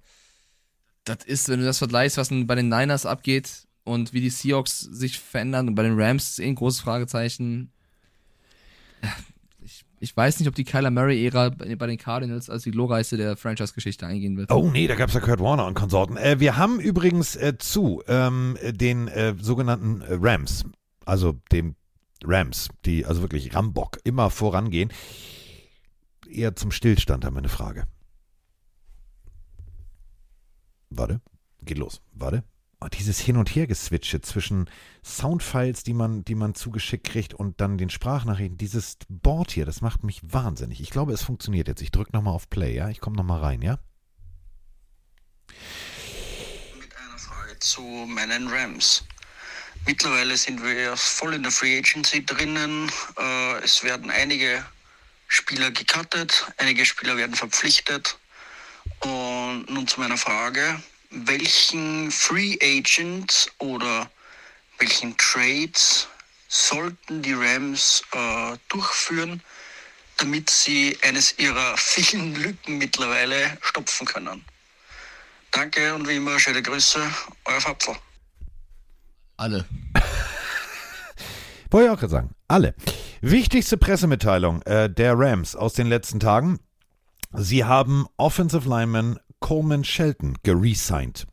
[1.05, 4.81] das ist, wenn du das vergleichst, was bei den Niners abgeht und wie die Seahawks
[4.81, 7.73] sich verändern und bei den Rams ist eh ein großes Fragezeichen.
[9.03, 9.11] Ja,
[9.63, 13.17] Ich, ich weiß nicht, ob die Kyler Murray-Ära bei bei den Cardinals als die glorreichste
[13.17, 14.51] der Franchise-Geschichte eingehen wird.
[14.53, 16.17] Oh nee, da gab es ja Kurt Warner und Konsorten.
[16.17, 20.65] Äh, wir haben übrigens äh, zu ähm, den äh, sogenannten äh, Rams,
[21.07, 21.77] also dem
[22.25, 24.93] Rams, die also wirklich Rambock immer vorangehen,
[26.29, 27.87] eher zum Stillstand haben wir eine Frage.
[30.91, 31.21] Warte,
[31.63, 32.01] geht los.
[32.13, 32.45] Warte.
[32.83, 34.71] Oh, dieses Hin- und Hergeswitche zwischen
[35.05, 38.57] Soundfiles, die man, die man zugeschickt kriegt und dann den Sprachnachrichten.
[38.57, 40.81] Dieses Board hier, das macht mich wahnsinnig.
[40.81, 41.83] Ich glaube, es funktioniert jetzt.
[41.83, 42.89] Ich drücke nochmal auf Play, ja?
[42.89, 43.79] Ich komme nochmal rein, ja?
[46.79, 49.05] mit einer Frage zu meinen Rams.
[49.87, 52.91] Mittlerweile sind wir voll in der Free Agency drinnen.
[53.19, 54.65] Äh, es werden einige
[55.29, 58.19] Spieler gecuttet, einige Spieler werden verpflichtet.
[59.01, 64.11] Und nun zu meiner Frage, welchen Free Agent oder
[64.79, 66.09] welchen Trades
[66.49, 69.43] sollten die Rams äh, durchführen,
[70.19, 74.45] damit sie eines ihrer vielen Lücken mittlerweile stopfen können?
[75.51, 77.01] Danke und wie immer schöne Grüße,
[77.45, 78.01] euer Fapfer.
[79.41, 79.65] Alle.
[81.71, 82.35] Wollte ich auch gerade sagen.
[82.47, 82.75] Alle.
[83.23, 86.59] Wichtigste Pressemitteilung äh, der Rams aus den letzten Tagen.
[87.33, 91.27] Sie haben Offensive Lineman Coleman Shelton geresigned.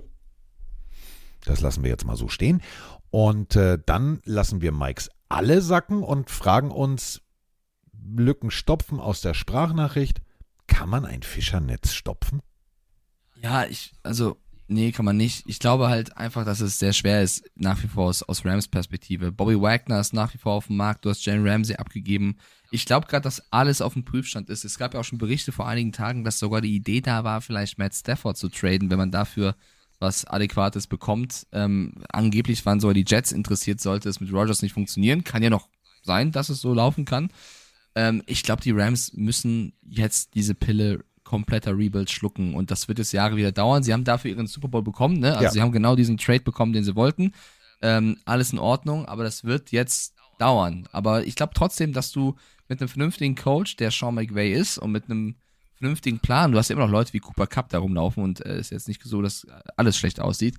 [1.43, 2.61] Das lassen wir jetzt mal so stehen.
[3.09, 7.21] Und äh, dann lassen wir Mikes alle sacken und fragen uns,
[7.91, 10.21] Lücken stopfen aus der Sprachnachricht.
[10.67, 12.41] Kann man ein Fischernetz stopfen?
[13.41, 15.43] Ja, ich, also, nee, kann man nicht.
[15.47, 18.67] Ich glaube halt einfach, dass es sehr schwer ist, nach wie vor aus, aus Rams
[18.67, 19.31] Perspektive.
[19.31, 22.37] Bobby Wagner ist nach wie vor auf dem Markt, du hast Jalen Ramsey abgegeben.
[22.71, 24.65] Ich glaube gerade, dass alles auf dem Prüfstand ist.
[24.65, 27.41] Es gab ja auch schon Berichte vor einigen Tagen, dass sogar die Idee da war,
[27.41, 29.55] vielleicht Matt Stafford zu traden, wenn man dafür
[29.99, 31.47] was Adäquates bekommt.
[31.51, 35.23] Ähm, angeblich waren sogar die Jets interessiert, sollte es mit Rogers nicht funktionieren.
[35.23, 35.69] Kann ja noch
[36.03, 37.29] sein, dass es so laufen kann.
[37.95, 42.99] Ähm, ich glaube, die Rams müssen jetzt diese Pille kompletter Rebuild schlucken und das wird
[42.99, 43.83] jetzt Jahre wieder dauern.
[43.83, 45.31] Sie haben dafür ihren Super Bowl bekommen, ne?
[45.33, 45.51] Also Ja.
[45.51, 47.33] sie haben genau diesen Trade bekommen, den sie wollten.
[47.81, 50.87] Ähm, alles in Ordnung, aber das wird jetzt dauern.
[50.91, 52.35] Aber ich glaube trotzdem, dass du
[52.69, 55.35] mit einem vernünftigen Coach, der Sean McVay ist, und mit einem
[55.75, 58.45] vernünftigen Plan, du hast ja immer noch Leute wie Cooper Cup da rumlaufen und es
[58.47, 59.45] äh, ist jetzt nicht so, dass
[59.75, 60.55] alles schlecht aussieht.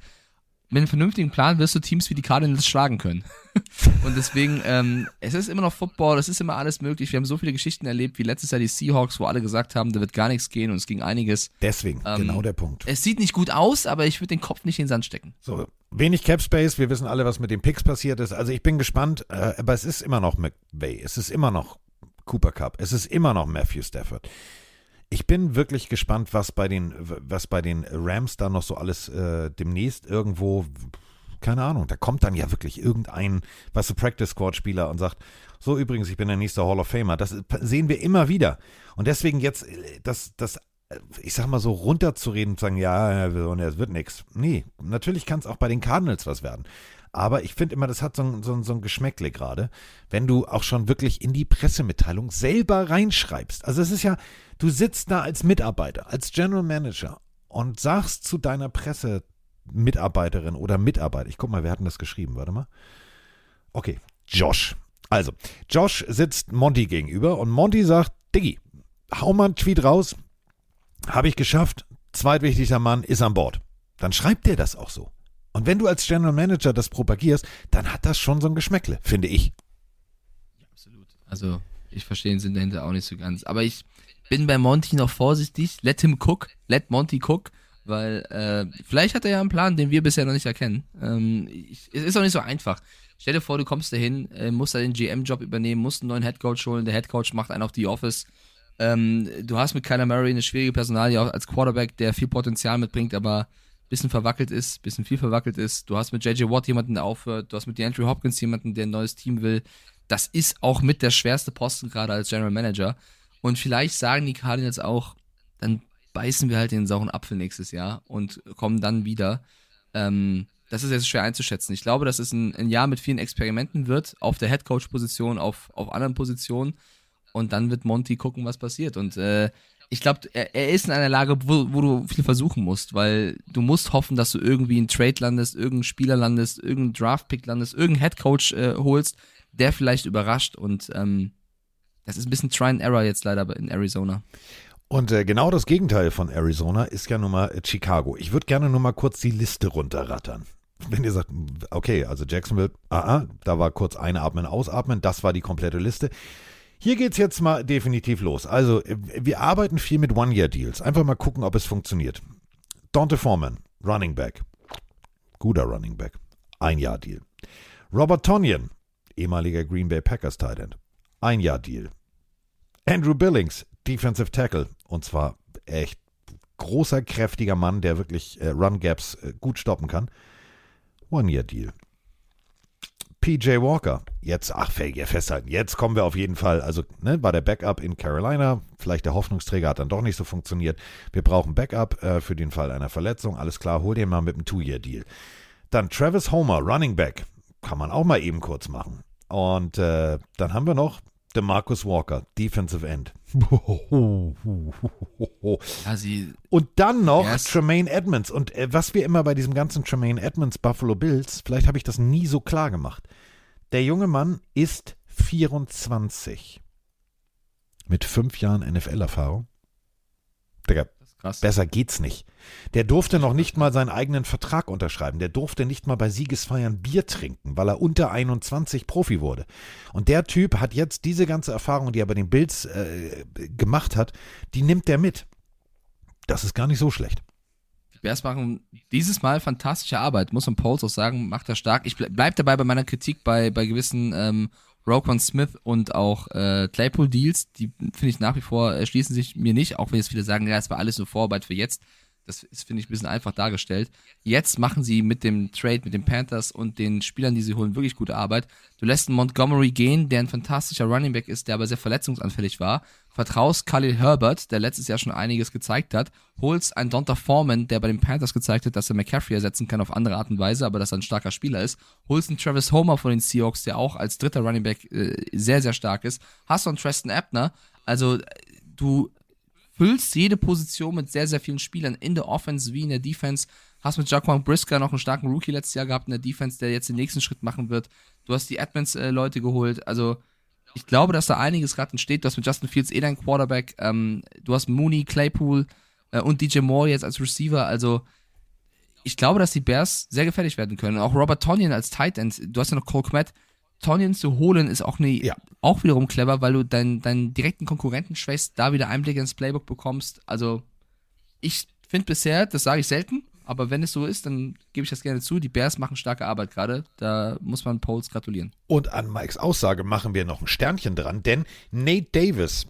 [0.71, 3.25] Mit einem vernünftigen Plan wirst du Teams wie die Cardinals schlagen können.
[4.05, 7.11] und deswegen, ähm, es ist immer noch Football, es ist immer alles möglich.
[7.11, 9.93] Wir haben so viele Geschichten erlebt, wie letztes Jahr die Seahawks, wo alle gesagt haben,
[9.93, 11.51] da wird gar nichts gehen und es ging einiges.
[11.63, 12.85] Deswegen, Ähm, genau der Punkt.
[12.87, 15.33] Es sieht nicht gut aus, aber ich würde den Kopf nicht in den Sand stecken.
[15.41, 18.33] So, wenig Cap Space, wir wissen alle, was mit den Picks passiert ist.
[18.33, 21.79] Also ich bin gespannt, äh, aber es ist immer noch McVay, es ist immer noch
[22.27, 24.29] Cooper Cup, es ist immer noch Matthew Stafford.
[25.11, 29.09] Ich bin wirklich gespannt, was bei den, was bei den Rams da noch so alles
[29.09, 30.67] äh, demnächst irgendwo,
[31.41, 33.41] keine Ahnung, da kommt dann ja wirklich irgendein,
[33.73, 35.19] was du, Practice Squad Spieler und sagt,
[35.59, 37.17] so übrigens, ich bin der nächste Hall of Famer.
[37.17, 38.59] Das sehen wir immer wieder.
[38.97, 40.57] Und deswegen jetzt, äh, das, das
[40.89, 44.25] äh, ich sag mal so runterzureden und sagen, ja, es wird nichts.
[44.35, 46.65] Nee, natürlich kann es auch bei den Cardinals was werden.
[47.13, 49.71] Aber ich finde immer, das hat so ein, so ein, so ein Geschmäckle gerade,
[50.11, 53.65] wenn du auch schon wirklich in die Pressemitteilung selber reinschreibst.
[53.65, 54.17] Also es ist ja,
[54.59, 61.29] du sitzt da als Mitarbeiter, als General Manager und sagst zu deiner Pressemitarbeiterin oder Mitarbeiter,
[61.29, 62.37] ich guck mal, wer hat denn das geschrieben?
[62.37, 62.69] Warte mal.
[63.73, 64.77] Okay, Josh.
[65.11, 65.33] Also,
[65.71, 68.59] Josh sitzt Monty gegenüber und Monty sagt, Diggi,
[69.15, 70.15] hau mal einen Tweet raus,
[71.07, 73.61] habe ich geschafft, zweitwichtigster Mann ist an Bord.
[73.97, 75.11] Dann schreibt der das auch so.
[75.59, 79.01] Und wenn du als General Manager das propagierst, dann hat das schon so ein Geschmäckle,
[79.03, 79.51] finde ich.
[80.71, 81.09] Absolut.
[81.27, 81.61] Also,
[81.91, 83.43] ich verstehe den Sinn dahinter auch nicht so ganz.
[83.43, 83.85] Aber ich
[84.31, 85.79] bin bei Monty noch vorsichtig.
[85.83, 86.47] Let him cook.
[86.69, 87.51] Let Monty cook.
[87.85, 90.85] Weil äh, vielleicht hat er ja einen Plan, den wir bisher noch nicht erkennen.
[91.03, 92.81] Ähm, ich, es ist auch nicht so einfach.
[93.19, 96.23] Stell dir vor, du kommst dahin, äh, musst da den GM-Job übernehmen, musst einen neuen
[96.23, 96.85] Headcoach holen.
[96.85, 98.27] Der Headcoach macht einen auf die Office.
[98.79, 103.13] Ähm, du hast mit Kyler Murray eine schwierige Personalie als Quarterback, der viel Potenzial mitbringt,
[103.13, 103.49] aber
[103.89, 105.89] bisschen verwackelt ist, bisschen viel verwackelt ist.
[105.89, 107.53] Du hast mit JJ Watt jemanden, der aufhört.
[107.53, 109.63] Du hast mit DeAndre Hopkins jemanden, der ein neues Team will.
[110.09, 112.97] Das ist auch mit der schwerste Posten gerade als General Manager.
[113.41, 115.17] Und vielleicht sagen die Cardinals auch,
[115.59, 115.83] dann
[116.13, 119.43] beißen wir halt den sauren Apfel nächstes Jahr und kommen dann wieder.
[119.95, 121.73] Ähm, das ist jetzt schwer einzuschätzen.
[121.73, 125.71] Ich glaube, dass es ein, ein Jahr mit vielen Experimenten wird, auf der Headcoach-Position, auf,
[125.75, 126.75] auf anderen Positionen.
[127.33, 128.97] Und dann wird Monty gucken, was passiert.
[128.97, 129.51] Und äh,
[129.91, 133.39] ich glaube, er, er ist in einer Lage, wo, wo du viel versuchen musst, weil
[133.47, 137.75] du musst hoffen, dass du irgendwie einen Trade landest, irgendeinen Spieler landest, irgendeinen Draftpick landest,
[137.75, 139.17] irgendeinen Headcoach äh, holst,
[139.53, 141.33] der vielleicht überrascht und ähm,
[142.05, 144.23] das ist ein bisschen Try and Error jetzt leider in Arizona.
[144.89, 148.17] Und äh, genau das Gegenteil von Arizona ist ja nun mal äh, Chicago.
[148.17, 150.47] Ich würde gerne nur mal kurz die Liste runterrattern.
[150.89, 151.29] Wenn ihr sagt,
[151.71, 156.09] okay, also Jacksonville, ah, ah, da war kurz einatmen, ausatmen, das war die komplette Liste.
[156.81, 158.47] Hier geht's jetzt mal definitiv los.
[158.47, 160.81] Also, äh, wir arbeiten viel mit One-Year-Deals.
[160.81, 162.23] Einfach mal gucken, ob es funktioniert.
[162.93, 164.43] Dante Foreman, Running Back.
[165.39, 166.19] Guter Running Back.
[166.61, 167.21] Ein-Jahr-Deal.
[167.93, 168.71] Robert Tonyan,
[169.17, 170.77] ehemaliger Green Bay Packers Tight End.
[171.21, 171.91] Ein-Jahr-Deal.
[172.87, 174.69] Andrew Billings, Defensive Tackle.
[174.87, 175.37] Und zwar
[175.67, 175.99] echt
[176.59, 180.11] großer, kräftiger Mann, der wirklich äh, Run-Gaps äh, gut stoppen kann.
[181.11, 181.73] One-Year-Deal.
[183.21, 184.03] PJ Walker.
[184.21, 185.49] Jetzt, ach, festhalten.
[185.49, 186.61] Jetzt kommen wir auf jeden Fall.
[186.61, 188.63] Also, ne, war der Backup in Carolina.
[188.79, 190.79] Vielleicht der Hoffnungsträger hat dann doch nicht so funktioniert.
[191.13, 193.37] Wir brauchen Backup äh, für den Fall einer Verletzung.
[193.37, 195.05] Alles klar, hol den mal mit einem Two-Year-Deal.
[195.71, 197.25] Dann Travis Homer, Running Back.
[197.63, 199.03] Kann man auch mal eben kurz machen.
[199.29, 201.01] Und äh, dann haben wir noch
[201.39, 203.15] DeMarcus Walker, Defensive End.
[205.41, 205.97] Ja,
[206.51, 207.45] Und dann noch Yes.
[207.45, 208.31] Tremaine Edmonds.
[208.31, 211.85] Und äh, was wir immer bei diesem ganzen Tremaine Edmonds Buffalo Bills, vielleicht habe ich
[211.85, 213.07] das nie so klar gemacht.
[213.73, 216.61] Der junge Mann ist 24.
[217.87, 219.47] Mit fünf Jahren NFL-Erfahrung.
[220.69, 220.87] Digga,
[221.21, 221.41] krass.
[221.41, 222.27] besser geht's nicht.
[222.75, 225.19] Der durfte noch nicht mal seinen eigenen Vertrag unterschreiben.
[225.19, 229.47] Der durfte nicht mal bei Siegesfeiern Bier trinken, weil er unter 21 Profi wurde.
[229.93, 233.97] Und der Typ hat jetzt diese ganze Erfahrung, die er bei den Bills äh, gemacht
[233.97, 234.13] hat,
[234.55, 235.27] die nimmt der mit.
[236.27, 237.23] Das ist gar nicht so schlecht.
[237.99, 238.61] Die Bears machen
[238.93, 241.85] dieses Mal fantastische Arbeit, muss man Pauls auch sagen, macht er stark.
[241.85, 244.51] Ich ble bleib dabei bei meiner Kritik bei, bei gewissen ähm,
[244.89, 247.53] Roquan Smith und auch äh, Claypool-Deals.
[247.53, 250.49] Die finde ich nach wie vor erschließen sich mir nicht, auch wenn jetzt viele sagen,
[250.49, 251.83] ja, es war alles nur Vorarbeit für jetzt.
[252.29, 253.91] Das ist, finde ich, ein bisschen einfach dargestellt.
[254.23, 257.75] Jetzt machen sie mit dem Trade mit den Panthers und den Spielern, die sie holen,
[257.75, 258.47] wirklich gute Arbeit.
[258.79, 262.61] Du lässt einen Montgomery gehen, der ein fantastischer Running Back ist, der aber sehr verletzungsanfällig
[262.61, 262.83] war.
[263.09, 266.13] Vertraust Khalil Herbert, der letztes Jahr schon einiges gezeigt hat.
[266.41, 269.81] Holst einen Donta Foreman, der bei den Panthers gezeigt hat, dass er McCaffrey ersetzen kann
[269.81, 271.79] auf andere Art und Weise, aber dass er ein starker Spieler ist.
[272.11, 275.63] Holst einen Travis Homer von den Seahawks, der auch als dritter Running Back äh, sehr,
[275.63, 276.21] sehr stark ist.
[276.47, 277.55] Hast du einen Treston Ebner.
[277.87, 278.19] Also,
[278.77, 279.11] du
[279.79, 283.47] füllst jede Position mit sehr, sehr vielen Spielern in der Offense wie in der Defense.
[283.81, 286.73] Hast mit Jaquan Brisker noch einen starken Rookie letztes Jahr gehabt in der Defense, der
[286.73, 287.89] jetzt den nächsten Schritt machen wird.
[288.25, 289.87] Du hast die Edmonds-Leute geholt.
[289.87, 290.17] Also,
[290.75, 292.25] ich glaube, dass da einiges gerade entsteht.
[292.25, 293.75] Du hast mit Justin Fields eh deinen Quarterback.
[293.79, 295.67] Ähm, du hast Mooney, Claypool
[296.11, 297.65] äh, und DJ Moore jetzt als Receiver.
[297.65, 298.03] Also,
[299.05, 300.99] ich glaube, dass die Bears sehr gefährlich werden können.
[300.99, 302.41] Auch Robert Tonyan als Tight End.
[302.45, 303.33] Du hast ja noch Cole Kmet.
[303.81, 305.37] Tonyan zu holen ist auch, eine, Ja.
[305.61, 309.67] auch wiederum clever, weil du deinen, deinen direkten Konkurrenten schwächst, da wieder Einblick ins Playbook
[309.67, 310.21] bekommst.
[310.27, 310.63] Also,
[311.41, 314.91] ich finde bisher, das sage ich selten, aber wenn es so ist, dann gebe ich
[314.91, 315.39] das gerne zu.
[315.41, 316.85] Die Bears machen starke Arbeit gerade.
[316.97, 318.53] Da muss man Poles gratulieren.
[318.67, 322.67] Und an Mikes Aussage machen wir noch ein Sternchen dran, denn Nate Davis,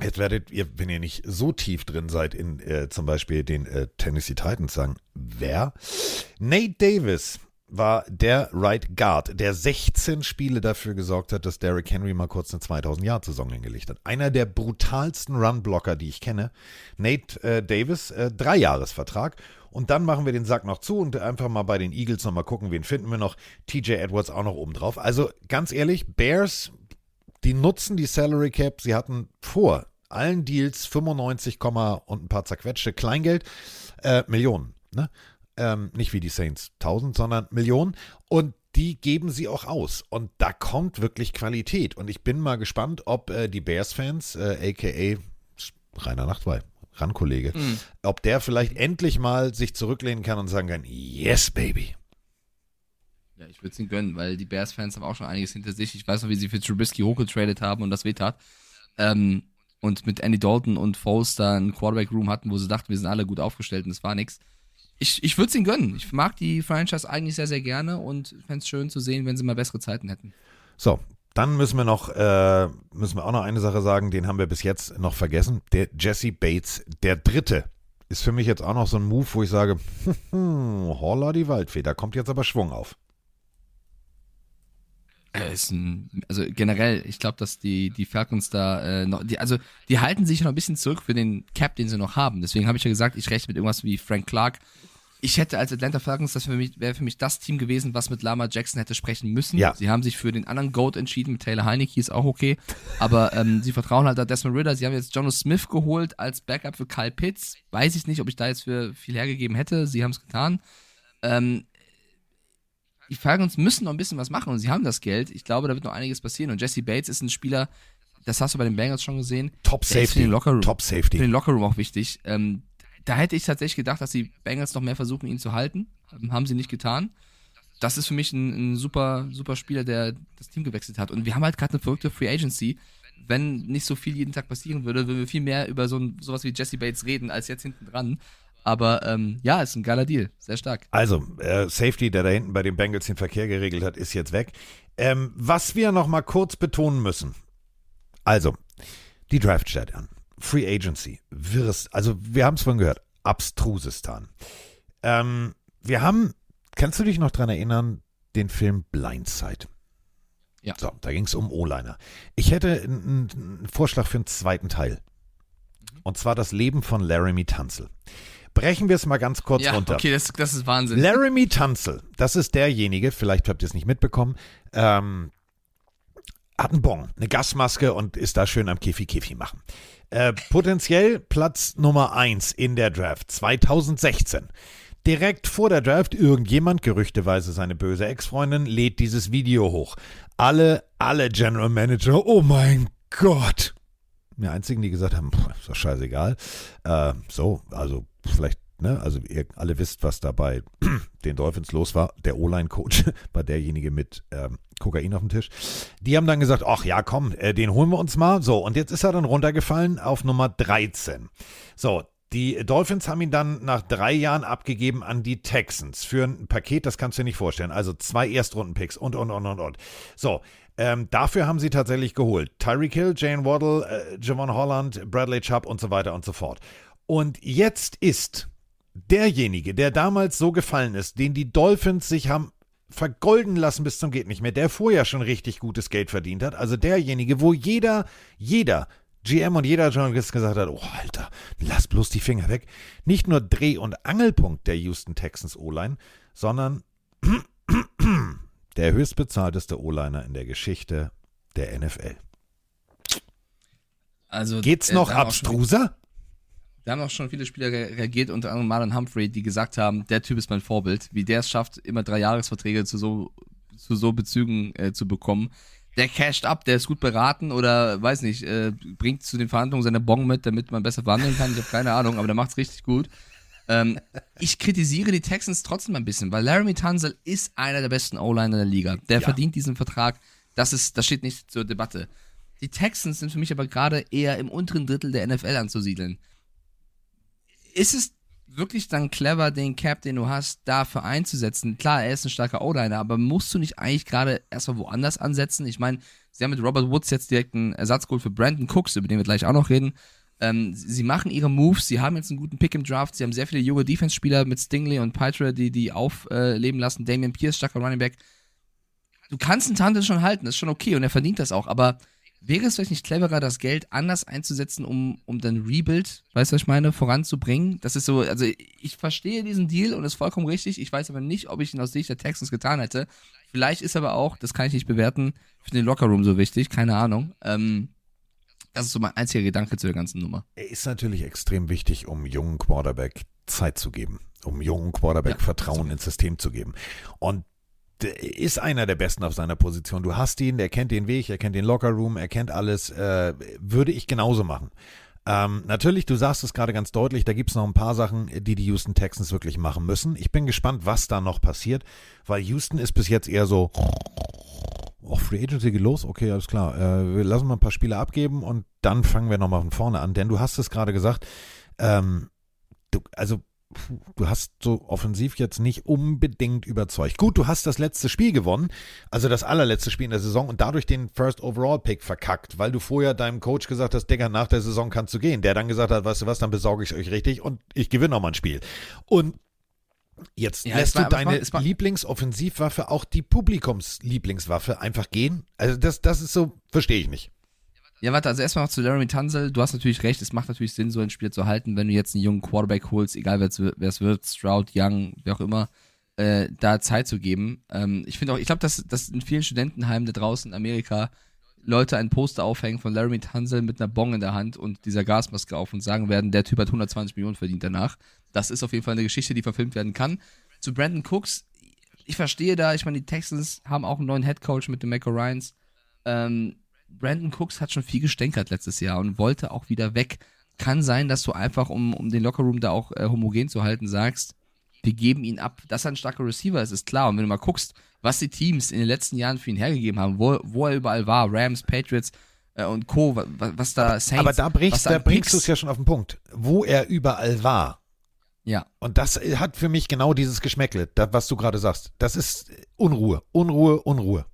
[0.00, 3.66] jetzt werdet ihr, wenn ihr nicht so tief drin seid in äh, zum Beispiel den
[3.66, 5.72] äh, Tennessee Titans, sagen, wer?
[6.38, 12.14] Nate Davis war der Right Guard, der 16 Spiele dafür gesorgt hat, dass Derrick Henry
[12.14, 13.98] mal kurz eine 2000-Jahr-Saison hingelegt hat.
[14.04, 16.52] Einer der brutalsten Run-Blocker, die ich kenne.
[16.96, 19.36] Nate äh, Davis, äh, Dreijahresvertrag.
[19.70, 22.44] Und dann machen wir den Sack noch zu und einfach mal bei den Eagles nochmal
[22.44, 23.36] gucken, wen finden wir noch.
[23.66, 24.96] TJ Edwards auch noch oben drauf.
[24.96, 26.72] Also ganz ehrlich, Bears,
[27.44, 28.80] die nutzen die Salary Cap.
[28.80, 31.58] Sie hatten vor allen Deals 95,
[32.06, 33.44] und ein paar zerquetschte Kleingeld,
[34.02, 34.74] äh, Millionen.
[34.94, 35.10] Ne?
[35.56, 37.96] Ähm, nicht wie die Saints 1000, sondern Millionen.
[38.28, 40.04] Und die geben sie auch aus.
[40.10, 41.96] Und da kommt wirklich Qualität.
[41.96, 45.20] Und ich bin mal gespannt, ob äh, die Bears-Fans, äh, aka
[45.98, 46.60] Rainer Nachtwey,
[46.92, 47.52] Ran-Kollege,
[48.02, 51.94] ob der vielleicht endlich mal sich zurücklehnen kann und sagen kann, yes, baby.
[53.38, 55.94] Ja, ich würde es ihnen gönnen, weil die Bears-Fans haben auch schon einiges hinter sich.
[55.94, 58.38] Ich weiß noch, wie sie für Trubisky hochgetradet haben und das wehtat.
[58.96, 59.44] Ähm,
[59.80, 63.06] und mit Andy Dalton und Foles da einen Quarterback-Room hatten, wo sie dachten, wir sind
[63.06, 64.38] alle gut aufgestellt und es war nix.
[64.98, 65.96] Ich, ich würde es ihnen gönnen.
[65.96, 69.36] Ich mag die Franchise eigentlich sehr, sehr gerne und fände es schön zu sehen, wenn
[69.36, 70.32] sie mal bessere Zeiten hätten.
[70.76, 71.00] So,
[71.34, 74.46] dann müssen wir noch, äh, müssen wir auch noch eine Sache sagen, den haben wir
[74.46, 75.60] bis jetzt noch vergessen.
[75.72, 77.64] Der Jesse Bates, der Dritte,
[78.08, 79.78] ist für mich jetzt auch noch so ein Move, wo ich sage,
[80.32, 82.96] holla die Waldfee, da kommt jetzt aber Schwung auf.
[85.40, 89.38] Er ist ein, also generell, ich glaube, dass die, die Falcons da äh, noch, die,
[89.38, 89.56] also
[89.88, 92.40] die halten sich noch ein bisschen zurück für den Cap, den sie noch haben.
[92.40, 94.58] Deswegen habe ich ja gesagt, ich rechne mit irgendwas wie Frank Clark
[95.22, 98.48] Ich hätte als Atlanta Falcons, das wäre für, mich- das Team gewesen, was mit Lama
[98.50, 99.58] Jackson hätte sprechen müssen.
[99.58, 99.74] Ja.
[99.74, 102.58] Sie haben sich für den anderen Goat entschieden, mit Taylor Heineke ist auch okay.
[102.98, 104.76] Aber ähm, sie vertrauen halt auf Desmond Ritter.
[104.76, 107.56] Sie haben jetzt Jono Smith geholt als Backup für Kyle Pitts.
[107.70, 109.86] Weiß ich nicht, ob ich da jetzt für viel hergegeben hätte.
[109.86, 110.60] Sie haben es getan.
[111.22, 111.64] Ähm,
[113.10, 115.30] die Falcons müssen noch ein bisschen was machen und sie haben das Geld.
[115.30, 116.50] Ich glaube, da wird noch einiges passieren.
[116.50, 117.68] Und Jesse Bates ist ein Spieler,
[118.24, 119.52] das hast du bei den Bengals schon gesehen.
[119.62, 120.20] Top Der ist für Safety.
[120.20, 121.18] den Lockerroom, Top Für Safety.
[121.18, 122.18] den Lockerroom auch wichtig.
[122.24, 122.62] Ähm,
[123.04, 125.86] da hätte ich tatsächlich gedacht, dass die Bengals noch mehr versuchen, ihn zu halten.
[126.20, 127.10] Ähm, haben sie nicht getan.
[127.78, 131.10] Das ist für mich ein, ein super, super Spieler, der das Team gewechselt hat.
[131.12, 132.78] Und wir haben halt gerade eine verrückte Free Agency.
[133.28, 136.16] Wenn nicht so viel jeden Tag passieren würde, würden wir viel mehr über so ein,
[136.20, 138.18] sowas wie Jesse Bates reden, als jetzt hinten dran.
[138.66, 140.28] Aber ähm, ja, ist ein geiler Deal.
[140.40, 140.88] Sehr stark.
[140.90, 144.32] Also, äh, Safety, der da hinten bei den Bengals den Verkehr geregelt hat, ist jetzt
[144.32, 144.50] weg.
[144.96, 147.36] Ähm, was wir noch mal kurz betonen müssen.
[148.24, 148.56] Also,
[149.30, 150.08] die Draft steht an.
[150.40, 151.20] Free Agency.
[151.30, 153.02] Wirres, also wir haben es vorhin gehört.
[153.22, 154.30] Abstrusistan.
[155.04, 156.34] Ähm, wir haben,
[156.74, 158.02] kannst du dich noch dran erinnern,
[158.34, 159.68] den Film Blindside?
[160.62, 160.74] Ja.
[160.76, 161.98] So, da ging es um O-Liner.
[162.34, 165.00] Ich hätte einen einen Vorschlag für einen zweiten Teil.
[166.02, 167.88] Und zwar das Leben von Laramie Tunzel.
[168.56, 169.94] Brechen wir es mal ganz kurz ja, runter.
[169.94, 170.98] okay, das, das ist Wahnsinn.
[170.98, 174.34] Laramie Tunzel, das ist derjenige, vielleicht habt ihr es nicht mitbekommen,
[174.72, 175.30] ähm,
[176.58, 179.60] hat einen Bon, eine Gasmaske und ist da schön am Kiffi-Kiffi machen.
[180.08, 184.48] Äh, potenziell Platz Nummer 1 in der Draft 2016.
[185.06, 189.96] Direkt vor der Draft irgendjemand, gerüchteweise seine böse Ex-Freundin, lädt dieses Video hoch.
[190.38, 193.74] Alle, alle General Manager, oh mein Gott.
[194.38, 196.36] Die einzigen, die gesagt haben, pff, ist doch scheißegal.
[196.84, 200.62] Äh, so, also vielleicht, ne, also ihr alle wisst, was da bei
[201.24, 202.12] den Dolphins los war.
[202.24, 205.48] Der O-Line-Coach war derjenige mit ähm, Kokain auf dem Tisch.
[206.00, 208.42] Die haben dann gesagt, ach ja, komm, äh, den holen wir uns mal.
[208.42, 211.28] So, und jetzt ist er dann runtergefallen auf Nummer 13.
[211.74, 216.48] So, die Dolphins haben ihn dann nach drei Jahren abgegeben an die Texans für ein
[216.48, 217.70] Paket, das kannst du dir nicht vorstellen.
[217.70, 219.76] Also zwei Erstrunden-Picks und, und, und, und, und.
[220.16, 220.40] So,
[220.78, 222.58] ähm, dafür haben sie tatsächlich geholt.
[222.58, 226.60] Tyreek Hill, Jane Waddle, äh, Javon Holland, Bradley Chubb und so weiter und so fort.
[227.06, 228.48] Und jetzt ist
[228.94, 232.52] derjenige, der damals so gefallen ist, den die Dolphins sich haben
[232.88, 236.54] vergolden lassen bis zum geht nicht mehr, der vorher schon richtig gutes Geld verdient hat,
[236.54, 238.06] also derjenige, wo jeder,
[238.38, 238.88] jeder
[239.24, 242.66] GM und jeder Journalist gesagt hat, oh Alter, lass bloß die Finger weg.
[243.04, 245.96] Nicht nur Dreh- und Angelpunkt der Houston Texans O-Line,
[246.32, 246.84] sondern
[248.76, 251.10] der höchstbezahlteste O-Liner in der Geschichte
[251.56, 252.16] der NFL.
[254.28, 255.96] Also, Geht's äh, noch abstruser?
[256.86, 260.06] Da haben auch schon viele Spieler re- reagiert, unter anderem Marlon Humphrey, die gesagt haben,
[260.06, 261.08] der Typ ist mein Vorbild.
[261.10, 263.32] Wie der es schafft, immer drei Jahresverträge zu so,
[263.76, 265.50] zu so Bezügen äh, zu bekommen.
[265.96, 269.82] Der casht ab, der ist gut beraten oder, weiß nicht, äh, bringt zu den Verhandlungen
[269.82, 271.50] seine Bon mit, damit man besser verhandeln kann.
[271.50, 273.08] Ich habe keine Ahnung, aber der macht's richtig gut.
[273.66, 273.98] Ähm,
[274.38, 278.58] ich kritisiere die Texans trotzdem ein bisschen, weil Laramie Tunzel ist einer der besten O-Liner
[278.58, 278.96] der Liga.
[279.08, 280.20] Der verdient diesen Vertrag.
[280.54, 282.08] Das ist, das steht nicht zur Debatte.
[282.60, 286.18] Die Texans sind für mich aber gerade eher im unteren Drittel der NFL anzusiedeln
[287.76, 288.12] ist es
[288.46, 291.76] wirklich dann clever, den Cap, den du hast, dafür einzusetzen?
[291.76, 295.66] Klar, er ist ein starker O-Liner, aber musst du nicht eigentlich gerade erstmal woanders ansetzen?
[295.66, 295.98] Ich meine,
[296.30, 299.18] sie haben mit Robert Woods jetzt direkt einen Ersatz geholt für Brandon Cooks, über den
[299.18, 299.92] wir gleich auch noch reden.
[300.40, 303.32] Ähm, sie machen ihre Moves, sie haben jetzt einen guten Pick im Draft, sie haben
[303.32, 307.04] sehr viele junge Defense-Spieler mit Stingley und Pitra, die die aufleben lassen.
[307.04, 308.16] Damian Pierce, starker Running Back.
[309.28, 311.66] Du kannst einen Tante schon halten, das ist schon okay und er verdient das auch,
[311.66, 311.98] aber
[312.48, 316.54] Wäre es vielleicht nicht cleverer, das Geld anders einzusetzen, um, um dann Rebuild, weißt du,
[316.54, 317.80] was ich meine, voranzubringen?
[317.80, 320.80] Das ist so, also ich verstehe diesen Deal und ist vollkommen richtig.
[320.80, 323.08] Ich weiß aber nicht, ob ich ihn aus Sicht der Texans getan hätte.
[323.50, 326.94] Vielleicht ist aber auch, das kann ich nicht bewerten, für den Lockerroom so wichtig, keine
[326.96, 327.34] Ahnung.
[327.42, 327.88] Ähm,
[328.72, 330.44] das ist so mein einziger Gedanke zu der ganzen Nummer.
[330.54, 335.44] Er ist natürlich extrem wichtig, um jungen Quarterback Zeit zu geben, um jungen Quarterback Ja,
[335.44, 336.74] Vertrauen ins System zu geben.
[337.18, 337.44] Und
[338.04, 340.02] ist einer der Besten auf seiner Position.
[340.02, 342.90] Du hast ihn, der kennt den Weg, er kennt den Lockerroom, er kennt alles.
[342.90, 344.70] Äh, würde ich genauso machen.
[345.28, 348.30] Ähm, natürlich, du sagst es gerade ganz deutlich, da gibt es noch ein paar Sachen,
[348.32, 350.14] die die Houston Texans wirklich machen müssen.
[350.16, 351.84] Ich bin gespannt, was da noch passiert,
[352.26, 353.72] weil Houston ist bis jetzt eher so,
[355.02, 356.76] oh, Free Agency geht los, okay, alles klar.
[356.76, 360.00] Äh, wir lassen mal ein paar Spiele abgeben und dann fangen wir nochmal von vorne
[360.00, 360.14] an.
[360.14, 361.26] Denn du hast es gerade gesagt,
[361.78, 362.30] ähm,
[362.92, 363.40] du, also
[364.16, 367.18] du hast so offensiv jetzt nicht unbedingt überzeugt.
[367.18, 368.68] Gut, du hast das letzte Spiel gewonnen,
[369.10, 372.72] also das allerletzte Spiel in der Saison und dadurch den First Overall Pick verkackt, weil
[372.72, 375.42] du vorher deinem Coach gesagt hast, Digga, nach der Saison kannst du gehen.
[375.42, 378.10] Der dann gesagt hat, weißt du was, dann besorge ich euch richtig und ich gewinne
[378.14, 378.60] nochmal ein Spiel.
[379.06, 379.34] Und
[380.34, 385.10] Jetzt Ja, lässt war- du es deine war- es war- Lieblingsoffensivwaffe, auch die Publikumslieblingswaffe, einfach
[385.10, 385.44] gehen.
[385.58, 387.32] Also das, das ist so, verstehe ich nicht.
[388.00, 389.50] Ja, warte, also erstmal noch zu Laramie Tunzel.
[389.50, 391.94] Du hast natürlich recht, es macht natürlich Sinn, so ein Spiel zu halten, wenn du
[391.94, 395.68] jetzt einen jungen Quarterback holst, egal wer es wird, Stroud, Young, wer auch immer,
[396.16, 397.64] äh, da Zeit zu geben.
[397.70, 401.10] Ähm, ich finde auch, ich glaube, dass, dass in vielen Studentenheimen da draußen in Amerika
[401.62, 405.04] Leute ein Poster aufhängen von Laramie Tunzel mit einer Bong in der Hand und dieser
[405.04, 407.96] Gasmaske auf und sagen werden, der Typ hat 120 Millionen verdient danach.
[408.32, 410.20] Das ist auf jeden Fall eine Geschichte, die verfilmt werden kann.
[410.60, 411.44] Zu Brandon Cooks,
[412.04, 415.06] ich verstehe da, ich meine, die Texans haben auch einen neuen Headcoach mit dem Mac
[415.06, 415.54] Ryans.
[416.04, 416.56] Ähm,
[416.88, 420.18] Brandon Cooks hat schon viel gestänkert letztes Jahr und wollte auch wieder weg.
[420.58, 423.88] Kann sein, dass du einfach, um, um den Lockerroom da auch äh, homogen zu halten,
[423.88, 424.34] sagst,
[424.82, 425.62] wir geben ihn ab.
[425.68, 427.08] Dass er ein starker Receiver ist, ist klar.
[427.08, 430.00] Und wenn du mal guckst, was die Teams in den letzten Jahren für ihn hergegeben
[430.00, 432.12] haben, wo, wo er überall war, Rams, Patriots
[432.54, 433.26] äh, und Co., was,
[433.56, 436.18] was da Saints, Aber da, brichst, da, bringst du es ja schon auf den Punkt.
[436.32, 437.82] Wo er überall war.
[438.44, 438.66] Ja.
[438.78, 441.92] Und das hat für mich genau dieses Geschmäckle, das, was du gerade sagst.
[441.98, 444.24] Das ist Unruhe, Unruhe, Unruhe.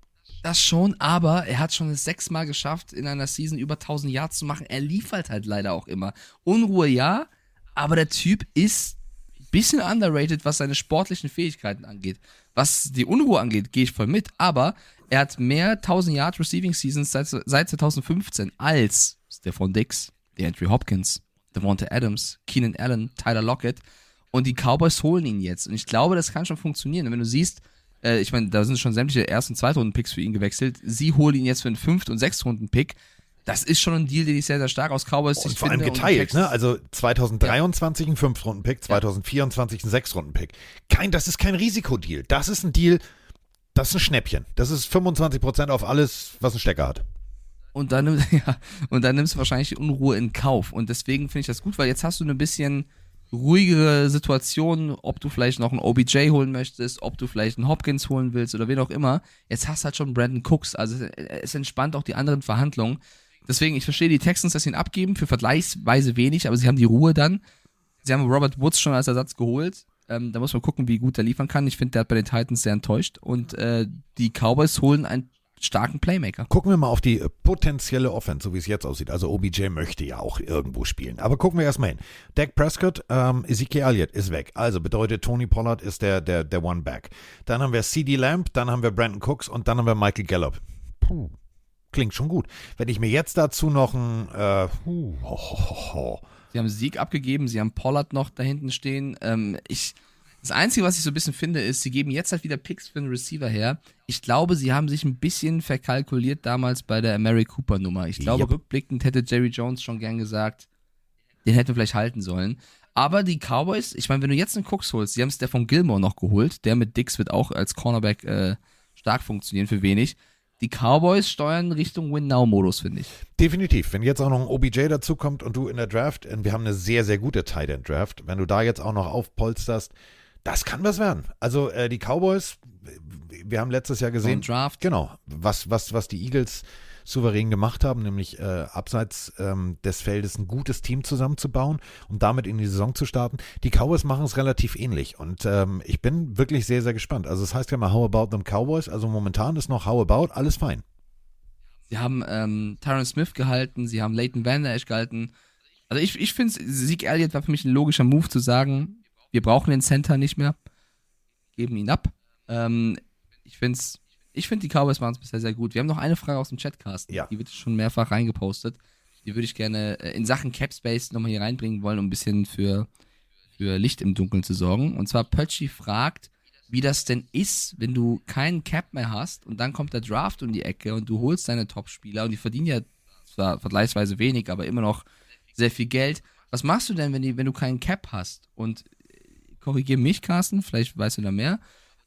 [0.42, 4.38] Das schon, aber er hat schon es sechsmal geschafft, in einer Season über 1000 Yards
[4.38, 4.66] zu machen.
[4.66, 6.12] Er liefert halt leider auch immer.
[6.42, 7.28] Unruhe ja,
[7.74, 8.96] aber der Typ ist
[9.38, 12.18] ein bisschen underrated, was seine sportlichen Fähigkeiten angeht.
[12.54, 14.74] Was die Unruhe angeht, gehe ich voll mit, aber
[15.10, 21.22] er hat mehr 1000 Yard Receiving Seasons seit, seit 2015 als Stephon Dix, DeAndre Hopkins,
[21.54, 23.78] Devonta Adams, Keenan Allen, Tyler Lockett.
[24.30, 25.66] Und die Cowboys holen ihn jetzt.
[25.66, 27.06] Und ich glaube, das kann schon funktionieren.
[27.06, 27.60] Und wenn du siehst,
[28.02, 30.78] äh, ich meine, da sind schon sämtliche Ersten- und Zweitrunden-Picks für ihn gewechselt.
[30.82, 32.94] Sie holen ihn jetzt für einen Fünft- und Sechstrunden-Pick.
[33.44, 35.80] Das ist schon ein Deal, den ich sehr, sehr stark aus Cowboys und vor allem
[35.80, 36.48] geteilt, ne?
[36.48, 38.12] Also 2023 ja.
[38.12, 40.52] ein Fünf-Runden-Pick, 2024 ein Sechs-Runden-Pick.
[40.88, 42.22] Kein, das ist kein Risikodeal.
[42.28, 43.00] Das ist ein Deal,
[43.74, 44.46] das ist ein Schnäppchen.
[44.54, 47.04] Das ist 25% auf alles, was ein Stecker hat.
[47.72, 48.56] Und dann, ja,
[48.90, 50.72] und dann nimmst du wahrscheinlich die Unruhe in Kauf.
[50.72, 52.84] Und deswegen finde ich das gut, weil jetzt hast du ein bisschen
[53.32, 58.08] ruhigere Situation, ob du vielleicht noch einen OBJ holen möchtest, ob du vielleicht einen Hopkins
[58.08, 59.22] holen willst oder wen auch immer.
[59.48, 60.74] Jetzt hast du halt schon Brandon Cooks.
[60.74, 62.98] Also es entspannt auch die anderen Verhandlungen.
[63.48, 66.76] Deswegen, ich verstehe die Texans, dass sie ihn abgeben, für vergleichsweise wenig, aber sie haben
[66.76, 67.40] die Ruhe dann.
[68.02, 69.86] Sie haben Robert Woods schon als Ersatz geholt.
[70.08, 71.66] Ähm, da muss man gucken, wie gut er liefern kann.
[71.66, 73.18] Ich finde, der hat bei den Titans sehr enttäuscht.
[73.18, 73.86] Und äh,
[74.18, 75.30] die Cowboys holen ein
[75.64, 76.44] starken Playmaker.
[76.48, 79.10] Gucken wir mal auf die potenzielle Offense, so wie es jetzt aussieht.
[79.10, 81.18] Also OBJ möchte ja auch irgendwo spielen.
[81.18, 81.98] Aber gucken wir erstmal hin.
[82.34, 84.50] Dak Prescott, ähm, Ezekiel Elliott ist weg.
[84.54, 87.10] Also bedeutet, Tony Pollard ist der, der, der One-Back.
[87.44, 90.24] Dann haben wir CD Lamb, dann haben wir Brandon Cooks und dann haben wir Michael
[90.24, 90.60] Gallup.
[91.00, 91.30] Puh.
[91.92, 92.46] Klingt schon gut.
[92.78, 96.20] Wenn ich mir jetzt dazu noch ein äh, huh, ho, ho, ho.
[96.52, 99.16] Sie haben Sieg abgegeben, sie haben Pollard noch da hinten stehen.
[99.20, 99.94] Ähm, ich,
[100.42, 102.88] das Einzige, was ich so ein bisschen finde, ist, sie geben jetzt halt wieder Picks
[102.88, 103.80] für den Receiver her.
[104.06, 108.08] Ich glaube, sie haben sich ein bisschen verkalkuliert damals bei der Mary Cooper Nummer.
[108.08, 108.50] Ich glaube, yep.
[108.50, 110.68] rückblickend hätte Jerry Jones schon gern gesagt,
[111.46, 112.58] den hätten wir vielleicht halten sollen.
[112.92, 116.00] Aber die Cowboys, ich meine, wenn du jetzt einen Cooks holst, sie haben Stefan Gilmore
[116.00, 118.56] noch geholt, der mit Dix wird auch als Cornerback äh,
[118.94, 120.16] stark funktionieren für wenig.
[120.60, 123.08] Die Cowboys steuern Richtung Win-Now-Modus, finde ich.
[123.38, 123.92] Definitiv.
[123.92, 126.74] Wenn jetzt auch noch ein OBJ dazukommt und du in der Draft, wir haben eine
[126.74, 129.92] sehr, sehr gute Tight End Draft, wenn du da jetzt auch noch aufpolsterst,
[130.44, 131.24] das kann was werden.
[131.40, 132.58] Also äh, die Cowboys,
[133.44, 134.80] wir haben letztes Jahr gesehen, Draft.
[134.80, 136.62] genau, was, was, was die Eagles
[137.04, 141.78] souverän gemacht haben, nämlich äh, abseits ähm, des Feldes ein gutes Team zusammenzubauen
[142.08, 143.38] und damit in die Saison zu starten.
[143.64, 147.26] Die Cowboys machen es relativ ähnlich und ähm, ich bin wirklich sehr, sehr gespannt.
[147.26, 150.00] Also es das heißt ja mal How about them Cowboys, also momentan ist noch How
[150.02, 150.82] about, alles fein.
[151.90, 155.32] Sie haben ähm, Tyron Smith gehalten, sie haben Leighton Van Der Esch gehalten.
[155.88, 159.01] Also ich, ich finde, Sieg Elliott war für mich ein logischer Move zu sagen,
[159.32, 160.54] wir brauchen den Center nicht mehr,
[161.56, 162.12] geben ihn ab.
[162.48, 162.96] Ähm,
[163.42, 163.78] ich finde
[164.34, 165.74] ich finde die Cowboys machen es bisher sehr gut.
[165.74, 167.10] Wir haben noch eine Frage aus dem Chatcast.
[167.10, 167.26] Ja.
[167.26, 168.76] Die wird schon mehrfach reingepostet.
[169.24, 172.46] Die würde ich gerne äh, in Sachen Capspace nochmal hier reinbringen wollen, um ein bisschen
[172.46, 172.88] für,
[173.56, 174.96] für Licht im Dunkeln zu sorgen.
[174.96, 176.30] Und zwar Pötschi fragt,
[176.68, 180.42] wie das denn ist, wenn du keinen Cap mehr hast und dann kommt der Draft
[180.42, 182.80] um die Ecke und du holst deine Top-Spieler und die verdienen ja
[183.26, 185.04] zwar vergleichsweise wenig, aber immer noch
[185.52, 186.22] sehr viel Geld.
[186.50, 188.48] Was machst du denn, wenn, die, wenn du keinen Cap hast?
[188.54, 188.84] Und
[189.62, 191.60] korrigiere mich, Carsten, vielleicht weißt du da mehr.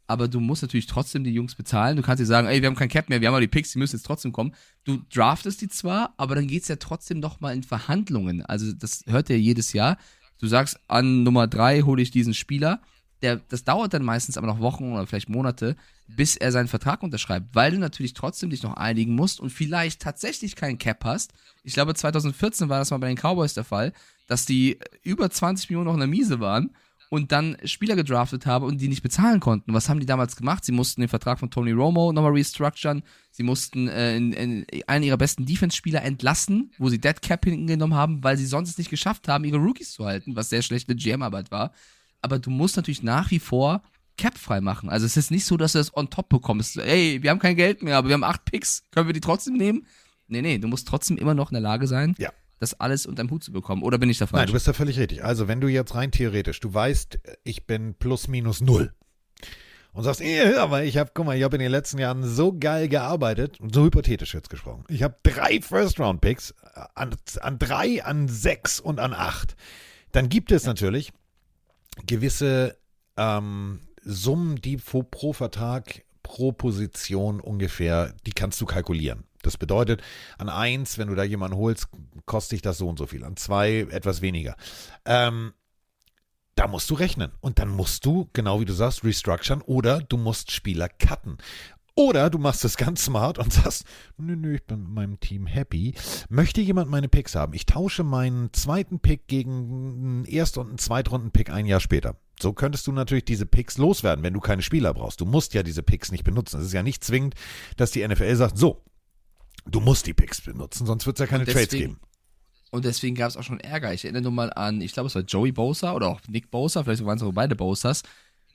[0.07, 1.95] Aber du musst natürlich trotzdem die Jungs bezahlen.
[1.95, 3.71] Du kannst dir sagen, ey, wir haben kein Cap mehr, wir haben aber die Picks,
[3.71, 4.53] die müssen jetzt trotzdem kommen.
[4.83, 8.43] Du draftest die zwar, aber dann geht es ja trotzdem noch mal in Verhandlungen.
[8.43, 9.97] Also das hört ihr jedes Jahr.
[10.39, 12.81] Du sagst, an Nummer drei hole ich diesen Spieler.
[13.23, 15.75] Der, das dauert dann meistens aber noch Wochen oder vielleicht Monate,
[16.07, 20.01] bis er seinen Vertrag unterschreibt, weil du natürlich trotzdem dich noch einigen musst und vielleicht
[20.01, 21.33] tatsächlich keinen Cap hast.
[21.63, 23.93] Ich glaube, 2014 war das mal bei den Cowboys der Fall,
[24.27, 26.75] dass die über 20 Millionen noch in der Miese waren
[27.15, 29.73] und dann Spieler gedraftet habe und die nicht bezahlen konnten.
[29.73, 30.65] Was haben die damals gemacht?
[30.65, 33.03] Sie mussten den Vertrag von Tony Romo nochmal restructuren.
[33.31, 37.95] Sie mussten äh, in, in einen ihrer besten Defense-Spieler entlassen, wo sie Dead Cap hingenommen
[37.97, 40.95] haben, weil sie sonst es nicht geschafft haben, ihre Rookies zu halten, was sehr schlechte
[40.95, 41.71] GM-Arbeit war.
[42.21, 43.81] Aber du musst natürlich nach wie vor
[44.17, 44.89] Cap frei machen.
[44.89, 46.77] Also es ist nicht so, dass du das on top bekommst.
[46.77, 48.83] Ey, wir haben kein Geld mehr, aber wir haben acht Picks.
[48.91, 49.85] Können wir die trotzdem nehmen?
[50.27, 52.31] Nee, nee, du musst trotzdem immer noch in der Lage sein, Ja.
[52.59, 53.83] Das alles unter dem Hut zu bekommen.
[53.83, 54.41] Oder bin ich da falsch?
[54.41, 55.23] Nein, du bist da völlig richtig.
[55.23, 58.93] Also, wenn du jetzt rein theoretisch, du weißt, ich bin plus minus null
[59.95, 62.53] und sagst, eh, aber ich habe, guck mal, ich habe in den letzten Jahren so
[62.57, 64.83] geil gearbeitet, so hypothetisch jetzt gesprochen.
[64.89, 66.53] Ich habe drei First-Round-Picks,
[66.95, 69.55] an, an drei, an sechs und an acht.
[70.11, 71.13] Dann gibt es natürlich
[72.05, 72.77] gewisse
[73.15, 79.23] ähm, Summen, die pro, pro Vertrag, pro Position ungefähr, die kannst du kalkulieren.
[79.45, 80.01] Das bedeutet,
[80.37, 81.87] an eins, wenn du da jemanden holst,
[82.25, 83.23] kostet dich das so und so viel.
[83.23, 84.55] An zwei etwas weniger.
[85.05, 85.53] Ähm,
[86.55, 87.31] da musst du rechnen.
[87.41, 91.37] Und dann musst du, genau wie du sagst, restructuren oder du musst Spieler cutten.
[91.97, 93.85] Oder du machst es ganz smart und sagst,
[94.17, 95.93] nö, nö, ich bin mit meinem Team happy.
[96.29, 97.53] Möchte jemand meine Picks haben?
[97.53, 102.17] Ich tausche meinen zweiten Pick gegen einen Erst- und einen Zweitrunden-Pick ein Jahr später.
[102.39, 105.21] So könntest du natürlich diese Picks loswerden, wenn du keine Spieler brauchst.
[105.21, 106.59] Du musst ja diese Picks nicht benutzen.
[106.59, 107.35] Es ist ja nicht zwingend,
[107.77, 108.83] dass die NFL sagt, so,
[109.65, 111.99] du musst die Picks benutzen, sonst wird es ja keine Und Trades deswegen- geben.
[112.71, 113.93] Und deswegen gab es auch schon Ärger.
[113.93, 116.83] Ich erinnere nur mal an, ich glaube, es war Joey Bosa oder auch Nick Bosa,
[116.83, 118.03] vielleicht waren es auch beide Bosas,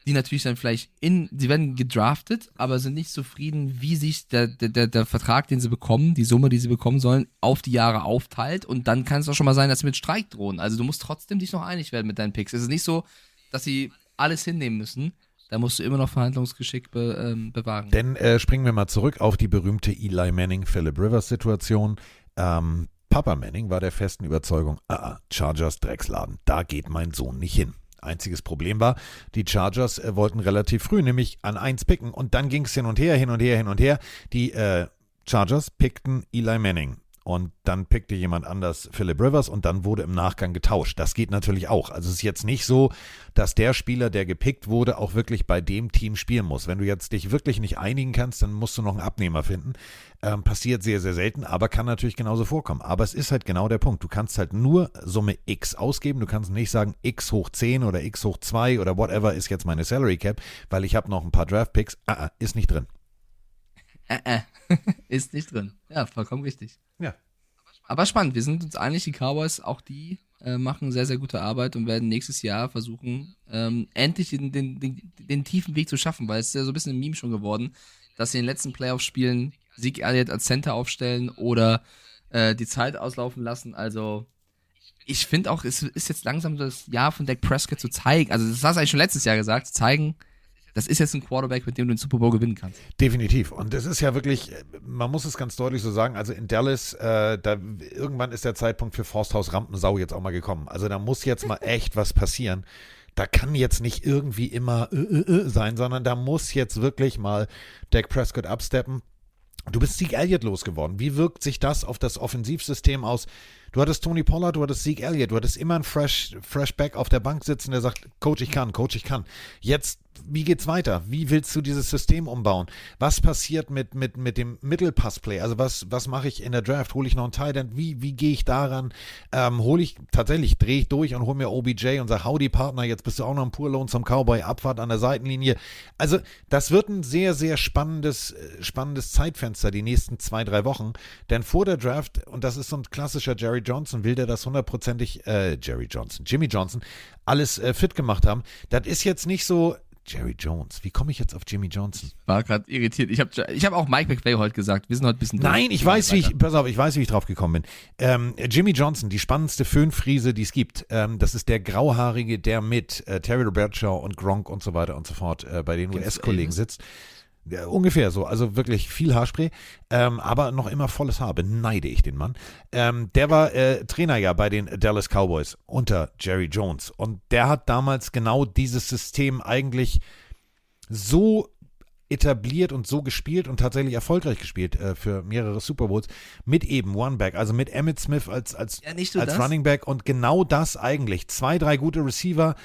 [0.06, 4.46] die natürlich dann vielleicht in, sie werden gedraftet, aber sind nicht zufrieden, wie sich der,
[4.46, 7.70] der, der, der Vertrag, den sie bekommen, die Summe, die sie bekommen sollen, auf die
[7.72, 8.64] Jahre aufteilt.
[8.64, 10.58] Und dann kann es auch schon mal sein, dass sie mit Streik drohen.
[10.60, 12.52] Also du musst trotzdem dich noch einig werden mit deinen Picks.
[12.52, 13.04] Es ist nicht so,
[13.52, 15.12] dass sie alles hinnehmen müssen.
[15.50, 17.90] Da musst du immer noch Verhandlungsgeschick be, ähm, bewahren.
[17.90, 21.96] Denn äh, springen wir mal zurück auf die berühmte Eli Manning, Philip Rivers Situation.
[22.36, 27.38] Ähm, Papa Manning war der festen Überzeugung, ah, ah, Chargers Drecksladen, da geht mein Sohn
[27.38, 27.74] nicht hin.
[28.00, 28.94] Einziges Problem war,
[29.34, 32.86] die Chargers äh, wollten relativ früh nämlich an eins picken und dann ging es hin
[32.86, 33.98] und her, hin und her, hin und her.
[34.32, 34.86] Die äh,
[35.28, 36.96] Chargers pickten Eli Manning
[37.30, 40.98] und dann pickte jemand anders Philip Rivers und dann wurde im Nachgang getauscht.
[40.98, 41.90] Das geht natürlich auch.
[41.90, 42.90] Also es ist jetzt nicht so,
[43.34, 46.66] dass der Spieler, der gepickt wurde, auch wirklich bei dem Team spielen muss.
[46.66, 49.74] Wenn du jetzt dich wirklich nicht einigen kannst, dann musst du noch einen Abnehmer finden.
[50.22, 52.82] Ähm, passiert sehr, sehr selten, aber kann natürlich genauso vorkommen.
[52.82, 54.02] Aber es ist halt genau der Punkt.
[54.02, 56.20] Du kannst halt nur Summe X ausgeben.
[56.20, 59.64] Du kannst nicht sagen, X hoch 10 oder X hoch 2 oder whatever ist jetzt
[59.64, 61.96] meine Salary Cap, weil ich habe noch ein paar Draft Picks.
[62.06, 62.86] Ah, ah, ist nicht drin.
[64.10, 64.40] Äh, äh.
[65.08, 65.72] ist nicht drin.
[65.88, 66.78] Ja, vollkommen richtig.
[66.98, 67.14] Ja.
[67.84, 71.40] Aber spannend, wir sind uns einig, die Cowboys, auch die äh, machen sehr, sehr gute
[71.42, 75.96] Arbeit und werden nächstes Jahr versuchen, ähm, endlich den, den, den, den tiefen Weg zu
[75.96, 77.74] schaffen, weil es ist ja so ein bisschen ein Meme schon geworden,
[78.16, 81.82] dass sie in den letzten Playoff-Spielen Sieg Elliott als Center aufstellen oder
[82.30, 83.74] äh, die Zeit auslaufen lassen.
[83.74, 84.26] Also
[85.06, 88.48] ich finde auch, es ist jetzt langsam das Jahr von Dak Prescott zu zeigen, also
[88.48, 90.16] das hast du eigentlich schon letztes Jahr gesagt, zu zeigen,
[90.74, 92.80] das ist jetzt ein Quarterback, mit dem du den Super Bowl gewinnen kannst.
[93.00, 93.52] Definitiv.
[93.52, 94.52] Und es ist ja wirklich,
[94.86, 97.56] man muss es ganz deutlich so sagen, also in Dallas, äh, da
[97.90, 100.68] irgendwann ist der Zeitpunkt für Forsthaus Rampensau jetzt auch mal gekommen.
[100.68, 102.64] Also da muss jetzt mal echt was passieren.
[103.14, 107.18] Da kann jetzt nicht irgendwie immer äh, äh, äh sein, sondern da muss jetzt wirklich
[107.18, 107.48] mal
[107.90, 109.02] Dak Prescott absteppen.
[109.70, 110.98] Du bist Zeke Elliott losgeworden.
[110.98, 113.26] Wie wirkt sich das auf das Offensivsystem aus?
[113.72, 116.96] Du hattest Tony Pollard, du hattest Zeke Elliott, du hattest immer einen Fresh, Fresh Back
[116.96, 119.24] auf der Bank sitzen, der sagt, Coach, ich kann, Coach, ich kann.
[119.60, 121.02] Jetzt, wie geht's weiter?
[121.06, 122.66] Wie willst du dieses System umbauen?
[122.98, 125.40] Was passiert mit, mit, mit dem Mittelpassplay?
[125.40, 126.94] Also was, was mache ich in der Draft?
[126.94, 127.76] Hole ich noch einen Tight End?
[127.76, 128.92] Wie, wie gehe ich daran?
[129.30, 132.82] Ähm, hole ich, tatsächlich, drehe ich durch und hole mir OBJ und sage, howdy Partner,
[132.82, 135.56] jetzt bist du auch noch ein Pur Lohn zum Cowboy, Abfahrt an der Seitenlinie.
[135.96, 136.18] Also
[136.48, 140.92] das wird ein sehr, sehr spannendes, äh, spannendes Zeitfenster die nächsten zwei, drei Wochen.
[141.30, 144.44] Denn vor der Draft, und das ist so ein klassischer Jerry Johnson, will der das
[144.46, 146.82] hundertprozentig, äh, Jerry Johnson, Jimmy Johnson,
[147.24, 148.42] alles äh, fit gemacht haben.
[148.68, 149.76] Das ist jetzt nicht so,
[150.06, 152.10] Jerry Jones, wie komme ich jetzt auf Jimmy Johnson?
[152.26, 153.10] War gerade irritiert.
[153.10, 154.88] Ich habe ich hab auch Mike McVay heute gesagt.
[154.88, 155.38] Wir sind heute ein bisschen.
[155.38, 155.74] Nein, durch.
[155.74, 157.62] ich weiß, wie ich, pass auf, ich weiß, wie ich drauf gekommen bin.
[157.98, 160.86] Ähm, Jimmy Johnson, die spannendste Föhnfriese, die es gibt.
[160.90, 164.96] Ähm, das ist der Grauhaarige, der mit äh, Terry Bradshaw und Gronk und so weiter
[164.96, 166.82] und so fort äh, bei den US-Kollegen sitzt.
[167.68, 169.50] Ungefähr so, also wirklich viel Haarspray,
[169.88, 172.34] ähm, aber noch immer volles Haar, beneide ich den Mann.
[172.70, 177.48] Ähm, der war äh, Trainer ja bei den Dallas Cowboys unter Jerry Jones und der
[177.48, 180.00] hat damals genau dieses System eigentlich
[180.88, 181.49] so
[182.10, 186.08] etabliert und so gespielt und tatsächlich erfolgreich gespielt äh, für mehrere Super Bowls
[186.44, 189.38] mit eben One Back, also mit Emmett Smith als, als, Ja, nur als das.
[189.38, 191.28] Running Back und genau das eigentlich.
[191.28, 192.56] Zwei, drei gute Receiver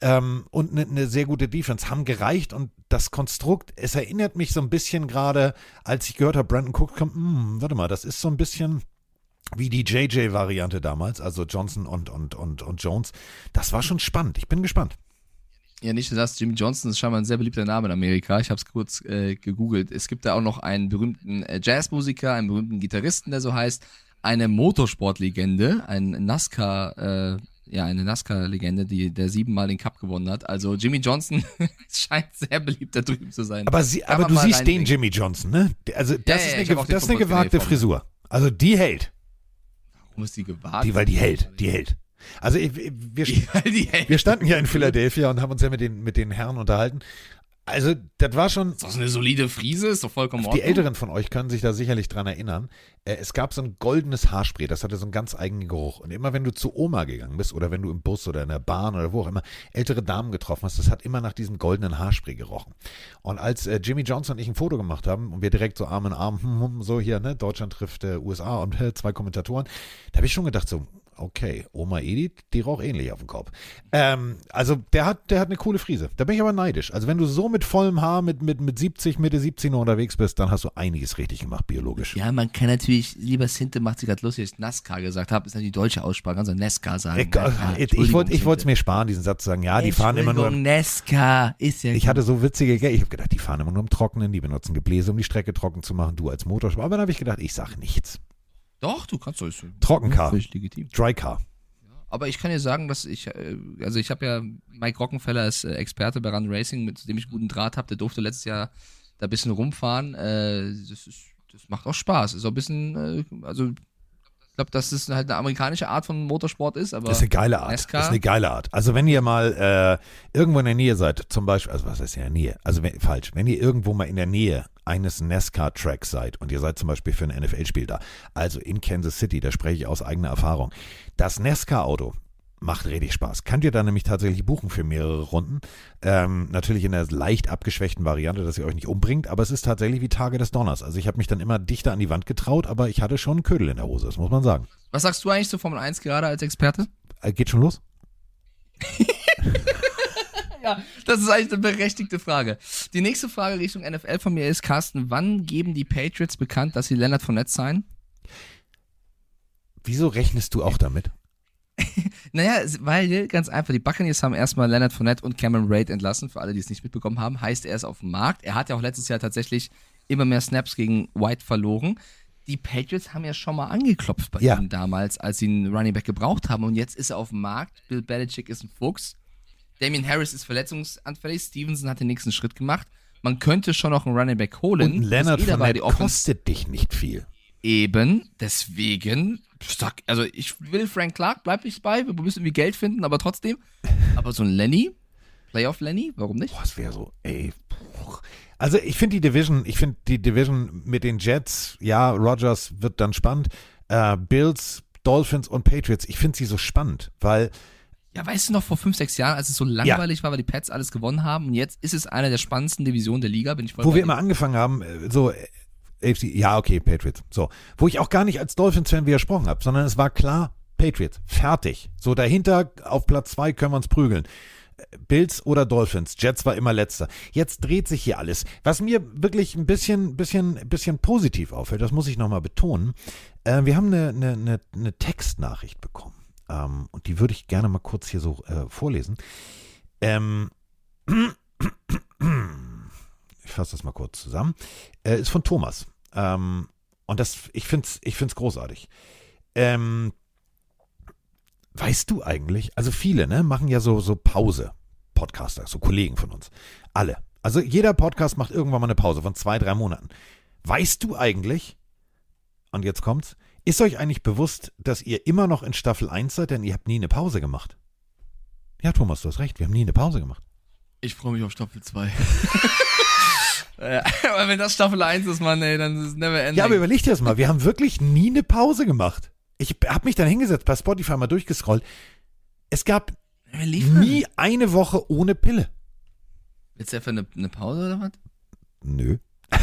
[0.00, 4.52] ähm, und eine ne sehr gute Defense haben gereicht und das Konstrukt, es erinnert mich
[4.52, 5.54] so ein bisschen gerade,
[5.84, 8.82] als ich gehört habe, Brandon Cook kommt, hm, warte mal, das ist so ein bisschen
[9.56, 13.12] wie die JJ-Variante damals, also Johnson und, und, und, und Jones.
[13.52, 14.38] Das war schon spannend.
[14.38, 14.96] Ich bin gespannt.
[15.82, 16.38] Ja, nicht nur das.
[16.38, 18.40] Jimmy Johnson ist scheinbar ein sehr beliebter Name in Amerika.
[18.40, 19.90] Ich habe es kurz äh, gegoogelt.
[19.90, 23.84] Es gibt da auch noch einen berühmten äh, Jazzmusiker, einen berühmten Gitarristen, der so heißt,
[24.22, 27.36] eine Motorsportlegende, ein NASCAR, äh,
[27.66, 30.48] ja, eine NASCAR-Legende, die der siebenmal den Cup gewonnen hat.
[30.48, 31.44] Also Jimmy Johnson
[31.92, 33.66] scheint sehr beliebt da drüben zu sein.
[33.66, 34.84] Aber, sie, aber du siehst den.
[34.84, 35.70] Jimmy Johnson, ne?
[35.94, 37.60] Also das Ja, ist ja, eine, das eine gewagte.
[37.60, 38.06] Frisur.
[38.28, 39.12] Also die hält.
[40.08, 40.84] Warum ist die gewartet?
[40.84, 41.96] Die, weil die hält, die hält.
[42.40, 43.24] Also ich, wir,
[43.64, 46.56] die wir standen hier in Philadelphia und haben uns ja mit den, mit den Herren
[46.56, 47.00] unterhalten.
[47.66, 48.72] Also, das war schon.
[48.72, 50.68] Ist so eine solide Friese, ist doch vollkommen Die ordentlich.
[50.68, 52.68] Älteren von euch können sich da sicherlich dran erinnern.
[53.06, 56.00] Äh, es gab so ein goldenes Haarspray, das hatte so einen ganz eigenen Geruch.
[56.00, 58.50] Und immer wenn du zu Oma gegangen bist oder wenn du im Bus oder in
[58.50, 59.42] der Bahn oder wo auch immer
[59.72, 62.74] ältere Damen getroffen hast, das hat immer nach diesem goldenen Haarspray gerochen.
[63.22, 65.86] Und als äh, Jimmy Johnson und ich ein Foto gemacht haben und wir direkt so
[65.86, 69.14] Arm in Arm, hm, hm, so hier, ne, Deutschland trifft äh, USA und äh, zwei
[69.14, 69.66] Kommentatoren,
[70.12, 73.50] da habe ich schon gedacht, so, okay, Oma Edith, die raucht ähnlich auf dem Kopf.
[73.92, 76.10] Ähm, also der hat, der hat eine coole Frise.
[76.16, 76.92] Da bin ich aber neidisch.
[76.92, 80.16] Also wenn du so mit vollem Haar, mit, mit, mit 70, Mitte 70 noch unterwegs
[80.16, 82.16] bist, dann hast du einiges richtig gemacht, biologisch.
[82.16, 85.46] Ja, man kann natürlich, lieber Sinte macht sich gerade lustig, dass ich NASCAR gesagt habe,
[85.46, 87.20] ist natürlich die deutsche Aussprache, du NASCAR sagen.
[87.20, 89.62] Ich, Ja, ich, wollte es mir sparen, diesen Satz zu sagen.
[89.62, 90.50] Ja, die fahren immer nur.
[90.50, 93.90] NASCAR ist ja Ich hatte so witzige, ich habe gedacht, die fahren immer nur im
[93.90, 96.84] Trockenen, die benutzen Gebläse, um die Strecke trocken zu machen, du als Motorsport.
[96.84, 98.20] Aber dann habe ich gedacht, ich sag nichts.
[98.84, 100.88] Doch, du kannst ist Trockencar, legitim.
[100.90, 101.40] Drycar.
[102.10, 105.64] Aber ich kann dir sagen, dass ich, äh, also ich habe ja Mike Rockenfeller als
[105.64, 108.70] äh, Experte bei Run Racing, mit dem ich guten Draht habe, der durfte letztes Jahr
[109.18, 110.14] da ein bisschen rumfahren.
[110.14, 112.34] Äh, das, ist, das macht auch Spaß.
[112.34, 113.72] Ist auch ein bisschen, also
[114.54, 117.28] ich glaube, dass es halt eine amerikanische Art von Motorsport ist, aber Das ist eine
[117.30, 117.72] geile Art.
[117.72, 117.98] NASCAR?
[117.98, 118.68] Das ist eine geile Art.
[118.70, 119.98] Also wenn ihr mal
[120.32, 122.56] äh, irgendwo in der Nähe seid, zum Beispiel, also was heißt in der Nähe?
[122.62, 126.60] Also wenn, falsch, wenn ihr irgendwo mal in der Nähe eines NASCAR-Tracks seid und ihr
[126.60, 127.98] seid zum Beispiel für ein NFL-Spiel da,
[128.32, 130.72] also in Kansas City, da spreche ich aus eigener Erfahrung,
[131.16, 132.14] das NASCAR-Auto
[132.60, 133.44] macht richtig Spaß.
[133.44, 135.60] Könnt ihr da nämlich tatsächlich buchen für mehrere Runden.
[136.02, 139.64] Ähm, natürlich in einer leicht abgeschwächten Variante, dass ihr euch nicht umbringt, aber es ist
[139.64, 140.82] tatsächlich wie Tage des Donners.
[140.82, 143.38] Also ich habe mich dann immer dichter an die Wand getraut, aber ich hatte schon
[143.38, 144.66] einen Ködel in der Hose, das muss man sagen.
[144.90, 146.86] was sagst du eigentlich zu Formel 1 gerade als Experte?
[147.20, 147.80] Äh, geht schon los?
[150.62, 152.56] Ja, das ist eigentlich eine berechtigte Frage.
[152.94, 156.86] Die nächste Frage Richtung NFL von mir ist, Carsten, wann geben die Patriots bekannt, dass
[156.86, 157.84] sie Leonard Fournette sein?
[159.84, 161.10] Wieso rechnest du auch damit?
[162.32, 166.40] Naja, weil ganz einfach, die Buccaneers haben erstmal Leonard Fournette und Cameron Raid entlassen, für
[166.40, 167.40] alle, die es nicht mitbekommen haben.
[167.40, 168.42] Heißt, er ist auf dem Markt.
[168.42, 169.70] Er hat ja auch letztes Jahr tatsächlich
[170.08, 171.98] immer mehr Snaps gegen White verloren.
[172.46, 174.58] Die Patriots haben ja schon mal angeklopft bei Ja.
[174.58, 176.64] ihm damals, als sie einen Running Back gebraucht haben.
[176.64, 177.82] Und jetzt ist er auf dem Markt.
[177.88, 179.16] Bill Belichick ist ein Fuchs.
[179.80, 181.40] Damien Harris ist verletzungsanfällig.
[181.42, 182.86] Stevenson hat den nächsten Schritt gemacht.
[183.22, 184.92] Man könnte schon noch einen Running Back holen.
[184.92, 187.26] Und Leonard eh dabei, kostet dich nicht viel.
[187.62, 192.76] Eben, deswegen, sag, also ich will Frank Clark, bleib ich bei, wir müssen irgendwie Geld
[192.76, 193.58] finden, aber trotzdem.
[194.16, 194.92] Aber so ein Lenny,
[195.50, 196.54] Playoff Lenny, warum nicht?
[196.54, 197.52] Boah, das wäre so, ey.
[197.68, 198.16] puh.
[198.58, 203.00] Also ich finde die Division, ich finde die Division mit den Jets, ja, Rogers wird
[203.00, 203.48] dann spannend.
[203.88, 207.50] Äh, Bills, Dolphins und Patriots, ich finde sie so spannend, weil
[208.14, 210.44] Ja, weißt du noch, vor fünf, sechs Jahren, als es so langweilig war, weil die
[210.44, 213.66] Pets alles gewonnen haben und jetzt ist es eine der spannendsten Divisionen der Liga, bin
[213.66, 215.32] ich voll wo wir immer angefangen haben, äh, so
[216.04, 217.22] AFC, ja, okay, Patriots.
[217.30, 221.20] So, wo ich auch gar nicht als Dolphins-Fan widersprochen habe, sondern es war klar, Patriots,
[221.26, 221.90] fertig.
[222.00, 224.24] So dahinter auf Platz zwei können wir uns prügeln.
[224.76, 227.08] Äh, Bills oder Dolphins, Jets war immer letzter.
[227.32, 228.44] Jetzt dreht sich hier alles.
[228.62, 232.94] Was mir wirklich ein bisschen, bisschen, bisschen positiv auffällt, das muss ich nochmal betonen.
[233.44, 236.14] Äh, wir haben eine, eine, eine, Textnachricht bekommen.
[236.48, 239.16] Ähm, und die würde ich gerne mal kurz hier so äh, vorlesen.
[240.00, 240.50] Ähm,
[243.44, 244.54] ich fasse das mal kurz zusammen.
[245.04, 245.86] Äh, ist von Thomas.
[246.14, 246.68] Ähm,
[247.06, 248.88] und das, ich finde es ich find's großartig.
[249.54, 250.12] Ähm,
[251.74, 254.72] weißt du eigentlich, also viele, ne, machen ja so, so Pause.
[255.14, 256.50] Podcaster, so Kollegen von uns.
[256.92, 257.18] Alle.
[257.42, 260.08] Also jeder Podcast macht irgendwann mal eine Pause von zwei, drei Monaten.
[260.64, 261.76] Weißt du eigentlich,
[262.72, 266.50] und jetzt kommt's, ist euch eigentlich bewusst, dass ihr immer noch in Staffel 1 seid,
[266.50, 267.76] denn ihr habt nie eine Pause gemacht?
[268.82, 270.42] Ja, Thomas, du hast recht, wir haben nie eine Pause gemacht.
[271.00, 272.10] Ich freue mich auf Staffel 2.
[273.78, 276.56] aber wenn das Staffel 1 ist, Mann, ey, dann ist es never ending.
[276.58, 277.36] Ja, aber überleg dir das mal.
[277.36, 279.30] Wir haben wirklich nie eine Pause gemacht.
[279.58, 281.82] Ich habe mich dann hingesetzt, bei Spotify mal durchgescrollt.
[282.70, 283.12] Es gab
[283.52, 285.68] nie eine Woche ohne Pille.
[286.76, 288.12] Jetzt einfach eine, eine Pause oder was?
[288.82, 289.18] Nö.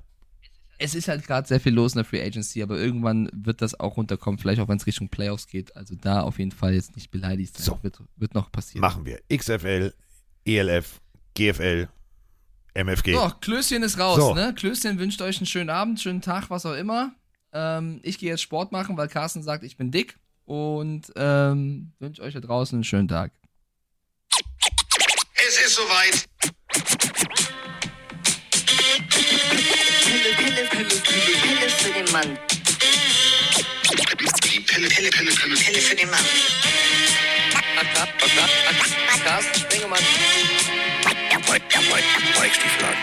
[0.78, 3.78] es ist halt gerade sehr viel los in der Free Agency, aber irgendwann wird das
[3.78, 5.76] auch runterkommen, vielleicht auch wenn es Richtung Playoffs geht.
[5.76, 7.66] Also da auf jeden Fall jetzt nicht beleidigt sein.
[7.66, 7.80] So.
[7.82, 8.80] Wird, wird noch passieren.
[8.80, 9.20] Machen wir.
[9.30, 9.94] XFL,
[10.46, 11.02] ELF,
[11.36, 11.90] GFL,
[12.78, 13.14] MFG.
[13.16, 14.34] So, Klößchen ist raus, So.
[14.36, 14.54] ne?
[14.56, 17.12] Klößchen wünscht euch einen schönen Abend, schönen Tag, was auch immer.
[17.54, 20.18] Ähm, ich gehe jetzt Sport machen, weil Carsten sagt, ich bin dick.
[20.46, 23.32] Und ähm, wünsche euch da draußen einen schönen Tag.
[25.36, 26.28] Es ist soweit.
[30.04, 32.38] Pille, Pille, Pille, Pille, Pille für den Mann.
[34.44, 35.56] Die Pille, Pille, Pille, Pille.
[35.56, 36.26] Pille für den Mann.
[39.24, 40.00] Carsten Spengemann.
[41.60, 42.98] Mike Stieflagen.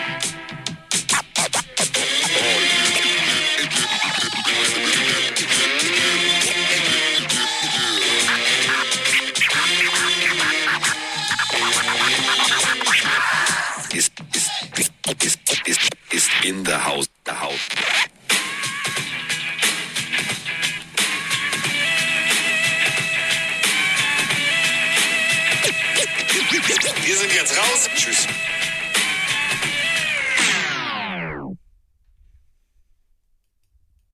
[13.93, 14.11] Ist,
[16.11, 17.59] ist, in the house, the house.
[27.03, 27.89] Wir sind jetzt raus.
[27.95, 28.27] Tschüss.